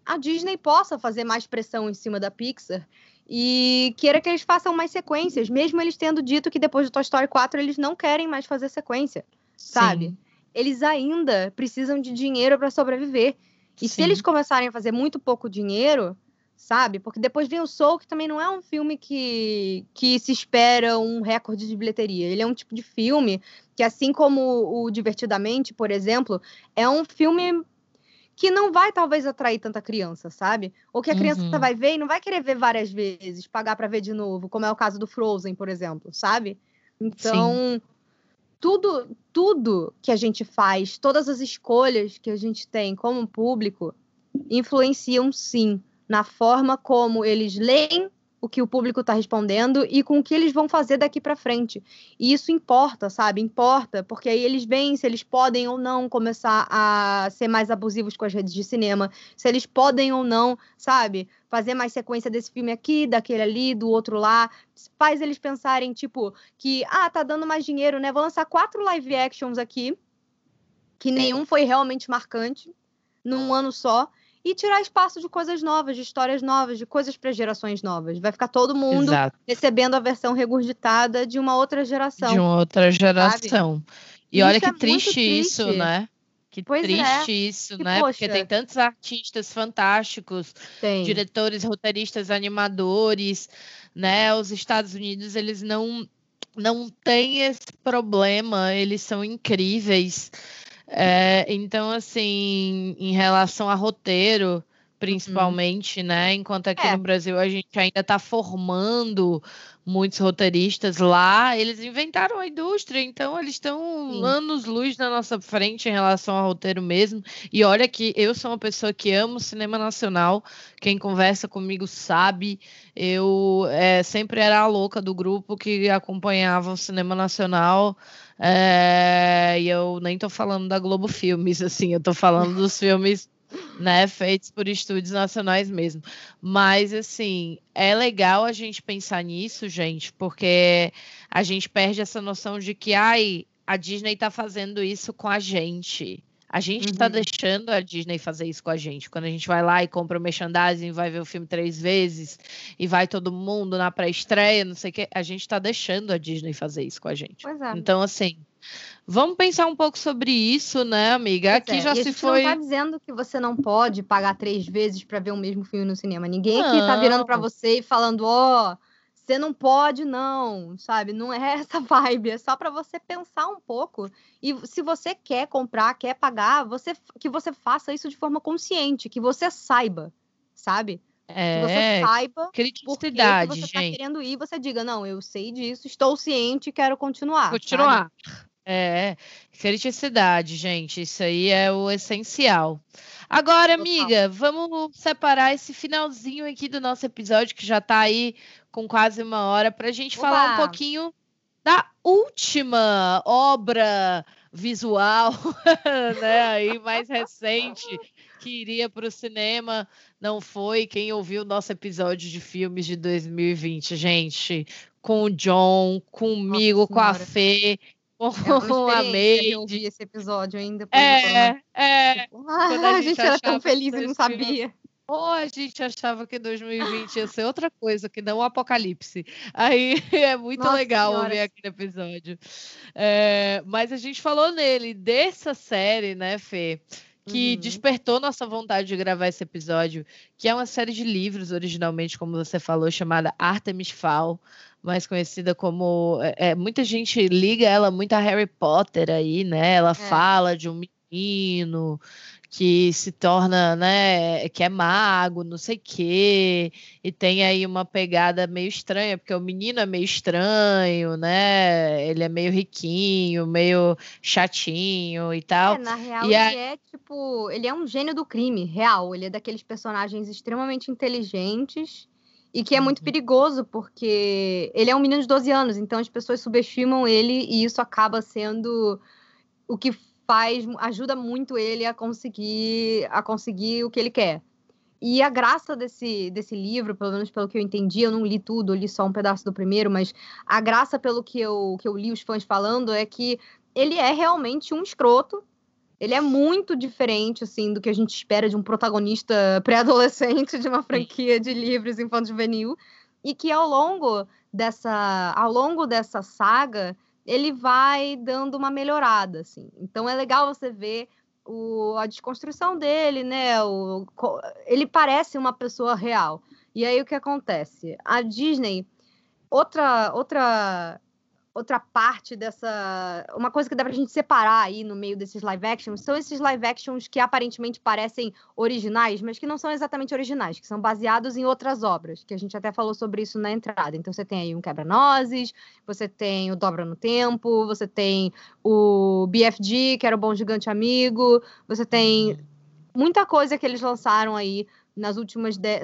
a 0.06 0.18
Disney 0.18 0.58
possa 0.58 1.00
fazer 1.00 1.24
mais 1.24 1.48
pressão 1.48 1.90
em 1.90 1.94
cima 1.94 2.20
da 2.20 2.30
Pixar 2.30 2.88
e 3.28 3.94
queira 3.98 4.20
que 4.20 4.28
eles 4.28 4.42
façam 4.42 4.76
mais 4.76 4.92
sequências, 4.92 5.50
mesmo 5.50 5.80
eles 5.82 5.96
tendo 5.96 6.22
dito 6.22 6.52
que 6.52 6.60
depois 6.60 6.88
do 6.90 6.92
Toy 6.92 7.02
Story 7.02 7.28
4 7.28 7.60
eles 7.60 7.78
não 7.78 7.96
querem 7.96 8.28
mais 8.28 8.46
fazer 8.46 8.70
sequência, 8.70 9.26
sabe? 9.56 10.08
Sim. 10.10 10.18
Eles 10.54 10.84
ainda 10.84 11.52
precisam 11.56 12.00
de 12.00 12.12
dinheiro 12.14 12.58
para 12.60 12.70
sobreviver. 12.70 13.36
E 13.82 13.88
Sim. 13.88 13.96
se 13.96 14.02
eles 14.04 14.22
começarem 14.22 14.68
a 14.68 14.72
fazer 14.72 14.92
muito 14.92 15.20
pouco 15.20 15.50
dinheiro, 15.50 16.16
sabe? 16.64 16.98
Porque 16.98 17.20
depois 17.20 17.50
vem 17.50 17.60
o 17.60 17.68
Soul, 17.68 18.00
que 18.00 18.08
também 18.08 18.28
não 18.28 18.40
é 18.40 18.50
um 18.50 18.62
filme 18.62 18.98
que, 18.98 19.86
que 19.94 20.18
se 20.18 20.32
espera 20.32 20.98
um 20.98 21.22
recorde 21.22 21.68
de 21.68 21.76
bilheteria. 21.76 22.28
Ele 22.28 22.42
é 22.42 22.48
um 22.48 22.54
tipo 22.54 22.74
de 22.74 22.82
filme 22.82 23.42
que, 23.76 23.84
assim 23.84 24.14
como 24.14 24.42
o 24.72 24.90
Divertidamente, 24.90 25.74
por 25.74 25.92
exemplo, 25.92 26.42
é 26.74 26.88
um 26.88 27.04
filme 27.04 27.64
que 28.34 28.50
não 28.50 28.72
vai 28.72 28.94
talvez 28.94 29.26
atrair 29.26 29.60
tanta 29.60 29.82
criança, 29.82 30.30
sabe? 30.30 30.74
Ou 30.94 31.02
que 31.02 31.12
a 31.12 31.16
criança 31.16 31.42
uhum. 31.42 31.60
vai 31.60 31.76
ver 31.76 31.96
e 31.96 31.98
não 31.98 32.08
vai 32.08 32.22
querer 32.22 32.42
ver 32.42 32.56
várias 32.56 32.90
vezes, 32.90 33.46
pagar 33.46 33.76
para 33.76 33.88
ver 33.88 34.00
de 34.00 34.14
novo, 34.14 34.48
como 34.48 34.66
é 34.66 34.72
o 34.72 34.76
caso 34.76 34.98
do 34.98 35.06
Frozen, 35.06 35.54
por 35.54 35.68
exemplo, 35.68 36.14
sabe? 36.14 36.58
Então, 37.00 37.54
Sim. 37.54 37.82
tudo 38.60 39.10
tudo 39.34 39.94
que 40.02 40.12
a 40.12 40.16
gente 40.16 40.46
faz, 40.46 40.98
todas 40.98 41.28
as 41.28 41.42
escolhas 41.42 42.18
que 42.18 42.30
a 42.30 42.38
gente 42.38 42.68
tem 42.68 42.96
como 42.96 43.28
público 43.28 43.94
influenciam 44.50 45.32
sim 45.32 45.84
na 46.14 46.24
forma 46.24 46.78
como 46.78 47.26
eles 47.26 47.56
leem 47.56 48.08
o 48.40 48.48
que 48.48 48.62
o 48.62 48.68
público 48.68 49.00
está 49.00 49.14
respondendo 49.14 49.84
e 49.90 50.04
com 50.04 50.20
o 50.20 50.24
que 50.24 50.36
eles 50.36 50.54
vão 50.54 50.70
fazer 50.70 50.98
daqui 50.98 51.20
para 51.20 51.36
frente. 51.36 51.82
E 52.20 52.32
isso 52.32 52.52
importa, 52.52 53.10
sabe? 53.10 53.42
Importa, 53.42 54.04
porque 54.04 54.30
aí 54.30 54.44
eles 54.44 54.64
veem 54.64 54.96
se 54.96 55.08
eles 55.08 55.24
podem 55.24 55.68
ou 55.68 55.76
não 55.76 56.08
começar 56.08 56.68
a 56.70 57.30
ser 57.32 57.48
mais 57.48 57.72
abusivos 57.72 58.16
com 58.16 58.26
as 58.26 58.34
redes 58.34 58.54
de 58.54 58.64
cinema, 58.64 59.10
se 59.36 59.48
eles 59.48 59.66
podem 59.66 60.14
ou 60.14 60.24
não, 60.24 60.56
sabe? 60.78 61.28
Fazer 61.50 61.74
mais 61.74 61.92
sequência 61.94 62.30
desse 62.30 62.52
filme 62.52 62.72
aqui, 62.72 63.08
daquele 63.08 63.42
ali, 63.42 63.74
do 63.74 63.90
outro 63.90 64.20
lá. 64.20 64.52
Faz 65.00 65.20
eles 65.20 65.40
pensarem, 65.40 65.94
tipo, 65.94 66.32
que, 66.60 66.84
ah, 66.90 67.10
tá 67.10 67.24
dando 67.24 67.48
mais 67.48 67.66
dinheiro, 67.66 68.00
né? 68.00 68.12
Vou 68.12 68.22
lançar 68.22 68.46
quatro 68.46 68.84
live 68.84 69.16
actions 69.16 69.58
aqui, 69.58 69.98
que 71.00 71.10
nenhum 71.10 71.44
foi 71.44 71.64
realmente 71.64 72.08
marcante, 72.08 72.72
num 73.24 73.52
ano 73.52 73.72
só 73.72 74.08
e 74.44 74.54
tirar 74.54 74.82
espaço 74.82 75.22
de 75.22 75.30
coisas 75.30 75.62
novas, 75.62 75.96
de 75.96 76.02
histórias 76.02 76.42
novas, 76.42 76.78
de 76.78 76.86
coisas 76.86 77.16
para 77.16 77.32
gerações 77.32 77.82
novas. 77.82 78.20
Vai 78.20 78.32
ficar 78.32 78.50
todo 78.50 78.76
mundo 78.76 79.10
Exato. 79.10 79.38
recebendo 79.48 79.96
a 79.96 80.00
versão 80.00 80.34
regurgitada 80.34 81.26
de 81.26 81.40
uma 81.40 81.56
outra 81.56 81.86
geração. 81.86 82.34
De 82.34 82.40
uma 82.40 82.58
outra 82.58 82.92
geração. 82.92 83.76
Sabe? 83.76 83.84
E 84.32 84.40
isso 84.40 84.48
olha 84.48 84.60
que 84.60 84.66
é 84.66 84.74
triste, 84.74 85.14
triste, 85.14 85.40
isso, 85.40 85.72
né? 85.74 86.10
Que 86.50 86.62
pois 86.62 86.84
triste 86.84 87.32
é. 87.32 87.34
isso, 87.34 87.78
né? 87.78 88.00
Poxa. 88.00 88.20
Porque 88.20 88.30
tem 88.30 88.46
tantos 88.46 88.78
artistas 88.78 89.52
fantásticos, 89.52 90.54
tem. 90.80 91.04
diretores, 91.04 91.64
roteiristas, 91.64 92.30
animadores, 92.30 93.50
né? 93.96 94.36
Os 94.36 94.52
Estados 94.52 94.94
Unidos, 94.94 95.36
eles 95.36 95.62
não 95.62 96.08
não 96.56 96.88
têm 97.04 97.40
esse 97.42 97.74
problema, 97.84 98.74
eles 98.74 99.02
são 99.02 99.24
incríveis. 99.24 100.32
É, 100.88 101.46
então, 101.52 101.92
assim, 101.92 102.96
em 103.00 103.14
relação 103.14 103.70
a 103.70 103.76
roteiro, 103.76 104.64
principalmente, 105.04 106.00
uhum. 106.00 106.06
né? 106.06 106.34
Enquanto 106.34 106.70
aqui 106.70 106.88
é. 106.88 106.94
no 106.94 106.98
Brasil 106.98 107.38
a 107.38 107.50
gente 107.50 107.68
ainda 107.78 108.00
está 108.00 108.18
formando 108.18 109.44
muitos 109.86 110.18
roteiristas 110.18 110.98
lá, 110.98 111.58
eles 111.58 111.82
inventaram 111.82 112.40
a 112.40 112.48
indústria, 112.48 113.02
então 113.02 113.38
eles 113.38 113.56
estão 113.56 114.24
anos-luz 114.24 114.96
na 114.96 115.10
nossa 115.10 115.42
frente 115.42 115.90
em 115.90 115.92
relação 115.92 116.38
ao 116.38 116.48
roteiro 116.48 116.82
mesmo. 116.82 117.22
E 117.52 117.66
olha 117.66 117.86
que 117.86 118.14
eu 118.16 118.34
sou 118.34 118.52
uma 118.52 118.58
pessoa 118.58 118.94
que 118.94 119.12
amo 119.12 119.42
cinema 119.42 119.78
nacional, 119.78 120.42
quem 120.80 120.98
conversa 120.98 121.50
comigo 121.50 121.86
sabe, 121.86 122.58
eu 122.96 123.66
é, 123.72 124.02
sempre 124.04 124.40
era 124.40 124.60
a 124.62 124.68
louca 124.68 125.02
do 125.02 125.14
grupo 125.14 125.58
que 125.58 125.90
acompanhava 125.90 126.72
o 126.72 126.78
cinema 126.78 127.14
nacional. 127.14 127.98
É, 128.40 129.58
e 129.60 129.68
eu 129.68 130.00
nem 130.02 130.18
tô 130.18 130.30
falando 130.30 130.70
da 130.70 130.80
Globo 130.80 131.10
Filmes, 131.10 131.60
assim, 131.62 131.94
eu 131.94 132.00
tô 132.00 132.14
falando 132.14 132.56
dos 132.56 132.80
filmes 132.80 133.30
né, 133.80 134.08
feitos 134.08 134.52
por 134.52 134.68
estúdios 134.68 135.12
nacionais 135.12 135.70
mesmo. 135.70 136.02
Mas 136.42 136.94
assim, 136.94 137.58
é 137.74 137.96
legal 137.96 138.46
a 138.46 138.52
gente 138.52 138.82
pensar 138.82 139.24
nisso, 139.24 139.68
gente, 139.68 140.14
porque 140.14 140.92
a 141.30 141.44
gente 141.44 141.70
perde 141.70 142.02
essa 142.02 142.22
noção 142.22 142.60
de 142.60 142.74
que 142.74 142.94
ai, 142.94 143.46
a 143.66 143.78
Disney 143.78 144.16
tá 144.16 144.30
fazendo 144.30 144.84
isso 144.84 145.14
com 145.14 145.28
a 145.28 145.40
gente. 145.40 146.24
A 146.54 146.60
gente 146.60 146.92
está 146.92 147.06
uhum. 147.06 147.12
deixando 147.12 147.70
a 147.72 147.80
Disney 147.80 148.20
fazer 148.20 148.46
isso 148.46 148.64
com 148.64 148.70
a 148.70 148.78
gente. 148.78 149.10
Quando 149.10 149.24
a 149.24 149.30
gente 149.30 149.48
vai 149.48 149.64
lá 149.64 149.84
e 149.84 149.88
compra 149.88 150.20
o 150.20 150.22
merchandising, 150.22 150.92
vai 150.92 151.10
ver 151.10 151.20
o 151.20 151.26
filme 151.26 151.48
três 151.48 151.82
vezes 151.82 152.38
e 152.78 152.86
vai 152.86 153.08
todo 153.08 153.32
mundo 153.32 153.76
na 153.76 153.90
pré-estreia, 153.90 154.64
não 154.64 154.76
sei 154.76 154.92
o 154.92 154.94
que, 154.94 155.08
a 155.12 155.24
gente 155.24 155.42
está 155.42 155.58
deixando 155.58 156.12
a 156.12 156.18
Disney 156.20 156.54
fazer 156.54 156.84
isso 156.84 157.02
com 157.02 157.08
a 157.08 157.16
gente. 157.16 157.48
É. 157.48 157.76
Então, 157.76 158.04
assim, 158.04 158.38
vamos 159.08 159.36
pensar 159.36 159.68
um 159.68 159.76
pouco 159.76 159.98
sobre 159.98 160.32
isso, 160.32 160.84
né, 160.84 161.14
amiga? 161.14 161.56
Aqui 161.56 161.74
é. 161.74 161.82
já 161.82 161.96
se 161.96 162.14
foi. 162.14 162.44
Não 162.44 162.50
tá 162.52 162.56
dizendo 162.56 163.00
que 163.00 163.14
você 163.14 163.40
não 163.40 163.56
pode 163.56 164.04
pagar 164.04 164.36
três 164.38 164.66
vezes 164.66 165.04
para 165.04 165.20
ver 165.20 165.32
o 165.32 165.38
mesmo 165.38 165.64
filme 165.64 165.86
no 165.86 165.96
cinema. 165.96 166.28
Ninguém 166.28 166.62
não. 166.62 166.70
aqui 166.70 166.80
tá 166.80 166.96
virando 166.98 167.26
para 167.26 167.38
você 167.38 167.80
e 167.80 167.82
falando, 167.84 168.26
ó. 168.26 168.74
Oh, 168.74 168.94
você 169.26 169.38
não 169.38 169.54
pode, 169.54 170.04
não, 170.04 170.78
sabe? 170.78 171.14
Não 171.14 171.32
é 171.32 171.54
essa 171.64 171.80
vibe. 171.80 172.32
É 172.32 172.38
só 172.38 172.56
para 172.58 172.70
você 172.70 173.00
pensar 173.00 173.48
um 173.48 173.60
pouco. 173.60 174.10
E 174.42 174.56
se 174.68 174.82
você 174.82 175.16
quer 175.16 175.48
comprar, 175.48 175.94
quer 175.94 176.16
pagar, 176.16 176.66
você 176.66 176.94
que 177.20 177.30
você 177.30 177.54
faça 177.54 177.94
isso 177.94 178.10
de 178.10 178.18
forma 178.18 178.42
consciente, 178.42 179.10
que 179.10 179.22
você 179.22 179.50
saiba, 179.50 180.14
sabe? 180.54 181.02
É, 181.26 181.62
que 181.62 181.68
você 181.68 182.06
saiba 182.06 182.50
criticidade, 182.54 183.48
porque 183.48 183.62
você 183.62 183.66
está 183.66 183.80
querendo 183.80 184.22
ir, 184.22 184.36
você 184.36 184.60
diga, 184.60 184.84
não, 184.84 185.08
eu 185.08 185.22
sei 185.22 185.54
disso, 185.54 185.88
estou 185.88 186.18
ciente 186.18 186.70
e 186.70 186.74
quero 186.74 186.98
continuar. 186.98 187.50
Continuar. 187.50 188.12
Sabe? 188.26 188.53
É, 188.66 189.18
criticidade, 189.60 190.56
gente. 190.56 191.02
Isso 191.02 191.24
aí 191.24 191.50
é 191.50 191.72
o 191.72 191.92
essencial. 191.92 192.80
Agora, 193.30 193.74
amiga, 193.74 194.30
vamos 194.30 194.96
separar 194.96 195.54
esse 195.54 195.74
finalzinho 195.74 196.50
aqui 196.50 196.70
do 196.70 196.80
nosso 196.80 197.06
episódio, 197.06 197.56
que 197.56 197.66
já 197.66 197.80
está 197.80 198.00
aí 198.00 198.36
com 198.72 198.88
quase 198.88 199.22
uma 199.22 199.48
hora, 199.48 199.72
para 199.72 199.90
a 199.90 199.92
gente 199.92 200.18
falar 200.18 200.54
um 200.54 200.58
pouquinho 200.58 201.14
da 201.64 201.86
última 202.04 203.24
obra 203.26 204.26
visual, 204.52 205.32
né, 206.22 206.42
aí 206.44 206.80
mais 206.80 207.10
recente, 207.10 207.88
que 208.40 208.62
iria 208.62 208.90
para 208.90 209.08
o 209.08 209.12
cinema, 209.12 209.88
não 210.22 210.40
foi. 210.40 210.86
Quem 210.86 211.12
ouviu 211.12 211.42
o 211.42 211.46
nosso 211.46 211.72
episódio 211.72 212.30
de 212.30 212.40
filmes 212.40 212.86
de 212.86 212.96
2020, 212.96 213.96
gente, 213.96 214.68
com 215.02 215.24
o 215.24 215.30
John, 215.30 216.00
comigo, 216.12 216.82
Nossa, 216.82 216.94
com 216.94 217.00
a 217.00 217.14
Fê, 217.14 217.80
com 218.32 218.88
a. 218.90 219.04
Eu 219.04 219.62
ouvi 219.62 219.86
esse 219.86 220.04
episódio 220.04 220.60
ainda. 220.60 220.88
É, 220.92 221.58
é. 221.74 222.24
Tipo, 222.24 222.46
ah, 222.50 222.96
a, 222.96 223.02
gente, 223.02 223.20
era 223.20 223.40
tão 223.40 223.60
feliz 223.60 223.94
e 223.94 224.08
não 224.08 224.14
sabia. 224.14 224.74
Ou 225.06 225.26
a 225.26 225.46
gente 225.48 225.84
achava 225.84 226.26
que 226.26 226.40
2020 226.40 227.18
ia 227.18 227.28
ser 227.28 227.44
outra 227.44 227.70
coisa, 227.70 228.08
que 228.08 228.22
não 228.22 228.38
o 228.38 228.42
apocalipse. 228.42 229.26
Aí 229.54 229.96
é 230.14 230.38
muito 230.38 230.64
Nossa 230.64 230.76
legal 230.76 231.12
senhora. 231.12 231.28
ouvir 231.28 231.40
aquele 231.42 231.68
episódio. 231.68 232.40
É, 232.96 233.62
mas 233.66 233.92
a 233.92 233.98
gente 233.98 234.22
falou 234.22 234.52
nele, 234.54 234.94
dessa 234.94 235.54
série, 235.54 236.16
né, 236.16 236.38
Fê? 236.38 236.80
Que 237.26 237.54
uhum. 237.54 237.60
despertou 237.62 238.20
nossa 238.20 238.46
vontade 238.46 238.88
de 238.88 238.98
gravar 238.98 239.28
esse 239.28 239.44
episódio, 239.44 240.06
que 240.38 240.48
é 240.48 240.54
uma 240.54 240.66
série 240.66 240.92
de 240.92 241.06
livros, 241.06 241.52
originalmente, 241.52 242.18
como 242.18 242.34
você 242.34 242.60
falou, 242.60 242.92
chamada 242.92 243.34
Artemis 243.40 243.90
Fowl 243.90 244.40
mais 244.84 245.08
conhecida 245.08 245.56
como. 245.56 246.20
É, 246.22 246.50
é, 246.50 246.56
muita 246.56 246.84
gente 246.84 247.26
liga 247.30 247.66
ela 247.66 247.90
muito 247.90 248.12
a 248.12 248.20
Harry 248.20 248.46
Potter 248.46 249.10
aí, 249.10 249.46
né? 249.46 249.76
Ela 249.76 249.92
é. 249.92 249.94
fala 249.94 250.58
de 250.58 250.70
um 250.70 250.82
menino 251.12 252.00
que 252.56 252.94
se 252.94 253.12
torna, 253.12 253.76
né, 253.76 254.48
que 254.50 254.64
é 254.64 254.70
mago, 254.70 255.44
não 255.44 255.58
sei 255.58 255.76
o 255.76 255.82
quê, 255.84 256.72
e 257.04 257.12
tem 257.12 257.44
aí 257.44 257.66
uma 257.66 257.84
pegada 257.84 258.46
meio 258.46 258.68
estranha, 258.68 259.18
porque 259.18 259.34
o 259.34 259.40
menino 259.40 259.80
é 259.80 259.88
meio 259.88 260.04
estranho, 260.04 261.18
né, 261.18 262.08
ele 262.08 262.24
é 262.24 262.30
meio 262.30 262.52
riquinho, 262.52 263.48
meio 263.48 263.98
chatinho 264.22 265.34
e 265.34 265.42
tal. 265.42 265.78
É, 265.78 265.78
na 265.80 265.96
real, 265.96 266.26
e 266.26 266.36
ele 266.36 266.58
é, 266.58 266.78
tipo, 266.92 267.50
ele 267.50 267.66
é 267.66 267.74
um 267.74 267.88
gênio 267.88 268.14
do 268.14 268.24
crime, 268.24 268.66
real, 268.66 269.16
ele 269.16 269.26
é 269.26 269.30
daqueles 269.32 269.64
personagens 269.64 270.30
extremamente 270.30 270.92
inteligentes, 270.92 272.08
e 272.54 272.64
que 272.64 272.76
é 272.76 272.80
muito 272.80 273.00
uhum. 273.00 273.06
perigoso, 273.06 273.66
porque 273.66 274.72
ele 274.76 274.92
é 274.92 274.96
um 274.96 275.00
menino 275.00 275.24
de 275.24 275.28
12 275.28 275.50
anos, 275.50 275.76
então 275.76 275.98
as 275.98 276.08
pessoas 276.08 276.40
subestimam 276.40 277.08
ele 277.08 277.48
e 277.50 277.64
isso 277.64 277.82
acaba 277.82 278.22
sendo 278.22 279.02
o 279.68 279.76
que 279.76 279.92
faz, 280.28 280.66
ajuda 280.80 281.16
muito 281.16 281.58
ele 281.58 281.86
a 281.86 281.94
conseguir, 281.94 283.08
a 283.12 283.22
conseguir 283.22 283.84
o 283.84 283.90
que 283.90 284.00
ele 284.00 284.10
quer. 284.10 284.42
E 285.02 285.22
a 285.22 285.30
graça 285.30 285.76
desse, 285.76 286.32
desse 286.32 286.56
livro, 286.56 286.96
pelo 286.96 287.12
menos 287.12 287.30
pelo 287.30 287.48
que 287.50 287.58
eu 287.58 287.62
entendi, 287.62 288.02
eu 288.02 288.12
não 288.12 288.26
li 288.26 288.40
tudo, 288.40 288.74
eu 288.74 288.78
li 288.78 288.88
só 288.88 289.06
um 289.06 289.12
pedaço 289.12 289.44
do 289.44 289.52
primeiro, 289.52 289.92
mas 289.92 290.14
a 290.46 290.62
graça 290.62 290.98
pelo 290.98 291.22
que 291.22 291.40
eu, 291.42 291.76
que 291.82 291.88
eu 291.88 291.98
li 291.98 292.12
os 292.12 292.22
fãs 292.22 292.44
falando 292.44 292.94
é 292.94 293.06
que 293.06 293.38
ele 293.76 293.96
é 293.96 294.12
realmente 294.14 294.74
um 294.74 294.84
escroto, 294.84 295.44
Ele 296.00 296.14
é 296.14 296.22
muito 296.22 296.76
diferente, 296.76 297.44
assim, 297.44 297.74
do 297.74 297.80
que 297.80 297.90
a 297.90 297.94
gente 297.94 298.14
espera 298.14 298.50
de 298.50 298.56
um 298.56 298.64
protagonista 298.64 299.34
pré-adolescente 299.64 300.60
de 300.60 300.68
uma 300.68 300.84
franquia 300.84 301.40
de 301.40 301.54
livros 301.54 302.00
infanto-juvenil. 302.00 302.76
E 303.24 303.34
que 303.34 303.52
ao 303.52 303.68
longo 303.68 304.28
dessa, 304.52 305.34
ao 305.36 305.52
longo 305.52 305.86
dessa 305.86 306.22
saga, 306.22 306.96
ele 307.26 307.52
vai 307.52 308.16
dando 308.18 308.56
uma 308.56 308.70
melhorada, 308.70 309.42
assim. 309.42 309.70
Então 309.78 310.08
é 310.08 310.16
legal 310.16 310.54
você 310.54 310.72
ver 310.72 311.08
o, 311.46 311.96
a 311.98 312.06
desconstrução 312.06 312.78
dele, 312.78 313.24
né? 313.24 313.64
O, 313.64 314.06
ele 314.66 314.86
parece 314.86 315.38
uma 315.38 315.54
pessoa 315.54 315.96
real. 315.96 316.42
E 316.76 316.86
aí 316.86 317.02
o 317.02 317.06
que 317.06 317.16
acontece? 317.16 317.96
A 318.04 318.22
Disney, 318.22 318.88
outra 319.50 320.12
outra 320.14 321.00
outra 321.54 321.80
parte 321.80 322.36
dessa. 322.36 323.26
Uma 323.36 323.52
coisa 323.52 323.70
que 323.70 323.76
dá 323.76 323.84
pra 323.84 323.94
gente 323.94 324.12
separar 324.12 324.64
aí 324.64 324.84
no 324.84 324.96
meio 324.96 325.16
desses 325.16 325.42
live 325.42 325.66
actions 325.66 326.02
são 326.02 326.16
esses 326.16 326.40
live 326.40 326.66
actions 326.66 327.08
que 327.08 327.20
aparentemente 327.20 327.80
parecem 327.80 328.34
originais, 328.56 329.22
mas 329.22 329.38
que 329.38 329.46
não 329.46 329.58
são 329.58 329.70
exatamente 329.70 330.14
originais, 330.14 330.60
que 330.60 330.66
são 330.66 330.80
baseados 330.80 331.38
em 331.38 331.46
outras 331.46 331.84
obras, 331.84 332.24
que 332.24 332.34
a 332.34 332.38
gente 332.38 332.58
até 332.58 332.72
falou 332.72 332.94
sobre 332.94 333.22
isso 333.22 333.38
na 333.38 333.52
entrada. 333.52 333.96
Então 333.96 334.12
você 334.12 334.26
tem 334.26 334.42
aí 334.42 334.56
um 334.56 334.62
Quebra-Nozes, 334.62 335.54
você 335.86 336.08
tem 336.08 336.52
o 336.52 336.56
Dobra 336.56 336.86
no 336.86 336.96
Tempo, 336.96 337.68
você 337.68 337.88
tem 337.88 338.34
o 338.64 339.28
BFG, 339.28 339.98
que 340.00 340.08
era 340.08 340.16
o 340.16 340.20
Bom 340.20 340.34
Gigante 340.34 340.70
Amigo, 340.70 341.42
você 341.68 341.86
tem 341.86 342.32
uhum. 342.32 342.38
muita 342.96 343.26
coisa 343.26 343.58
que 343.58 343.66
eles 343.66 343.82
lançaram 343.82 344.36
aí 344.36 344.66
nas 344.96 345.18
últimas 345.18 345.58
de... 345.58 345.80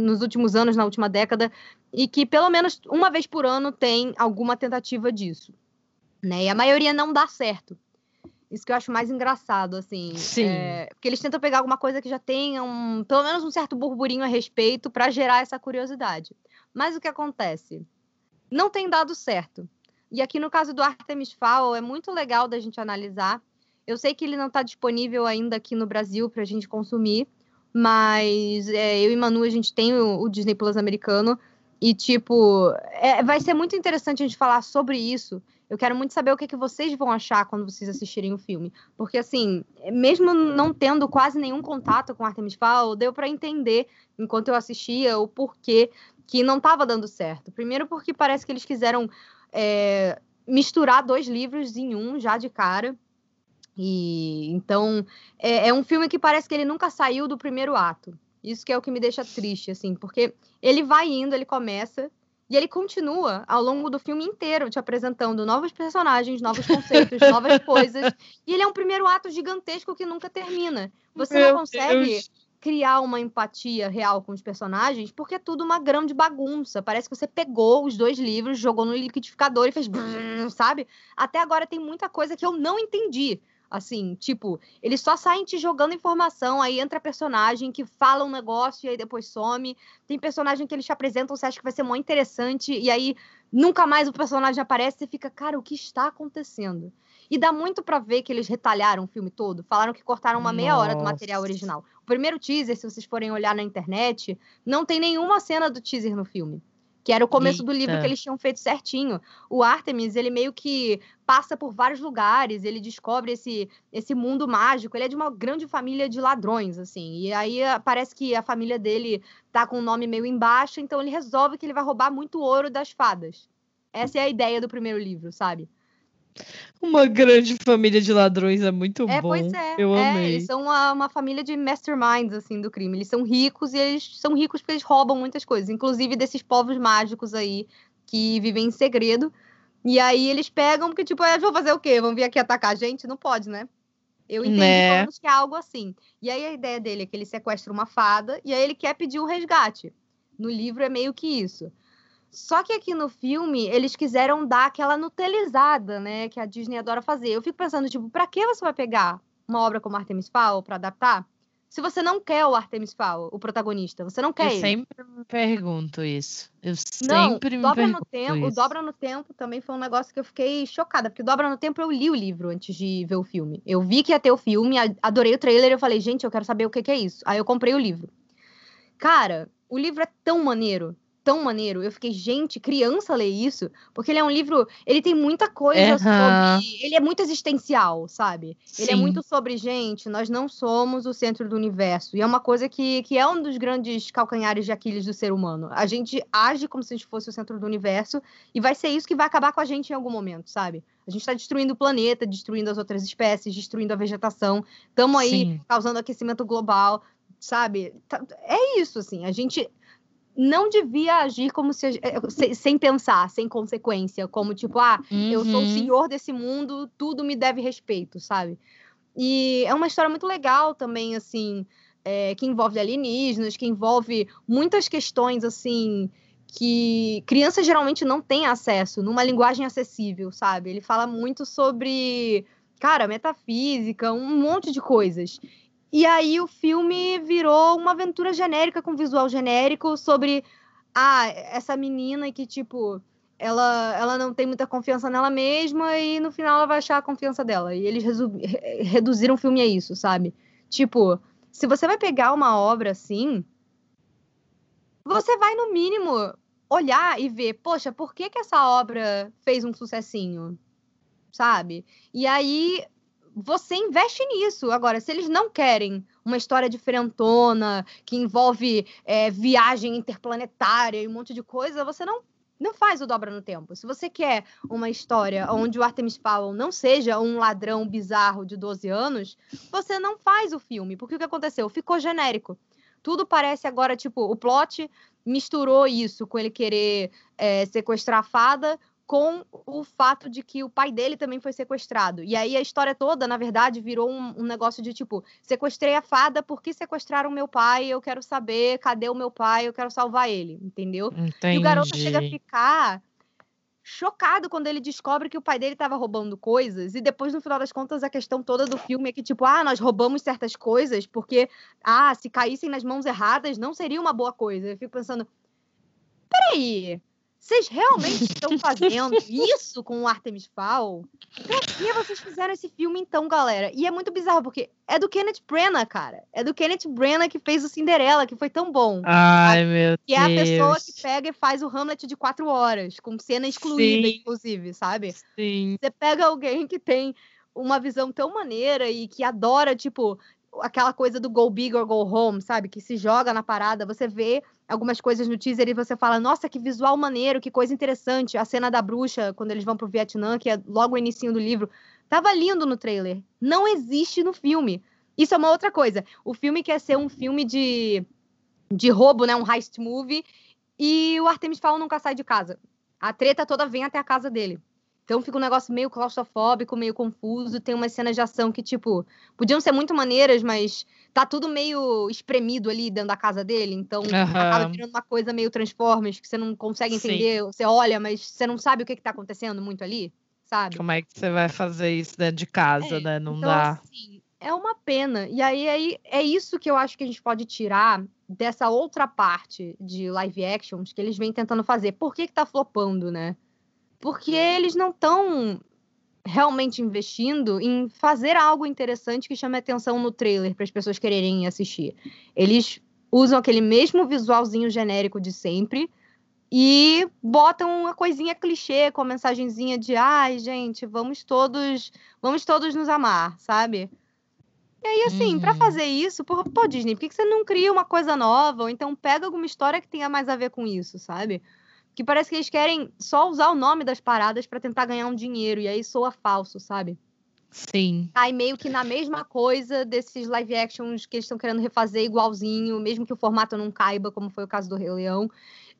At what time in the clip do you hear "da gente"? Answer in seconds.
22.46-22.80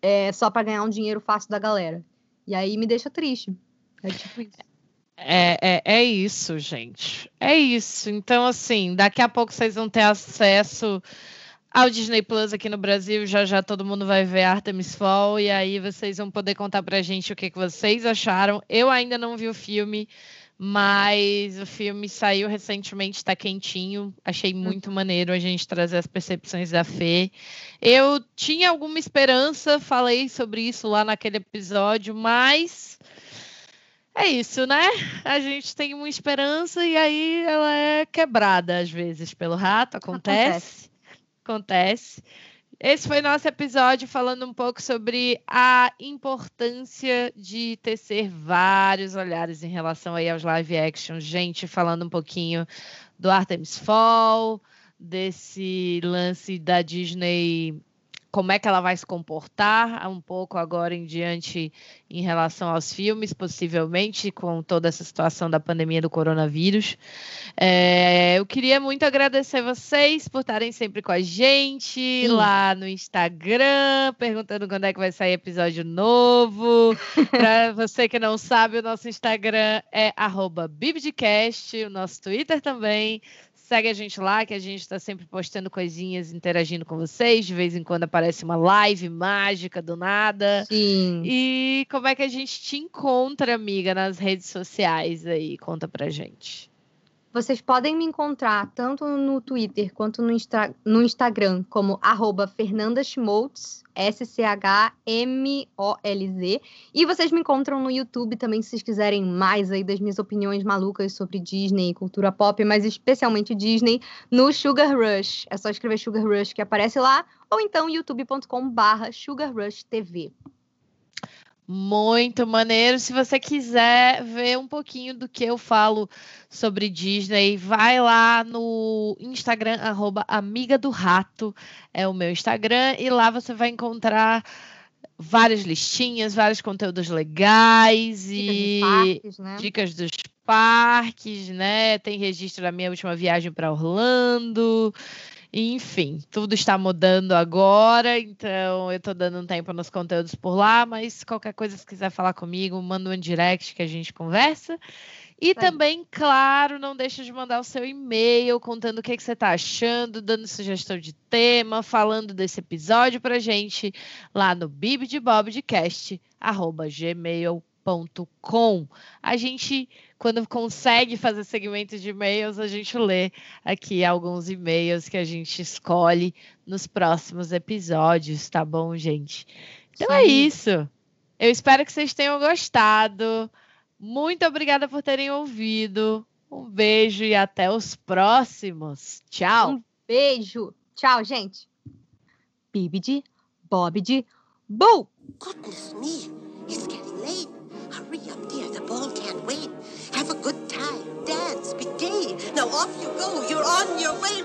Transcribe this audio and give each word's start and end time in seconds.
é, 0.00 0.30
só 0.30 0.50
para 0.50 0.62
ganhar 0.62 0.84
um 0.84 0.88
dinheiro 0.88 1.20
fácil 1.20 1.50
da 1.50 1.58
galera. 1.58 2.04
E 2.46 2.54
aí 2.54 2.76
me 2.76 2.86
deixa 2.86 3.10
triste. 3.10 3.56
É 4.04 4.08
tipo 4.08 4.40
isso. 4.40 4.58
É, 5.16 5.58
é, 5.60 5.82
é 5.84 6.04
isso, 6.04 6.58
gente. 6.58 7.30
É 7.40 7.56
isso. 7.56 8.10
Então, 8.10 8.46
assim, 8.46 8.94
daqui 8.94 9.22
a 9.22 9.28
pouco 9.28 9.52
vocês 9.52 9.74
vão 9.74 9.88
ter 9.88 10.02
acesso 10.02 11.02
ao 11.74 11.90
Disney 11.90 12.22
Plus 12.22 12.52
aqui 12.52 12.68
no 12.68 12.78
Brasil. 12.78 13.26
Já 13.26 13.44
já 13.44 13.60
todo 13.60 13.84
mundo 13.84 14.06
vai 14.06 14.24
ver 14.24 14.44
Artemis 14.44 14.94
Fall 14.94 15.40
e 15.40 15.50
aí 15.50 15.80
vocês 15.80 16.18
vão 16.18 16.30
poder 16.30 16.54
contar 16.54 16.84
pra 16.84 17.02
gente 17.02 17.32
o 17.32 17.36
que, 17.36 17.50
que 17.50 17.58
vocês 17.58 18.06
acharam. 18.06 18.62
Eu 18.68 18.88
ainda 18.88 19.18
não 19.18 19.36
vi 19.36 19.48
o 19.48 19.54
filme, 19.54 20.08
mas 20.56 21.58
o 21.58 21.66
filme 21.66 22.08
saiu 22.08 22.48
recentemente, 22.48 23.16
está 23.16 23.34
quentinho. 23.34 24.14
Achei 24.24 24.54
muito 24.54 24.86
uhum. 24.86 24.94
maneiro 24.94 25.32
a 25.32 25.38
gente 25.40 25.66
trazer 25.66 25.96
as 25.96 26.06
percepções 26.06 26.70
da 26.70 26.84
Fê. 26.84 27.32
Eu 27.82 28.22
tinha 28.36 28.70
alguma 28.70 29.00
esperança, 29.00 29.80
falei 29.80 30.28
sobre 30.28 30.60
isso 30.60 30.86
lá 30.86 31.04
naquele 31.04 31.38
episódio, 31.38 32.14
mas 32.14 33.00
é 34.14 34.26
isso, 34.26 34.64
né? 34.64 34.88
A 35.24 35.40
gente 35.40 35.74
tem 35.74 35.92
uma 35.92 36.08
esperança 36.08 36.86
e 36.86 36.96
aí 36.96 37.42
ela 37.44 37.74
é 37.74 38.06
quebrada 38.06 38.78
às 38.78 38.88
vezes 38.88 39.34
pelo 39.34 39.56
rato, 39.56 39.96
acontece. 39.96 40.50
acontece 40.50 40.93
acontece. 41.44 42.22
Esse 42.80 43.06
foi 43.06 43.22
nosso 43.22 43.46
episódio 43.46 44.08
falando 44.08 44.44
um 44.44 44.52
pouco 44.52 44.82
sobre 44.82 45.40
a 45.46 45.92
importância 46.00 47.32
de 47.36 47.78
tecer 47.82 48.28
vários 48.28 49.14
olhares 49.14 49.62
em 49.62 49.68
relação 49.68 50.14
aí 50.14 50.28
aos 50.28 50.42
live 50.42 50.76
action. 50.76 51.20
Gente, 51.20 51.66
falando 51.66 52.04
um 52.04 52.08
pouquinho 52.08 52.66
do 53.18 53.30
Artemis 53.30 53.78
Fall, 53.78 54.60
desse 54.98 56.00
lance 56.02 56.58
da 56.58 56.82
Disney 56.82 57.80
como 58.34 58.50
é 58.50 58.58
que 58.58 58.66
ela 58.66 58.80
vai 58.80 58.96
se 58.96 59.06
comportar 59.06 60.10
um 60.10 60.20
pouco 60.20 60.58
agora 60.58 60.92
em 60.92 61.04
diante 61.04 61.72
em 62.10 62.20
relação 62.20 62.68
aos 62.68 62.92
filmes, 62.92 63.32
possivelmente, 63.32 64.32
com 64.32 64.60
toda 64.60 64.88
essa 64.88 65.04
situação 65.04 65.48
da 65.48 65.60
pandemia 65.60 66.02
do 66.02 66.10
coronavírus. 66.10 66.98
É, 67.56 68.34
eu 68.36 68.44
queria 68.44 68.80
muito 68.80 69.04
agradecer 69.04 69.62
vocês 69.62 70.26
por 70.26 70.40
estarem 70.40 70.72
sempre 70.72 71.00
com 71.00 71.12
a 71.12 71.20
gente 71.20 72.00
Sim. 72.00 72.26
lá 72.26 72.74
no 72.74 72.88
Instagram, 72.88 74.12
perguntando 74.18 74.66
quando 74.66 74.82
é 74.82 74.92
que 74.92 74.98
vai 74.98 75.12
sair 75.12 75.34
episódio 75.34 75.84
novo. 75.84 76.96
Para 77.30 77.72
você 77.72 78.08
que 78.08 78.18
não 78.18 78.36
sabe, 78.36 78.78
o 78.78 78.82
nosso 78.82 79.08
Instagram 79.08 79.80
é 79.92 80.12
@bibdcast, 80.70 81.84
o 81.84 81.90
nosso 81.90 82.20
Twitter 82.20 82.60
também 82.60 83.22
Segue 83.64 83.88
a 83.88 83.94
gente 83.94 84.20
lá, 84.20 84.44
que 84.44 84.52
a 84.52 84.58
gente 84.58 84.82
está 84.82 84.98
sempre 84.98 85.24
postando 85.24 85.70
coisinhas, 85.70 86.34
interagindo 86.34 86.84
com 86.84 86.98
vocês. 86.98 87.46
De 87.46 87.54
vez 87.54 87.74
em 87.74 87.82
quando 87.82 88.02
aparece 88.02 88.44
uma 88.44 88.56
live 88.56 89.08
mágica 89.08 89.80
do 89.80 89.96
nada. 89.96 90.66
Sim. 90.68 91.22
E 91.24 91.86
como 91.90 92.06
é 92.06 92.14
que 92.14 92.22
a 92.22 92.28
gente 92.28 92.60
te 92.60 92.76
encontra, 92.76 93.54
amiga, 93.54 93.94
nas 93.94 94.18
redes 94.18 94.50
sociais 94.50 95.26
aí? 95.26 95.56
Conta 95.56 95.88
pra 95.88 96.10
gente. 96.10 96.70
Vocês 97.34 97.60
podem 97.60 97.96
me 97.96 98.04
encontrar 98.04 98.70
tanto 98.76 99.04
no 99.04 99.40
Twitter 99.40 99.92
quanto 99.92 100.22
no, 100.22 100.30
Insta 100.30 100.72
no 100.84 101.02
Instagram 101.02 101.64
como 101.68 101.98
arroba 102.00 102.48
S-C-H-M-O-L-Z. 103.96 105.00
E 106.94 107.04
vocês 107.04 107.32
me 107.32 107.40
encontram 107.40 107.82
no 107.82 107.90
YouTube 107.90 108.36
também, 108.36 108.62
se 108.62 108.70
vocês 108.70 108.84
quiserem 108.84 109.24
mais 109.24 109.72
aí 109.72 109.82
das 109.82 109.98
minhas 109.98 110.20
opiniões 110.20 110.62
malucas 110.62 111.12
sobre 111.14 111.40
Disney 111.40 111.90
e 111.90 111.94
cultura 111.94 112.30
pop, 112.30 112.64
mas 112.64 112.84
especialmente 112.84 113.52
Disney, 113.52 114.00
no 114.30 114.52
Sugar 114.52 114.96
Rush. 114.96 115.44
É 115.50 115.56
só 115.56 115.70
escrever 115.70 115.98
Sugar 115.98 116.24
Rush 116.24 116.52
que 116.52 116.62
aparece 116.62 117.00
lá, 117.00 117.26
ou 117.50 117.60
então 117.60 117.90
youtube.com 117.90 118.70
barra 118.70 119.10
Sugar 119.10 119.52
Rush 119.52 119.82
TV. 119.82 120.30
Muito 121.66 122.46
maneiro. 122.46 122.98
Se 122.98 123.12
você 123.12 123.40
quiser 123.40 124.22
ver 124.22 124.58
um 124.58 124.68
pouquinho 124.68 125.14
do 125.14 125.26
que 125.26 125.44
eu 125.44 125.56
falo 125.56 126.08
sobre 126.50 126.90
Disney, 126.90 127.56
vai 127.56 127.98
lá 128.00 128.44
no 128.44 129.16
Instagram, 129.18 129.80
arroba 129.80 130.24
Amiga 130.28 130.76
do 130.76 130.90
Rato, 130.90 131.56
é 131.92 132.06
o 132.06 132.12
meu 132.12 132.30
Instagram, 132.30 132.96
e 132.98 133.08
lá 133.08 133.30
você 133.30 133.54
vai 133.54 133.70
encontrar 133.70 134.44
várias 135.18 135.62
listinhas, 135.62 136.34
vários 136.34 136.60
conteúdos 136.60 137.08
legais 137.08 138.26
dicas 138.26 138.32
e 138.32 138.80
parques, 138.80 139.38
né? 139.38 139.56
dicas 139.58 139.94
dos 139.94 140.10
parques, 140.44 141.48
né? 141.48 141.98
Tem 141.98 142.18
registro 142.18 142.62
da 142.62 142.72
minha 142.72 142.90
última 142.90 143.14
viagem 143.16 143.52
para 143.52 143.72
Orlando. 143.72 144.92
Enfim, 145.56 146.20
tudo 146.32 146.52
está 146.52 146.76
mudando 146.76 147.30
agora, 147.30 148.18
então 148.18 148.90
eu 148.90 148.96
estou 148.96 149.14
dando 149.14 149.38
um 149.38 149.46
tempo 149.46 149.72
nos 149.72 149.88
conteúdos 149.88 150.34
por 150.34 150.56
lá, 150.56 150.84
mas 150.84 151.22
qualquer 151.22 151.54
coisa, 151.54 151.76
se 151.76 151.86
quiser 151.86 152.10
falar 152.10 152.34
comigo, 152.34 152.82
manda 152.82 153.08
um 153.08 153.16
direct 153.16 153.72
que 153.72 153.82
a 153.82 153.86
gente 153.86 154.12
conversa. 154.12 154.76
E 155.44 155.48
Sim. 155.48 155.54
também, 155.54 156.06
claro, 156.10 156.78
não 156.78 156.96
deixa 156.96 157.22
de 157.22 157.30
mandar 157.32 157.60
o 157.60 157.64
seu 157.64 157.84
e-mail 157.84 158.58
contando 158.58 158.98
o 158.98 159.02
que, 159.02 159.14
que 159.16 159.22
você 159.22 159.32
está 159.32 159.50
achando, 159.50 160.22
dando 160.22 160.48
sugestão 160.48 160.98
de 160.98 161.12
tema, 161.12 161.82
falando 161.82 162.32
desse 162.32 162.60
episódio 162.60 163.20
pra 163.20 163.38
gente 163.38 163.92
lá 164.34 164.54
no 164.54 164.68
bibdebobdcast.gmail.com 164.68 167.62
com. 168.40 168.86
A 169.22 169.36
gente, 169.36 169.88
quando 170.18 170.46
consegue 170.48 171.16
fazer 171.16 171.44
segmentos 171.44 172.00
de 172.00 172.10
e-mails, 172.10 172.58
a 172.58 172.66
gente 172.66 172.96
lê 172.96 173.30
aqui 173.64 174.04
alguns 174.04 174.48
e-mails 174.48 175.08
que 175.08 175.16
a 175.16 175.24
gente 175.24 175.60
escolhe 175.60 176.34
nos 176.66 176.86
próximos 176.86 177.52
episódios, 177.52 178.48
tá 178.48 178.64
bom, 178.64 178.96
gente? 178.96 179.46
Então 179.92 180.08
Sim. 180.08 180.14
é 180.14 180.24
isso. 180.24 180.88
Eu 181.38 181.50
espero 181.50 181.84
que 181.84 181.92
vocês 181.92 182.14
tenham 182.14 182.38
gostado. 182.38 183.50
Muito 184.04 184.44
obrigada 184.44 184.86
por 184.86 185.02
terem 185.02 185.30
ouvido. 185.30 186.26
Um 186.50 186.68
beijo 186.68 187.24
e 187.24 187.34
até 187.34 187.70
os 187.70 187.96
próximos. 187.96 189.22
Tchau. 189.30 189.70
Um 189.70 189.82
beijo. 190.06 190.74
Tchau, 190.94 191.24
gente. 191.24 191.66
Bibidi, 192.70 193.24
Bobidi, 193.70 194.26
Boo! 194.68 195.08
Goodness 195.38 195.94
me, 195.94 196.30
it's 196.68 196.86
getting 196.86 197.18
late. 197.22 197.48
Hurry 197.90 198.18
up, 198.30 198.46
dear. 198.50 198.68
The 198.68 198.82
ball 198.82 199.10
can't 199.12 199.42
wait. 199.46 199.70
Have 200.12 200.28
a 200.28 200.34
good 200.34 200.68
time. 200.68 201.24
Dance. 201.24 201.72
Be 201.72 201.86
gay. 201.96 202.36
Now 202.54 202.68
off 202.68 202.90
you 203.00 203.08
go. 203.16 203.48
You're 203.48 203.64
on 203.64 203.98
your 203.98 204.12
way. 204.20 204.44